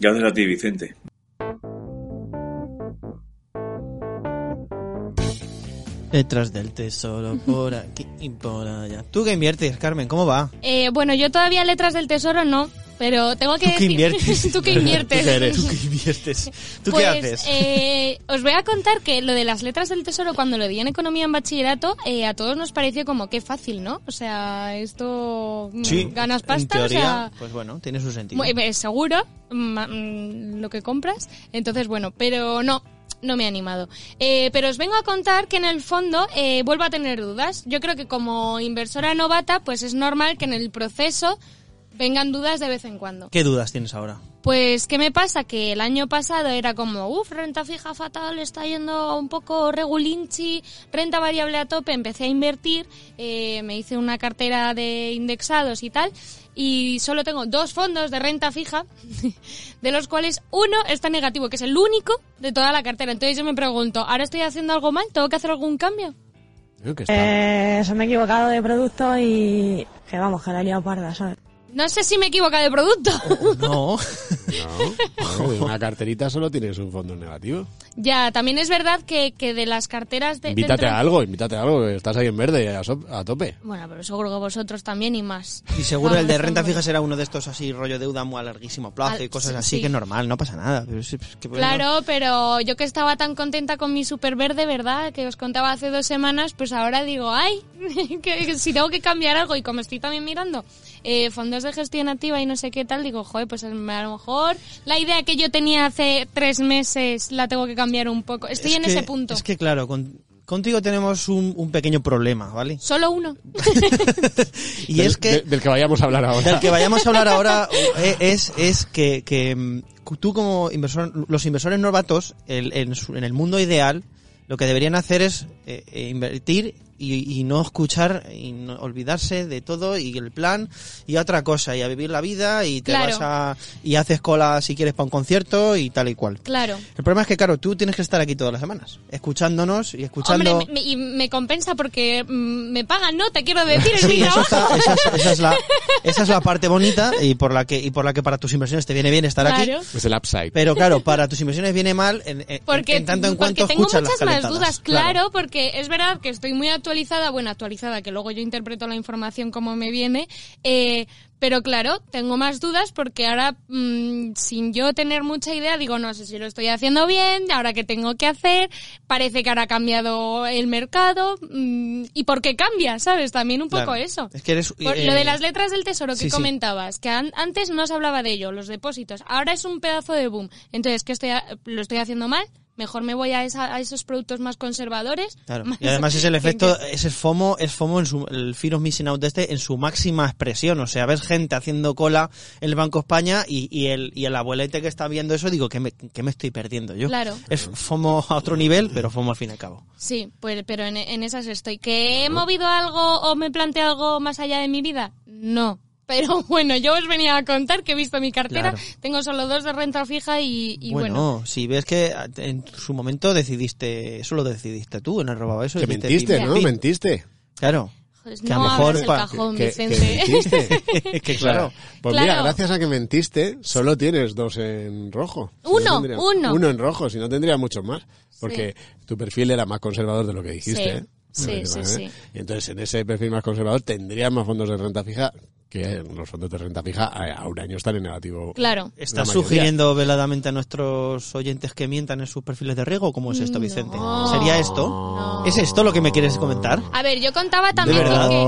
Gracias 0.00 0.24
a 0.24 0.32
ti, 0.32 0.46
Vicente. 0.46 0.94
Letras 6.12 6.52
del 6.52 6.72
tesoro 6.72 7.36
por 7.44 7.74
aquí 7.74 8.06
y 8.20 8.30
por 8.30 8.66
allá. 8.66 9.04
¿Tú 9.10 9.24
qué 9.24 9.32
inviertes, 9.34 9.76
Carmen? 9.76 10.08
¿Cómo 10.08 10.24
va? 10.26 10.50
Eh, 10.62 10.88
bueno, 10.92 11.14
yo 11.14 11.30
todavía 11.30 11.64
letras 11.64 11.92
del 11.92 12.06
tesoro 12.08 12.44
no, 12.46 12.70
pero 12.98 13.36
tengo 13.36 13.56
que 13.58 13.66
¿Tú 13.66 13.66
qué 13.66 13.72
decir... 13.72 13.90
inviertes? 13.90 14.52
¿Tú 14.52 14.62
qué 14.62 14.72
inviertes? 14.72 15.18
¿Tú 15.20 15.24
qué 15.26 15.34
eres? 15.36 15.56
¿Tú 15.56 15.68
qué 15.68 15.76
inviertes? 15.86 16.50
¿Tú 16.82 16.90
pues, 16.92 17.02
qué 17.04 17.06
haces? 17.08 17.44
eh, 17.46 18.18
os 18.26 18.42
voy 18.42 18.52
a 18.52 18.64
contar 18.64 19.00
que 19.02 19.20
lo 19.20 19.34
de 19.34 19.44
las 19.44 19.62
letras 19.62 19.90
del 19.90 20.02
tesoro, 20.02 20.32
cuando 20.34 20.56
lo 20.56 20.66
di 20.66 20.80
en 20.80 20.88
economía 20.88 21.26
en 21.26 21.32
bachillerato, 21.32 21.96
eh, 22.06 22.24
a 22.24 22.32
todos 22.32 22.56
nos 22.56 22.72
pareció 22.72 23.04
como 23.04 23.28
qué 23.28 23.42
fácil, 23.42 23.82
¿no? 23.82 24.00
O 24.06 24.10
sea, 24.10 24.76
esto 24.78 25.70
mm, 25.74 25.84
sí, 25.84 26.08
ganas 26.14 26.40
en 26.40 26.46
pasta, 26.46 26.78
teoría, 26.78 26.98
o 26.98 27.02
sea, 27.02 27.32
pues 27.38 27.52
bueno, 27.52 27.80
tiene 27.80 28.00
su 28.00 28.10
sentido. 28.12 28.42
eh, 28.44 28.72
seguro 28.72 29.16
mm, 29.50 30.58
lo 30.60 30.70
que 30.70 30.80
compras. 30.80 31.28
Entonces, 31.52 31.86
bueno, 31.86 32.12
pero 32.16 32.62
no. 32.62 32.82
No 33.22 33.36
me 33.36 33.44
he 33.44 33.46
animado. 33.46 33.88
Eh, 34.18 34.50
pero 34.52 34.68
os 34.68 34.78
vengo 34.78 34.94
a 34.94 35.02
contar 35.02 35.48
que 35.48 35.56
en 35.56 35.64
el 35.64 35.80
fondo 35.80 36.26
eh, 36.36 36.62
vuelvo 36.64 36.84
a 36.84 36.90
tener 36.90 37.20
dudas. 37.20 37.64
Yo 37.66 37.80
creo 37.80 37.96
que 37.96 38.06
como 38.06 38.60
inversora 38.60 39.14
novata, 39.14 39.60
pues 39.60 39.82
es 39.82 39.94
normal 39.94 40.38
que 40.38 40.44
en 40.44 40.52
el 40.52 40.70
proceso 40.70 41.38
vengan 41.94 42.32
dudas 42.32 42.60
de 42.60 42.68
vez 42.68 42.84
en 42.84 42.98
cuando. 42.98 43.28
¿Qué 43.28 43.42
dudas 43.42 43.72
tienes 43.72 43.94
ahora? 43.94 44.20
Pues, 44.48 44.86
¿qué 44.86 44.96
me 44.96 45.12
pasa? 45.12 45.44
Que 45.44 45.72
el 45.72 45.80
año 45.82 46.06
pasado 46.06 46.48
era 46.48 46.72
como, 46.72 47.06
uff, 47.08 47.30
renta 47.32 47.66
fija 47.66 47.92
fatal, 47.92 48.38
está 48.38 48.64
yendo 48.64 49.18
un 49.18 49.28
poco 49.28 49.70
regulinchi, 49.72 50.64
renta 50.90 51.20
variable 51.20 51.58
a 51.58 51.66
tope, 51.66 51.92
empecé 51.92 52.24
a 52.24 52.28
invertir, 52.28 52.86
eh, 53.18 53.62
me 53.62 53.76
hice 53.76 53.98
una 53.98 54.16
cartera 54.16 54.72
de 54.72 55.12
indexados 55.12 55.82
y 55.82 55.90
tal, 55.90 56.12
y 56.54 56.98
solo 57.00 57.24
tengo 57.24 57.44
dos 57.44 57.74
fondos 57.74 58.10
de 58.10 58.20
renta 58.20 58.50
fija, 58.50 58.86
de 59.82 59.92
los 59.92 60.08
cuales 60.08 60.40
uno 60.50 60.78
está 60.88 61.10
negativo, 61.10 61.50
que 61.50 61.56
es 61.56 61.62
el 61.62 61.76
único 61.76 62.14
de 62.38 62.50
toda 62.50 62.72
la 62.72 62.82
cartera. 62.82 63.12
Entonces 63.12 63.36
yo 63.36 63.44
me 63.44 63.52
pregunto, 63.52 64.00
¿ahora 64.00 64.24
estoy 64.24 64.40
haciendo 64.40 64.72
algo 64.72 64.92
mal? 64.92 65.04
¿Tengo 65.12 65.28
que 65.28 65.36
hacer 65.36 65.50
algún 65.50 65.76
cambio? 65.76 66.14
Creo 66.80 66.94
que 66.94 67.02
está. 67.02 67.12
Eh, 67.14 67.84
se 67.84 67.94
me 67.94 68.04
he 68.04 68.06
equivocado 68.06 68.48
de 68.48 68.62
producto 68.62 69.18
y 69.18 69.86
que 70.08 70.18
vamos, 70.18 70.42
que 70.42 70.52
la 70.52 70.62
he 70.62 70.64
liado 70.64 70.80
parda, 70.80 71.14
¿sabes? 71.14 71.36
No 71.74 71.88
sé 71.88 72.02
si 72.04 72.18
me 72.18 72.26
he 72.26 72.28
equivocado 72.28 72.64
de 72.64 72.70
producto. 72.70 73.10
No. 73.58 73.98
No, 74.48 75.38
no, 75.38 75.64
una 75.66 75.78
carterita 75.78 76.30
solo 76.30 76.50
tienes 76.50 76.78
un 76.78 76.90
fondo 76.90 77.14
negativo. 77.14 77.66
ya, 77.96 78.32
también 78.32 78.58
es 78.58 78.68
verdad 78.68 79.00
que, 79.02 79.32
que 79.32 79.52
de 79.54 79.66
las 79.66 79.88
carteras 79.88 80.40
de... 80.40 80.50
Invítate 80.50 80.82
dentro- 80.82 80.96
a 80.96 80.98
algo, 81.00 81.22
invítate 81.22 81.56
a 81.56 81.62
algo, 81.62 81.80
que 81.82 81.96
estás 81.96 82.16
ahí 82.16 82.26
en 82.28 82.36
verde 82.36 82.74
a, 82.74 82.82
so- 82.82 83.04
a 83.10 83.24
tope. 83.24 83.56
Bueno, 83.62 83.86
pero 83.88 84.02
seguro 84.02 84.30
que 84.30 84.36
vosotros 84.36 84.82
también 84.82 85.14
y 85.14 85.22
más. 85.22 85.64
Y 85.78 85.82
seguro 85.82 86.16
el 86.16 86.26
de 86.26 86.38
renta 86.38 86.64
fija 86.64 86.80
será 86.82 87.00
uno 87.00 87.16
de 87.16 87.22
estos 87.24 87.46
así, 87.48 87.72
rollo 87.72 87.98
deuda 87.98 88.24
muy 88.24 88.40
a 88.40 88.42
larguísimo 88.44 88.92
plazo 88.94 89.16
Al- 89.16 89.22
y 89.24 89.28
cosas 89.28 89.52
sí, 89.52 89.56
así, 89.58 89.76
sí. 89.76 89.80
que 89.80 89.86
es 89.86 89.92
normal, 89.92 90.28
no 90.28 90.36
pasa 90.36 90.56
nada. 90.56 90.84
Pero 90.88 91.02
sí, 91.02 91.18
pues, 91.18 91.36
que 91.36 91.48
bueno. 91.48 91.66
Claro, 91.66 92.00
pero 92.06 92.60
yo 92.60 92.76
que 92.76 92.84
estaba 92.84 93.16
tan 93.16 93.34
contenta 93.34 93.76
con 93.76 93.92
mi 93.92 94.04
super 94.04 94.34
verde, 94.36 94.64
¿verdad? 94.66 95.12
Que 95.12 95.26
os 95.26 95.36
contaba 95.36 95.72
hace 95.72 95.90
dos 95.90 96.06
semanas, 96.06 96.54
pues 96.54 96.72
ahora 96.72 97.04
digo, 97.04 97.30
ay, 97.30 97.60
que, 98.22 98.46
que 98.46 98.58
si 98.58 98.72
tengo 98.72 98.88
que 98.88 99.00
cambiar 99.00 99.36
algo 99.36 99.56
y 99.56 99.62
como 99.62 99.80
estoy 99.80 100.00
también 100.00 100.24
mirando 100.24 100.64
eh, 101.04 101.30
fondos 101.30 101.62
de 101.62 101.67
gestión 101.72 102.08
activa 102.08 102.40
y 102.40 102.46
no 102.46 102.56
sé 102.56 102.70
qué 102.70 102.84
tal, 102.84 103.02
digo, 103.02 103.24
joder, 103.24 103.46
pues 103.48 103.64
a 103.64 103.68
lo 103.68 103.74
mejor 103.76 104.56
la 104.84 104.98
idea 104.98 105.22
que 105.22 105.36
yo 105.36 105.50
tenía 105.50 105.86
hace 105.86 106.28
tres 106.34 106.60
meses 106.60 107.32
la 107.32 107.48
tengo 107.48 107.66
que 107.66 107.74
cambiar 107.74 108.08
un 108.08 108.22
poco. 108.22 108.46
Estoy 108.48 108.72
Es 108.72 108.76
en 108.78 108.82
que- 108.84 108.90
ese 108.90 109.02
punto. 109.02 109.34
Es 109.34 109.42
que 109.42 109.56
claro, 109.56 109.86
con- 109.88 110.20
contigo 110.44 110.80
tenemos 110.80 111.28
un, 111.28 111.52
un 111.56 111.70
pequeño 111.70 112.00
problema, 112.02 112.48
¿vale? 112.48 112.78
Solo 112.80 113.10
uno. 113.10 113.36
Y 114.88 114.94
Del- 114.94 115.06
es 115.06 115.16
que... 115.16 115.32
de- 115.32 115.40
del 115.42 115.60
que 115.60 115.68
vayamos 115.68 116.00
a 116.00 116.04
hablar 116.06 116.24
ahora. 116.24 116.50
Del 116.52 116.60
que 116.60 116.70
vayamos 116.70 117.04
a 117.04 117.08
hablar 117.10 117.28
ahora 117.28 117.68
eh, 117.98 118.16
es, 118.20 118.52
es 118.56 118.86
que, 118.86 119.22
que 119.22 119.54
mm, 119.54 119.82
tú 120.18 120.32
como 120.32 120.70
inversor, 120.72 121.12
los 121.28 121.44
inversores 121.46 121.78
novatos, 121.78 122.34
el- 122.46 122.72
en, 122.74 122.94
su- 122.94 123.16
en 123.16 123.24
el 123.24 123.32
mundo 123.32 123.60
ideal, 123.60 124.02
lo 124.46 124.56
que 124.56 124.64
deberían 124.66 124.94
hacer 124.94 125.20
es 125.22 125.46
eh, 125.66 125.84
eh, 125.92 126.08
invertir 126.08 126.74
y, 126.98 127.38
y 127.40 127.44
no 127.44 127.62
escuchar 127.62 128.24
y 128.34 128.52
no 128.52 128.74
olvidarse 128.80 129.46
de 129.46 129.60
todo 129.60 129.96
y 129.96 130.16
el 130.18 130.30
plan 130.32 130.68
y 131.06 131.16
a 131.16 131.20
otra 131.22 131.42
cosa 131.44 131.76
y 131.76 131.82
a 131.82 131.88
vivir 131.88 132.10
la 132.10 132.20
vida 132.20 132.64
y 132.64 132.82
te 132.82 132.92
Claro. 132.92 133.12
vas 133.12 133.18
a 133.20 133.56
y 133.84 133.94
haces 133.96 134.20
cola 134.20 134.60
si 134.60 134.74
quieres 134.74 134.94
para 134.94 135.04
un 135.04 135.10
concierto 135.10 135.76
y 135.76 135.90
tal 135.90 136.08
y 136.08 136.14
cual. 136.14 136.40
Claro. 136.40 136.76
El 136.96 137.04
problema 137.04 137.22
es 137.22 137.28
que 137.28 137.36
claro, 137.36 137.58
tú 137.58 137.76
tienes 137.76 137.94
que 137.96 138.02
estar 138.02 138.20
aquí 138.20 138.34
todas 138.36 138.52
las 138.52 138.60
semanas, 138.60 138.98
escuchándonos 139.10 139.94
y 139.94 140.04
escuchando 140.04 140.52
Hombre, 140.52 140.66
me- 140.66 140.80
me- 140.80 140.86
y 140.88 140.96
me 140.96 141.28
compensa 141.28 141.74
porque 141.74 142.24
mm, 142.24 142.72
me 142.72 142.84
pagan, 142.84 143.16
¿no? 143.16 143.30
Te 143.30 143.44
quiero 143.44 143.64
decir, 143.64 143.92
Sí, 143.98 144.22
eso 144.22 144.40
está- 144.40 144.76
esa, 144.76 144.94
es, 144.94 145.06
esa 145.20 145.32
es 145.32 145.38
la, 145.40 145.56
esa 146.02 146.22
es 146.22 146.28
la 146.28 146.40
parte 146.40 146.68
bonita 146.68 147.12
y 147.20 147.34
por 147.34 147.52
la 147.52 147.64
que 147.64 147.78
y 147.78 147.90
por 147.90 148.04
la 148.04 148.12
que 148.12 148.22
para 148.22 148.38
tus 148.38 148.52
inversiones 148.52 148.86
te 148.86 148.94
viene 148.94 149.10
bien 149.10 149.24
estar 149.24 149.46
Claro. 149.46 149.78
aquí. 149.78 149.86
Es 149.96 150.04
el 150.04 150.14
upside. 150.14 150.50
Pero 150.52 150.74
claro, 150.74 151.00
para 151.00 151.28
tus 151.28 151.40
inversiones 151.40 151.72
viene 151.74 151.94
mal 151.94 152.22
en, 152.26 152.44
en- 152.48 152.60
Porque, 152.64 152.96
en 152.96 153.04
tanto 153.06 153.28
en 153.28 153.36
cuanto 153.36 153.62
porque 153.62 153.74
tengo 153.74 153.86
escuchas 153.86 154.02
las 154.02 154.10
muchas 154.10 154.20
más 154.26 154.28
calentadas. 154.42 154.58
dudas, 154.58 154.80
claro, 154.80 155.30
porque 155.30 155.72
es 155.80 155.88
verdad 155.88 156.20
que 156.20 156.28
estoy 156.30 156.52
muy 156.54 156.68
actualizada, 156.88 157.30
bueno, 157.30 157.50
actualizada, 157.50 158.00
que 158.00 158.10
luego 158.12 158.30
yo 158.30 158.40
interpreto 158.40 158.86
la 158.86 158.94
información 158.94 159.50
como 159.50 159.76
me 159.76 159.90
viene, 159.90 160.26
eh, 160.64 161.06
pero 161.38 161.62
claro, 161.62 162.00
tengo 162.10 162.38
más 162.38 162.60
dudas 162.60 162.92
porque 162.92 163.26
ahora, 163.26 163.56
mm, 163.68 164.32
sin 164.34 164.72
yo 164.72 164.94
tener 164.94 165.22
mucha 165.22 165.54
idea, 165.54 165.76
digo, 165.76 165.98
no 165.98 166.14
sé 166.14 166.24
si 166.24 166.38
lo 166.38 166.46
estoy 166.46 166.68
haciendo 166.68 167.06
bien, 167.06 167.44
ahora 167.52 167.74
qué 167.74 167.84
tengo 167.84 168.14
que 168.14 168.26
hacer, 168.26 168.70
parece 169.06 169.42
que 169.42 169.50
ahora 169.50 169.62
ha 169.62 169.66
cambiado 169.66 170.46
el 170.46 170.66
mercado, 170.66 171.36
mm, 171.42 172.04
y 172.14 172.24
por 172.24 172.40
qué 172.40 172.56
cambia, 172.56 172.98
¿sabes? 172.98 173.32
También 173.32 173.60
un 173.60 173.68
poco 173.68 173.84
Claro. 173.84 173.94
eso. 174.02 174.30
Es 174.32 174.42
que 174.42 174.52
eres 174.52 174.72
Por 174.72 174.96
eh, 174.96 175.04
lo 175.04 175.12
de 175.12 175.24
las 175.24 175.40
letras 175.42 175.70
del 175.70 175.84
tesoro 175.84 176.14
que 176.14 176.20
sí, 176.20 176.30
sí. 176.30 176.34
comentabas, 176.34 176.98
que 176.98 177.10
an- 177.10 177.32
antes 177.36 177.68
no 177.68 177.86
se 177.86 177.92
hablaba 177.92 178.22
de 178.22 178.30
ello, 178.32 178.50
los 178.50 178.66
depósitos. 178.66 179.22
Ahora 179.26 179.52
es 179.52 179.64
un 179.66 179.80
pedazo 179.80 180.14
de 180.14 180.28
boom. 180.28 180.48
Entonces, 180.72 181.04
¿qué 181.04 181.12
estoy 181.12 181.30
lo 181.66 181.82
estoy 181.82 181.98
haciendo 181.98 182.28
mal? 182.28 182.46
Mejor 182.78 183.02
me 183.02 183.12
voy 183.12 183.32
a, 183.32 183.44
esa- 183.44 183.74
a 183.74 183.80
esos 183.80 184.04
productos 184.04 184.40
más 184.40 184.56
conservadores. 184.56 185.36
Claro. 185.44 185.66
Más- 185.66 185.78
Y 185.82 185.88
además 185.88 186.14
es 186.14 186.24
el 186.24 186.32
que- 186.32 186.38
efecto, 186.38 186.78
que- 186.78 186.92
ese 186.92 187.10
FOMO, 187.10 187.56
es 187.58 187.72
FOMO 187.72 188.00
en 188.00 188.06
su, 188.06 188.24
el 188.30 188.54
Fear 188.54 188.76
of 188.76 188.80
Missing 188.82 189.08
Out 189.08 189.20
de 189.20 189.26
este 189.26 189.52
en 189.52 189.58
su 189.58 189.76
máxima 189.76 190.24
expresión. 190.26 190.80
O 190.80 190.86
sea, 190.86 191.04
ves 191.04 191.20
gente 191.22 191.54
haciendo 191.56 191.94
cola 191.94 192.30
en 192.60 192.70
el 192.70 192.74
Banco 192.76 193.00
España 193.00 193.44
y, 193.46 193.68
y 193.70 193.88
el, 193.88 194.12
y 194.14 194.24
el 194.24 194.34
abuelete 194.36 194.80
que 194.80 194.88
está 194.88 195.08
viendo 195.08 195.34
eso, 195.34 195.50
digo, 195.50 195.68
¿qué 195.68 195.80
me, 195.80 195.90
qué 195.92 196.22
me 196.22 196.30
estoy 196.30 196.50
perdiendo 196.50 196.94
yo? 196.94 197.08
Claro. 197.08 197.36
Es 197.50 197.68
FOMO 197.74 198.24
a 198.28 198.36
otro 198.36 198.56
nivel, 198.56 198.90
pero 198.94 199.10
FOMO 199.10 199.32
al 199.32 199.36
fin 199.36 199.50
y 199.50 199.52
al 199.52 199.58
cabo. 199.58 199.84
Sí, 199.96 200.30
pues, 200.40 200.62
pero 200.64 200.84
en, 200.84 200.96
en 200.96 201.22
esas 201.24 201.46
estoy. 201.48 201.78
¿Que 201.78 202.24
he 202.24 202.30
movido 202.30 202.66
algo 202.66 203.20
o 203.22 203.34
me 203.34 203.50
planteo 203.50 203.86
algo 203.86 204.20
más 204.20 204.38
allá 204.38 204.60
de 204.60 204.68
mi 204.68 204.82
vida? 204.82 205.12
No. 205.26 205.80
Pero 206.08 206.42
bueno, 206.48 206.74
yo 206.76 206.94
os 206.94 207.06
venía 207.06 207.36
a 207.36 207.44
contar 207.44 207.84
que 207.84 207.92
he 207.92 207.94
visto 207.94 208.18
mi 208.20 208.32
cartera, 208.32 208.72
Claro. 208.72 208.86
tengo 209.00 209.22
solo 209.22 209.46
dos 209.46 209.62
de 209.62 209.72
renta 209.72 210.04
fija 210.06 210.40
y, 210.40 210.76
y 210.80 210.90
bueno, 210.92 211.14
bueno. 211.34 211.46
si 211.46 211.66
ves 211.68 211.84
que 211.84 212.12
en 212.38 212.64
su 212.74 212.94
momento 212.94 213.32
decidiste, 213.34 214.18
eso 214.20 214.34
lo 214.34 214.42
decidiste 214.42 215.00
tú, 215.02 215.22
no 215.22 215.32
has 215.32 215.38
robado 215.38 215.62
eso. 215.62 215.78
Que 215.78 215.86
mentiste, 215.86 216.38
"Pim, 216.38 216.46
¿no? 216.48 216.54
pim". 216.54 216.64
Mentiste. 216.64 217.24
Claro. 217.56 217.92
Joder, 218.24 218.38
que 218.40 218.52
a 218.52 218.56
no 218.56 218.62
lo 218.64 218.68
mejor 218.70 218.96
el 218.96 219.06
cajón, 219.06 219.56
que, 219.56 219.70
que 219.70 219.86
Vicente. 219.88 220.24
mentiste. 220.26 221.20
Que 221.20 221.36
claro. 221.36 221.72
pues 222.02 222.12
Claro. 222.14 222.26
mira, 222.26 222.42
gracias 222.42 222.70
a 222.70 222.78
que 222.78 222.86
mentiste, 222.86 223.58
solo 223.60 223.96
tienes 223.96 224.34
dos 224.34 224.56
en 224.56 225.12
rojo. 225.12 225.52
Si 225.62 225.70
Uno, 225.70 226.00
tendría- 226.00 226.18
uno. 226.18 226.54
Uno 226.54 226.70
en 226.70 226.78
rojo, 226.78 227.08
si 227.10 227.18
no 227.18 227.28
tendría 227.28 227.56
muchos 227.58 227.84
más. 227.84 228.02
Porque 228.40 228.74
tu 229.04 229.16
perfil 229.18 229.50
era 229.50 229.66
más 229.66 229.80
conservador 229.80 230.26
de 230.26 230.32
lo 230.32 230.42
que 230.42 230.52
dijiste. 230.52 230.82
Sí. 230.82 230.88
¿eh? 230.88 231.04
Sí, 231.44 231.62
sí, 231.64 231.78
¿vale? 231.78 231.86
sí. 231.86 232.10
Y 232.34 232.38
entonces 232.38 232.68
en 232.70 232.78
ese 232.80 233.04
perfil 233.04 233.30
más 233.30 233.42
conservador 233.42 233.82
tendrían 233.82 234.34
más 234.34 234.46
fondos 234.46 234.68
de 234.68 234.76
renta 234.76 235.04
fija 235.04 235.32
que 235.68 236.02
los 236.14 236.28
fondos 236.28 236.48
de 236.48 236.58
renta 236.58 236.82
fija 236.82 237.04
a, 237.04 237.42
a 237.42 237.46
un 237.46 237.58
año 237.58 237.76
están 237.76 237.96
en 237.96 238.04
negativo. 238.04 238.54
Claro. 238.54 238.90
¿Estás 238.96 239.28
sugiriendo 239.28 239.94
veladamente 239.94 240.48
a 240.48 240.52
nuestros 240.52 241.34
oyentes 241.34 241.74
que 241.74 241.86
mientan 241.86 242.20
en 242.20 242.26
sus 242.26 242.42
perfiles 242.42 242.76
de 242.76 242.84
riesgo? 242.84 243.12
¿Cómo 243.12 243.32
es 243.32 243.40
esto, 243.40 243.60
Vicente? 243.60 243.96
No. 243.96 244.26
¿Sería 244.28 244.58
esto? 244.58 244.88
No. 244.88 245.44
¿Es 245.44 245.58
esto 245.58 245.84
lo 245.84 245.92
que 245.92 246.00
me 246.00 246.10
quieres 246.10 246.38
comentar? 246.38 246.82
A 246.92 247.02
ver, 247.02 247.20
yo 247.20 247.32
contaba 247.32 247.72
también 247.72 248.02
con 248.02 248.28
que 248.30 248.42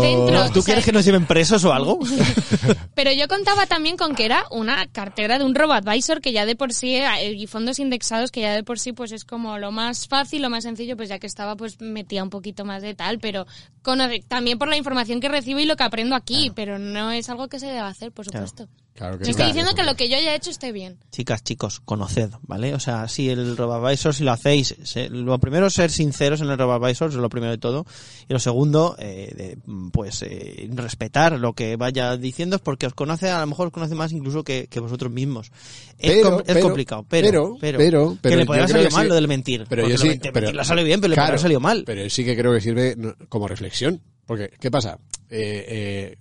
dentro... 0.00 0.50
¿Tú 0.50 0.62
sea, 0.62 0.64
quieres 0.64 0.84
que 0.84 0.92
nos 0.92 1.04
lleven 1.04 1.26
presos 1.26 1.64
o 1.64 1.72
algo? 1.72 1.98
Pero 2.94 3.12
yo 3.12 3.28
contaba 3.28 3.66
también 3.66 3.96
con 3.96 4.14
que 4.14 4.24
era 4.24 4.44
una 4.50 4.86
cartera 4.86 5.38
de 5.38 5.44
un 5.44 5.54
robo-advisor 5.54 6.20
que 6.20 6.32
ya 6.32 6.46
de 6.46 6.56
por 6.56 6.72
sí, 6.72 6.96
eh, 6.96 7.32
y 7.32 7.46
fondos 7.46 7.78
indexados 7.78 8.30
que 8.30 8.40
ya 8.40 8.54
de 8.54 8.62
por 8.62 8.78
sí 8.78 8.92
pues 8.92 9.12
es 9.12 9.24
como 9.24 9.58
lo 9.58 9.72
más 9.72 10.08
fácil, 10.08 10.42
lo 10.42 10.50
más 10.50 10.64
sencillo, 10.64 10.96
pues 10.96 11.08
ya 11.08 11.18
que 11.18 11.26
estaba 11.26 11.56
pues 11.56 11.80
metía 11.80 12.22
un 12.22 12.30
poquito 12.30 12.64
más 12.64 12.82
de 12.82 12.94
tal, 12.94 13.18
pero 13.18 13.46
con, 13.82 14.00
también 14.28 14.58
por 14.58 14.68
la 14.68 14.76
información 14.76 15.20
que 15.20 15.28
recibo 15.28 15.60
y 15.60 15.66
lo 15.66 15.76
que 15.76 15.84
aprendo 15.84 16.14
aquí, 16.14 16.52
pero 16.54 16.78
no 16.78 17.10
es 17.10 17.28
algo 17.28 17.48
que 17.48 17.58
se 17.58 17.66
debe 17.66 17.80
hacer, 17.80 18.12
por 18.12 18.24
supuesto. 18.24 18.66
Claro 18.66 18.83
que 18.94 19.02
No 19.02 19.30
estoy 19.30 19.46
diciendo 19.46 19.74
que 19.74 19.82
lo 19.82 19.96
que 19.96 20.08
yo 20.08 20.16
haya 20.16 20.34
hecho 20.36 20.50
esté 20.50 20.70
bien. 20.70 20.98
Chicas, 21.10 21.42
chicos, 21.42 21.80
conoced, 21.80 22.30
¿vale? 22.42 22.74
O 22.74 22.78
sea, 22.80 23.08
si 23.08 23.28
el 23.28 23.56
RoboAdvisor, 23.56 24.14
si 24.14 24.22
lo 24.22 24.30
hacéis, 24.30 24.76
se- 24.84 25.08
lo 25.10 25.38
primero 25.40 25.66
es 25.66 25.74
ser 25.74 25.90
sinceros 25.90 26.40
en 26.40 26.48
el 26.48 26.56
RoboAdvisor, 26.56 27.10
es 27.10 27.16
lo 27.16 27.28
primero 27.28 27.50
de 27.50 27.58
todo. 27.58 27.86
Y 28.28 28.32
lo 28.32 28.38
segundo, 28.38 28.94
eh, 29.00 29.32
de, 29.36 29.58
pues 29.90 30.22
eh, 30.22 30.68
respetar 30.74 31.38
lo 31.40 31.54
que 31.54 31.74
vaya 31.76 32.16
diciendo, 32.16 32.58
porque 32.60 32.86
os 32.86 32.94
conoce, 32.94 33.30
a 33.30 33.40
lo 33.40 33.46
mejor 33.48 33.66
os 33.66 33.72
conoce 33.72 33.94
más 33.96 34.12
incluso 34.12 34.44
que, 34.44 34.68
que 34.68 34.78
vosotros 34.78 35.10
mismos. 35.10 35.50
Es, 35.98 36.12
Pero, 36.12 36.30
com- 36.30 36.40
es 36.40 36.44
pero, 36.46 36.60
complicado, 36.60 37.06
pero, 37.08 37.30
pero, 37.30 37.58
pero, 37.60 37.78
pero, 37.78 38.10
que 38.14 38.18
pero 38.22 38.36
le 38.36 38.46
podría 38.46 38.68
salir 38.68 38.92
mal 38.92 39.02
sí. 39.02 39.08
lo 39.08 39.14
del 39.16 39.28
mentir. 39.28 39.66
Pero 39.68 39.82
porque 39.82 39.92
yo 39.92 39.98
lo 39.98 40.02
sí, 40.02 40.08
mentir, 40.10 40.32
pero- 40.32 40.44
mentir 40.44 40.54
le 40.56 40.60
ha 40.62 40.64
salido 40.64 40.86
bien, 40.86 41.00
pero 41.00 41.08
le 41.10 41.14
Claro, 41.16 41.26
podría 41.28 41.42
salido 41.42 41.60
mal. 41.60 41.82
Pero 41.84 42.10
sí 42.10 42.24
que 42.24 42.36
creo 42.36 42.52
que 42.52 42.60
sirve 42.60 42.96
como 43.28 43.48
reflexión. 43.48 44.00
Porque, 44.26 44.50
¿qué 44.58 44.70
pasa? 44.70 44.98
Eh, 45.28 45.66
eh, 45.68 46.16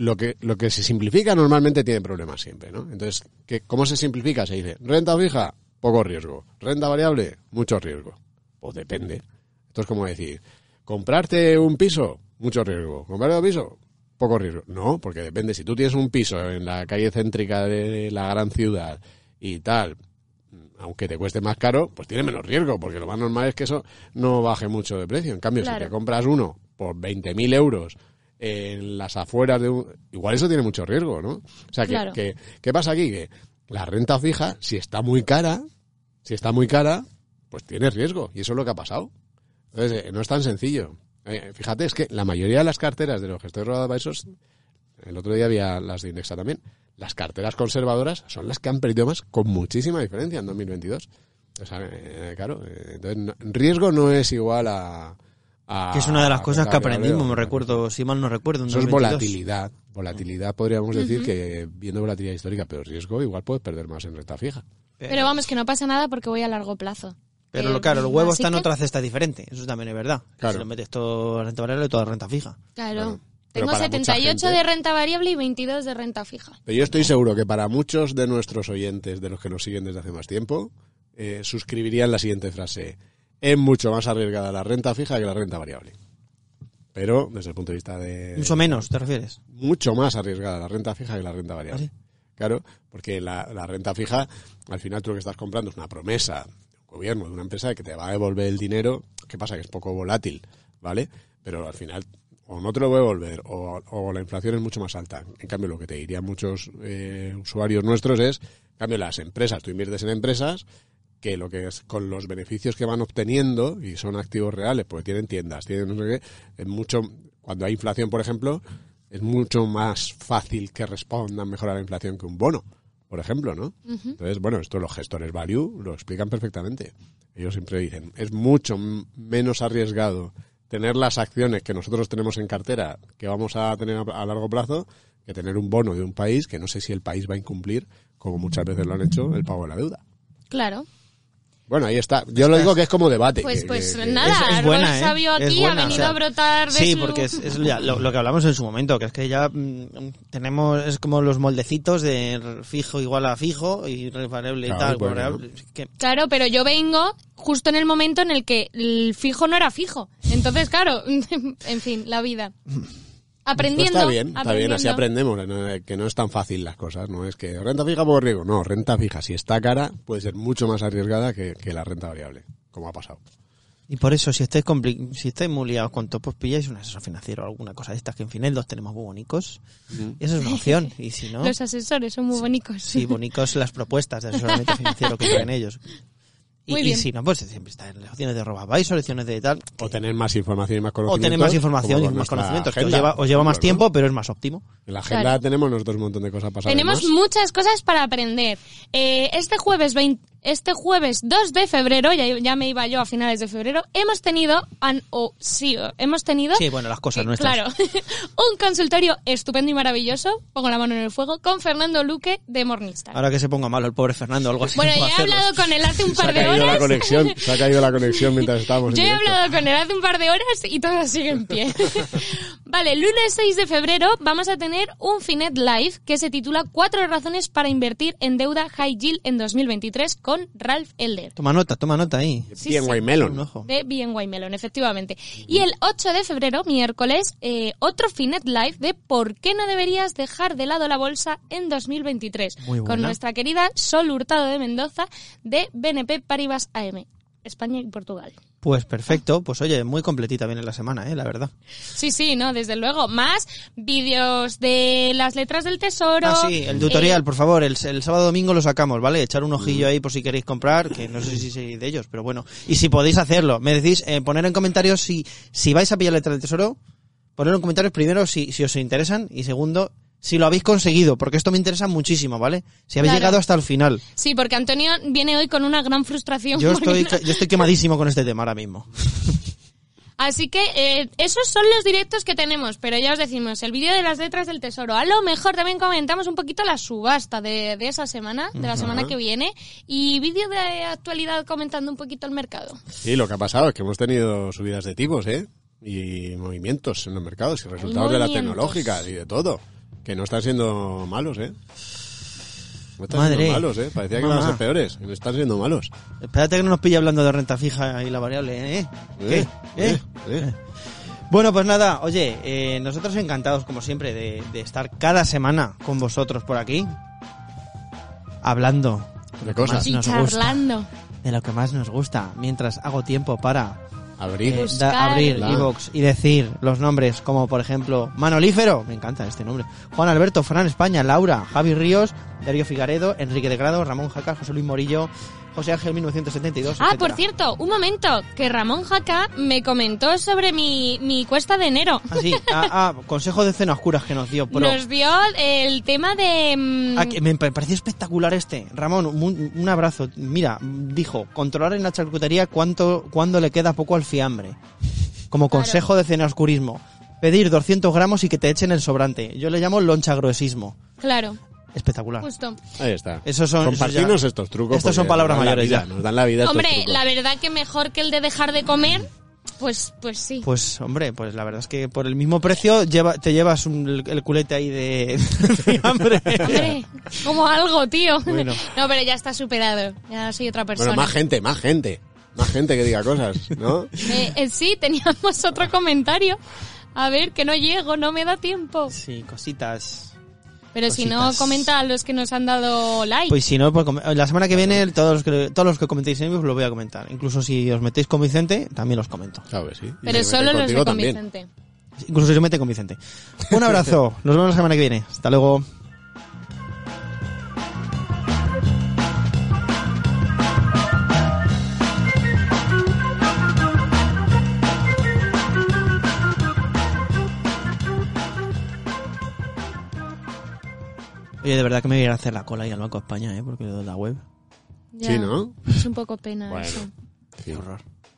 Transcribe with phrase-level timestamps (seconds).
[0.00, 2.82] lo que lo que se simplifica normalmente tiene problemas siempre, ¿no?
[2.90, 4.46] Entonces, ¿qué, ¿cómo se simplifica?
[4.46, 6.46] Se dice, renta fija, poco riesgo.
[6.58, 8.14] Renta variable, mucho riesgo.
[8.58, 9.20] Pues depende.
[9.68, 10.40] Esto es como decir,
[10.84, 13.04] comprarte un piso, mucho riesgo.
[13.04, 13.78] Comprarte un piso,
[14.16, 14.62] poco riesgo.
[14.68, 15.52] No, porque depende.
[15.52, 18.98] Si tú tienes un piso en la calle céntrica de la gran ciudad
[19.38, 19.96] y tal,
[20.78, 23.64] aunque te cueste más caro, pues tiene menos riesgo, porque lo más normal es que
[23.64, 23.84] eso
[24.14, 25.34] no baje mucho de precio.
[25.34, 25.78] En cambio, Claro.
[25.78, 27.96] si te compras uno por 20.000 euros
[28.42, 29.86] en las afueras de un...
[30.12, 31.32] Igual eso tiene mucho riesgo, ¿no?
[31.34, 32.12] O sea, que, Claro.
[32.12, 33.10] que- ¿qué pasa aquí?
[33.10, 33.30] Que
[33.68, 35.62] la renta fija, si está muy cara,
[36.22, 37.04] si está muy cara,
[37.50, 38.30] pues tiene riesgo.
[38.34, 39.10] Y eso es lo que ha pasado.
[39.72, 40.96] Entonces, eh, no es tan sencillo.
[41.26, 44.26] Eh, fíjate, es que la mayoría de las carteras de los gestores robados
[45.04, 46.60] el otro día había las de Indexa también,
[46.96, 51.08] las carteras conservadoras son las que han perdido más con muchísima diferencia en 2022.
[51.62, 55.16] O sea, eh, claro, entonces, no- riesgo no es igual a...
[55.70, 58.66] a- Que es una de las cosas que aprendimos, me recuerdo, si mal no recuerdo.
[58.66, 59.10] Eso es 2022.
[59.20, 59.72] volatilidad.
[59.92, 64.36] Volatilidad podríamos decir que viendo volatilidad histórica, pero riesgo igual puedes perder más en renta
[64.36, 64.64] fija.
[64.98, 67.14] Pero vamos, que no pasa nada porque voy a largo plazo.
[67.50, 70.22] Pero Eh, claro, el huevo está en otra cesta diferente, eso también es verdad.
[70.36, 70.52] Claro.
[70.54, 72.56] Si lo metes todo renta variable, toda renta fija.
[72.74, 72.94] Claro.
[73.00, 73.20] Claro.
[73.52, 76.52] Tengo para mucha 78 gente- de renta variable y 22 de renta fija.
[76.64, 79.82] Pero yo estoy seguro que para muchos de nuestros oyentes, de los que nos siguen
[79.82, 80.70] desde hace más tiempo,
[81.16, 82.96] eh, suscribirían la siguiente frase.
[83.40, 85.92] Es mucho más arriesgada la renta fija que la renta variable.
[86.92, 88.34] Pero desde el punto de vista de...
[88.36, 89.40] Mucho menos, ¿te refieres?
[89.48, 91.84] mucho más arriesgada la renta fija que la renta variable.
[91.84, 92.00] ¿Ah, sí?
[92.34, 94.26] Claro, porque la, la renta fija,
[94.68, 97.42] al final tú lo que estás comprando es una promesa de un gobierno, de una
[97.42, 99.04] empresa de que te va a devolver el dinero.
[99.28, 99.54] ¿Qué pasa?
[99.54, 100.42] Que es poco volátil,
[100.80, 101.08] ¿vale?
[101.42, 102.04] Pero al final
[102.46, 105.24] o no te lo voy a devolver o, o la inflación es mucho más alta.
[105.38, 109.62] En cambio, lo que te dirían muchos eh, usuarios nuestros es, en cambio, las empresas,
[109.62, 110.66] tú inviertes en empresas
[111.20, 115.04] que lo que es con los beneficios que van obteniendo y son activos reales, porque
[115.04, 117.02] tienen tiendas, tienen no sé qué, es mucho
[117.40, 118.62] cuando hay inflación, por ejemplo,
[119.10, 122.64] es mucho más fácil que respondan mejor a la inflación que un bono,
[123.08, 123.74] por ejemplo, ¿no?
[123.84, 126.92] Entonces, bueno, esto los gestores value lo explican perfectamente.
[127.34, 128.78] Ellos siempre dicen, es mucho
[129.16, 130.32] menos arriesgado
[130.68, 134.86] tener las acciones que nosotros tenemos en cartera, que vamos a tener a largo plazo,
[135.26, 137.38] que tener un bono de un país que no sé si el país va a
[137.38, 140.06] incumplir, como muchas veces lo han hecho, el pago de la deuda.
[140.48, 140.84] Claro.
[141.70, 142.24] Bueno, ahí está.
[142.26, 143.42] Yo lo digo que es como debate.
[143.42, 145.00] Pues, que- pues que- que- nada, Es- es buena, ¿eh?
[145.00, 147.34] Sabio Es aquí buena, ha o venido sea, a brotar de Sí, su- porque es,
[147.34, 150.84] es ya lo, lo que hablamos en su momento, que es que ya mm, tenemos,
[150.84, 154.96] es como los moldecitos de fijo igual a fijo y variable y Claro, tal.
[154.96, 155.14] bueno.
[155.14, 159.46] variable, que- Claro, pero yo vengo justo en el momento en el que el fijo
[159.46, 160.10] no era fijo.
[160.32, 161.04] Entonces, claro,
[161.66, 162.52] en fin, la vida.
[163.50, 163.92] Aprendiendo.
[163.92, 165.84] Pues está bien, está bien, así aprendemos, ¿no?
[165.84, 168.62] que no es tan fácil las cosas, no es que renta fija por riesgo, no,
[168.62, 172.44] renta fija, si está cara, puede ser mucho más arriesgada que, que la renta variable,
[172.70, 173.18] como ha pasado.
[173.92, 176.76] Y por eso, si estáis, compli- si estáis muy liados con todo, pues pilláis un
[176.76, 179.60] asesor financiero o alguna cosa de estas, que en Finel los tenemos muy bonitos.
[179.90, 180.92] Y esa es una opción.
[180.96, 182.80] Y si no, Los asesores son muy bonitos.
[182.84, 185.80] sí, bonitos las propuestas de asesoramiento financiero que traen ellos.
[186.70, 186.96] Y, Muy y bien.
[186.98, 189.58] si no, pues siempre está en lecciones de RoboAdvisor, lecciones de tal.
[189.80, 191.22] O tener más información y más O conocimientos.
[191.26, 194.06] tener más información y más conocimientos, que os lleva, os lleva por más tiempo, pero
[194.06, 194.62] es más óptimo.
[194.86, 195.40] En la agenda Claro.
[195.40, 196.72] tenemos nosotros un montón de cosas pasadas.
[196.72, 198.56] Tenemos muchas cosas para aprender.
[198.92, 203.06] Eh, este jueves 20 este jueves 2 de febrero, ya, ya me iba yo a
[203.06, 206.54] finales de febrero, hemos tenido, an- o sí, hemos tenido...
[206.56, 207.54] Sí, bueno, las cosas eh, nuestras.
[207.54, 207.72] Claro,
[208.52, 212.64] un consultorio estupendo y maravilloso, pongo la mano en el fuego, con Fernando Luque de
[212.64, 213.16] Morningstar.
[213.16, 214.76] Ahora que se ponga malo el pobre Fernando algo así.
[214.76, 215.34] bueno, no ya he hacerlo.
[215.34, 216.78] hablado con él hace un Se ha par de caído la horas.
[216.78, 219.94] conexión, se ha caído la conexión mientras estábamos en Yo he hablado con él hace
[219.94, 221.74] un par de horas y todo sigue en pie.
[222.64, 227.06] vale, lunes 6 de febrero vamos a tener un Finet Live que se titula Cuatro
[227.06, 231.32] razones para invertir en deuda high yield en 2023 con Ralph Elder.
[231.32, 232.44] Toma nota, toma nota ahí.
[232.54, 233.00] Sí, Bien sí.
[233.00, 233.34] Melon.
[233.66, 235.18] De BNY Melon, efectivamente.
[235.48, 240.14] Y el 8 de febrero, miércoles, eh, otro Finet Live de ¿Por qué no deberías
[240.14, 242.60] dejar de lado la bolsa en 2023?
[242.60, 242.94] Muy buena.
[242.94, 245.08] Con nuestra querida Sol Hurtado de Mendoza
[245.42, 247.06] de BNP Paribas AM,
[247.42, 248.32] España y Portugal.
[248.60, 251.50] Pues perfecto, pues oye, muy completita viene la semana, eh, la verdad.
[251.94, 253.08] Sí, sí, no, desde luego.
[253.08, 256.26] Más vídeos de las letras del tesoro.
[256.28, 259.22] Ah, sí, el tutorial, Eh, por favor, el, el sábado domingo lo sacamos, ¿vale?
[259.22, 262.06] Echar un ojillo ahí por si queréis comprar, que no sé si sois de ellos,
[262.10, 262.44] pero bueno.
[262.68, 266.12] Y si podéis hacerlo, me decís, eh, poner en comentarios si, si vais a pillar
[266.12, 266.76] letra del tesoro,
[267.34, 269.90] poner en comentarios primero si, si os interesan y segundo,
[270.20, 272.62] si lo habéis conseguido, porque esto me interesa muchísimo, ¿vale?
[272.86, 273.18] Si habéis Claro.
[273.20, 274.00] llegado hasta el final.
[274.14, 276.60] Sí, porque Antonio viene hoy con una gran frustración.
[276.60, 278.86] Yo estoy, no- yo estoy quemadísimo con este tema ahora mismo.
[280.22, 283.94] Así que eh, esos son los directos que tenemos, pero ya os decimos, el vídeo
[283.94, 284.94] de las letras del tesoro.
[284.94, 288.76] A lo mejor también comentamos un poquito la subasta de, de esa semana, de la
[288.76, 289.54] semana que viene,
[289.86, 292.78] y vídeo de actualidad comentando un poquito el mercado.
[292.90, 295.46] Sí, lo que ha pasado es que hemos tenido subidas de tipos, ¿eh?
[295.80, 299.58] Y movimientos en los mercados y resultados de las tecnológicas y de todo.
[300.04, 301.52] Que no están siendo malos, ¿eh?
[302.98, 303.36] No están Madre.
[303.36, 303.90] siendo malos, ¿eh?
[303.94, 304.98] Parecía que iban a ser peores.
[305.00, 305.90] No están siendo malos.
[306.20, 308.86] Espérate que no nos pille hablando de renta fija y la variable, ¿eh?
[309.18, 309.40] ¿Qué?
[309.40, 309.46] ¿Eh?
[309.76, 309.98] ¿Eh?
[310.28, 310.54] ¿Eh?
[311.30, 315.98] Bueno, pues nada, oye, eh, nosotros encantados, como siempre, de, de estar cada semana con
[316.00, 316.86] vosotros por aquí,
[318.42, 319.04] hablando
[319.44, 319.86] De cosas.
[319.86, 320.30] Y nos gusta.
[320.38, 320.84] charlando.
[321.22, 323.78] de lo que más nos gusta, mientras hago tiempo para
[324.20, 324.54] Abrir.
[324.54, 329.26] eh, da- abrir La- iVoox y decir los nombres como, por ejemplo, Manolífero, me encanta
[329.26, 329.64] este nombre,
[329.96, 332.14] Juan Alberto, Fran España, Laura, Javi Ríos,
[332.44, 335.08] Darío Figaredo, Enrique de Grado, Ramón Jaca, José Luis Morillo,
[335.54, 336.98] José Ángel 1972, Ah, etcétera.
[337.08, 342.00] por cierto, un momento, que Ramón Jaca me comentó sobre mi, mi cuesta de enero.
[342.10, 344.60] Ah, sí, ah, ah, consejo de cena oscuras que nos dio, pro.
[344.60, 346.56] Nos dio el tema de...
[346.56, 348.66] mm, Ah, que me pa- pareció espectacular este.
[348.72, 350.08] Ramón, un, un abrazo.
[350.16, 354.56] Mira, dijo, controlar en la charcutería cuánto, cuándo le queda poco al fiambre.
[355.28, 355.62] Como Claro.
[355.64, 356.80] consejo de cena oscurismo.
[357.20, 359.36] Pedir 200 gramos y que te echen el sobrante.
[359.38, 360.74] Yo le llamo lonchagruesismo.
[360.98, 361.36] Claro,
[361.74, 362.22] Espectacular.
[362.22, 362.54] justo.
[362.78, 363.20] Ahí está.
[363.24, 364.76] Esos son- Compartirnos esos ya- estos trucos.
[364.78, 365.86] estos son palabras mayores vida, ya.
[365.94, 366.92] Nos dan la vida estos Hombre, trucos.
[366.92, 369.08] la verdad que mejor que el de dejar de comer,
[369.58, 370.40] pues, pues sí.
[370.44, 373.88] Pues hombre, pues la verdad es que por el mismo precio lleva, te llevas un-
[373.88, 375.18] el, el culete ahí de
[375.64, 376.20] fiambre.
[376.40, 376.84] Hombre,
[377.24, 378.20] como algo, tío.
[378.20, 378.52] Bueno.
[378.76, 379.94] No, pero ya está superado.
[380.10, 380.90] Ya soy otra persona.
[380.90, 382.00] Bueno, más gente, más gente.
[382.36, 383.86] Más gente que diga cosas, ¿no?
[384.10, 386.38] Eh, eh, sí, teníamos otro comentario.
[386.94, 388.88] A ver, que no llego, no me da tiempo.
[388.90, 390.09] Sí, cositas.
[390.72, 391.38] Pero si no, Cositas.
[391.38, 393.28] comenta a los que nos han dado like.
[393.28, 396.20] Pues si no, pues la semana que viene todos los que, todos los que comentéis
[396.20, 397.06] en lo voy a comentar.
[397.10, 399.42] Incluso si os metéis con Vicente, también los comento.
[399.50, 399.86] Claro que sí.
[399.86, 401.14] Y pero me solo los de con también.
[401.14, 401.46] Vicente.
[402.08, 402.96] Incluso si os mete con Vicente.
[403.50, 404.14] Un abrazo.
[404.24, 405.04] Nos vemos la semana que viene.
[405.10, 405.62] Hasta luego.
[421.42, 422.98] Oye, de verdad que me voy a ir a hacer la cola ahí al Banco
[422.98, 423.42] de España, ¿eh?
[423.42, 424.16] Porque lo de la web.
[424.92, 425.54] Ya, Sí, ¿no?
[425.66, 426.66] Es un poco pena Bueno.
[426.66, 426.86] eso.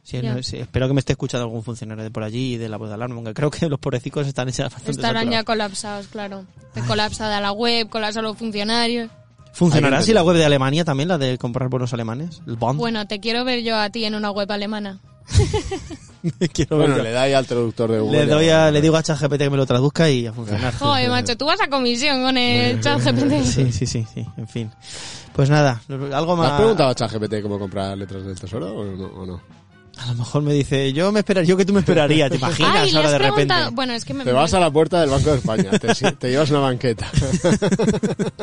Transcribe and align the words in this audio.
Sí, 0.03 0.20
no, 0.20 0.43
sí, 0.43 0.59
espero 0.59 0.89
que 0.89 0.95
me 0.95 0.99
esté 0.99 1.12
escuchando 1.12 1.45
algún 1.45 1.62
funcionario 1.62 2.03
de 2.03 2.11
por 2.11 2.25
allí 2.25 2.55
y 2.55 2.57
de 2.57 2.68
la 2.68 2.77
voz 2.77 2.89
de 2.89 2.95
alarma, 2.95 3.14
aunque 3.14 3.35
creo 3.35 3.51
que 3.53 3.68
los 3.68 3.79
pobrecicos 3.79 4.27
están 4.27 4.49
ya 4.49 4.64
bastante 4.64 4.91
Estarán 4.91 5.31
ya 5.31 5.45
colapsados, 5.45 6.09
claro. 6.09 6.45
Colapsada 6.89 7.41
la 7.41 7.53
web, 7.53 7.89
colapsados 7.89 8.29
los 8.29 8.37
funcionarios. 8.37 9.11
¿Funcionará 9.53 9.99
así 9.99 10.12
la 10.12 10.25
web 10.25 10.37
de 10.37 10.45
Alemania 10.45 10.85
también, 10.85 11.09
la 11.09 11.18
de 11.18 11.39
comprar 11.39 11.68
bonos 11.68 11.93
alemanes? 11.93 12.43
El 12.47 12.57
Bond. 12.57 12.79
Bueno, 12.79 13.07
te 13.07 13.20
quiero 13.20 13.45
ver 13.45 13.62
yo 13.62 13.79
a 13.79 13.91
ti 13.91 14.05
en 14.05 14.14
una 14.14 14.31
web 14.31 14.51
alemana. 14.51 14.99
Quiero 16.53 16.79
ver 16.79 16.87
Bueno, 16.89 16.97
yo. 16.99 17.03
le 17.03 17.11
da 17.12 17.23
ahí 17.23 17.33
al 17.33 17.47
traductor 17.47 17.91
de 17.91 17.99
Google. 18.01 18.27
le, 18.27 18.27
doy 18.33 18.49
a- 18.49 18.70
le 18.70 18.81
digo 18.81 18.97
a 18.97 19.03
ChatGPT 19.03 19.39
que 19.39 19.51
me 19.51 19.57
lo 19.57 19.66
traduzca 19.66 20.09
y 20.09 20.27
a 20.27 20.33
funcionar. 20.33 20.73
Joder, 20.79 21.11
macho, 21.11 21.37
tú 21.37 21.47
vas 21.47 21.61
a 21.61 21.68
comisión 21.68 22.23
con 22.23 22.37
el 22.37 22.81
chat 22.83 23.01
GPT. 23.01 23.43
Sí, 23.45 23.73
sí, 23.73 23.87
sí, 23.87 24.07
sí, 24.14 24.27
en 24.37 24.49
fin. 24.49 24.70
Pues 25.33 25.49
nada, 25.51 25.81
algo 26.12 26.37
¿Me 26.37 26.43
más. 26.43 26.53
has 26.53 26.59
preguntado 26.59 26.91
a 26.91 26.95
ChatGPT 26.95 27.43
cómo 27.43 27.59
comprar 27.59 27.97
letras 27.99 28.25
del 28.25 28.39
tesoro 28.39 28.73
o 28.73 28.85
no? 28.85 29.07
o 29.07 29.27
no? 29.27 29.41
A 29.99 30.07
lo 30.07 30.14
mejor 30.14 30.43
me 30.43 30.55
dice, 30.55 30.91
yo 30.95 31.12
me 31.12 31.18
esperaría, 31.20 31.49
yo 31.51 31.57
que 31.57 31.66
tú 31.66 31.75
me 31.75 31.81
esperaría, 31.81 32.31
¿te 32.31 32.37
imaginas 32.37 32.77
Ay, 32.77 32.97
ahora 32.97 33.11
de 33.11 33.18
repente? 33.18 33.55
Bueno, 33.73 33.93
es 33.93 34.07
que 34.07 34.14
me... 34.14 34.25
Te 34.25 34.33
vas 34.33 34.55
a 34.55 34.59
la 34.59 34.70
puerta 34.70 34.99
del 35.03 35.11
Banco 35.11 35.31
de 35.31 35.37
España, 35.37 35.70
te, 35.79 35.93
te 36.12 36.31
llevas 36.31 36.49
una 36.49 36.61
banqueta. 36.61 37.11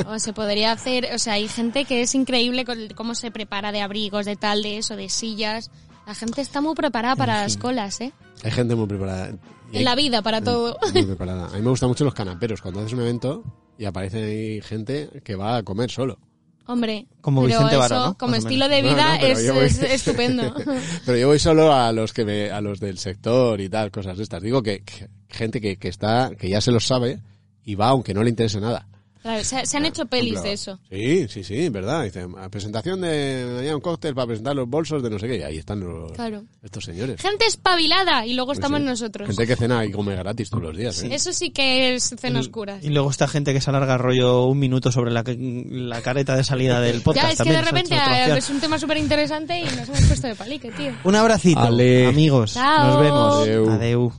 O 0.05 0.19
se 0.19 0.31
podría 0.31 0.71
hacer, 0.71 1.09
o 1.13 1.17
sea, 1.17 1.33
hay 1.33 1.47
gente 1.47 1.85
que 1.85 2.03
es 2.03 2.13
increíble 2.13 2.65
con 2.65 2.77
cómo 2.95 3.15
se 3.15 3.31
prepara 3.31 3.71
de 3.71 3.81
abrigos, 3.81 4.27
de 4.27 4.35
tal, 4.35 4.61
de 4.61 4.77
eso, 4.77 4.95
de 4.95 5.09
sillas. 5.09 5.71
La 6.09 6.15
gente 6.15 6.41
está 6.41 6.59
muy 6.59 6.73
preparada 6.73 7.15
para 7.15 7.43
las 7.43 7.55
colas, 7.55 8.01
¿eh? 8.01 8.11
Hay 8.43 8.49
gente 8.49 8.73
muy 8.73 8.87
preparada. 8.87 9.29
Y 9.71 9.75
hay- 9.75 9.77
En 9.77 9.85
la 9.85 9.93
vida, 9.93 10.23
para 10.23 10.41
todo. 10.41 10.75
Muy 10.91 11.03
preparada. 11.05 11.45
A 11.49 11.51
mí 11.51 11.61
me 11.61 11.69
gustan 11.69 11.87
mucho 11.89 12.03
los 12.03 12.15
canaperos. 12.15 12.61
Cuando 12.63 12.79
haces 12.79 12.93
un 12.93 13.01
evento 13.01 13.43
y 13.77 13.85
aparece 13.85 14.23
ahí 14.23 14.61
gente 14.61 15.21
que 15.23 15.35
va 15.35 15.57
a 15.57 15.61
comer 15.63 15.91
solo. 15.91 16.17
Hombre, 16.65 17.05
Como 17.21 17.43
pero 17.43 17.59
Vicente 17.59 17.75
eso, 17.75 17.79
Vara, 17.79 18.05
¿no? 18.07 18.17
como 18.17 18.33
estilo 18.35 18.67
de 18.69 18.81
vida, 18.81 19.19
no, 19.19 19.23
es, 19.27 19.43
yo 19.43 19.53
voy- 19.53 19.65
es 19.65 19.79
estupendo. 19.83 20.51
Pero 21.05 21.17
yo 21.19 21.27
voy 21.27 21.37
solo 21.37 21.71
a 21.73 21.91
los 21.91 22.11
que 22.11 22.25
me, 22.25 22.49
a 22.49 22.59
los 22.59 22.79
del 22.79 22.97
sector 22.97 23.61
y 23.61 23.69
tal, 23.69 23.91
cosas 23.91 24.17
de 24.17 24.23
estas. 24.23 24.41
Digo 24.41 24.63
que, 24.63 24.81
que 24.83 25.09
gente 25.29 25.61
que, 25.61 25.77
que 25.77 25.89
está, 25.89 26.31
que 26.35 26.49
ya 26.49 26.59
se 26.59 26.71
los 26.71 26.87
sabe 26.87 27.19
y 27.63 27.75
va 27.75 27.89
aunque 27.89 28.15
no 28.15 28.23
le 28.23 28.31
interese 28.31 28.59
nada. 28.59 28.87
Claro, 29.21 29.43
se, 29.43 29.65
se 29.65 29.77
han 29.77 29.85
hecho 29.85 30.05
pelis 30.05 30.33
Claro. 30.33 30.47
de 30.47 30.53
eso. 30.53 30.79
Sí, 30.89 31.27
sí, 31.27 31.43
sí, 31.43 31.69
verdad. 31.69 32.03
Dice, 32.05 32.25
a 32.37 32.49
presentación 32.49 33.01
de 33.01 33.69
un 33.73 33.81
cóctel 33.81 34.15
para 34.15 34.27
presentar 34.27 34.55
los 34.55 34.67
bolsos 34.69 35.03
de 35.03 35.09
no 35.09 35.19
sé 35.19 35.27
qué. 35.27 35.37
Y 35.37 35.41
ahí 35.43 35.57
están 35.57 35.81
los, 35.81 36.11
Claro. 36.13 36.43
estos 36.63 36.85
señores. 36.85 37.21
Gente 37.21 37.45
espabilada 37.45 38.25
y 38.25 38.33
luego 38.33 38.47
Pues 38.49 38.59
estamos 38.59 38.79
sí. 38.79 38.85
nosotros. 38.85 39.27
Gente 39.27 39.45
que 39.45 39.55
cena 39.55 39.85
y 39.85 39.91
come 39.91 40.15
gratis 40.15 40.49
todos 40.49 40.63
los 40.63 40.77
días. 40.77 41.03
¿eh? 41.03 41.09
Eso 41.11 41.33
sí 41.33 41.49
que 41.51 41.95
es 41.95 42.15
cena 42.17 42.39
oscuras. 42.39 42.83
Y 42.83 42.89
luego 42.89 43.09
esta 43.11 43.27
gente 43.27 43.53
que 43.53 43.61
se 43.61 43.69
alarga 43.69 43.97
rollo 43.97 44.45
un 44.45 44.57
minuto 44.59 44.91
sobre 44.91 45.11
la, 45.11 45.23
la 45.25 46.01
careta 46.01 46.35
de 46.35 46.43
salida 46.43 46.79
del 46.79 47.01
podcast. 47.01 47.25
Ya, 47.25 47.31
es 47.31 47.37
que 47.37 47.43
también, 47.43 47.59
de 47.59 47.65
repente 47.71 47.95
eh, 47.95 48.37
es 48.37 48.49
un 48.49 48.59
tema 48.61 48.79
súper 48.79 48.97
interesante 48.97 49.59
y 49.59 49.63
nos 49.63 49.89
hemos 49.89 50.01
puesto 50.01 50.27
de 50.27 50.35
palique, 50.35 50.71
tío. 50.71 50.91
Un 51.03 51.15
abracito, 51.15 51.59
Ale. 51.59 52.07
amigos. 52.07 52.53
Chao. 52.53 52.87
Nos 52.87 53.01
vemos. 53.01 53.35
Adeu. 53.43 53.69
Adeu. 53.69 54.13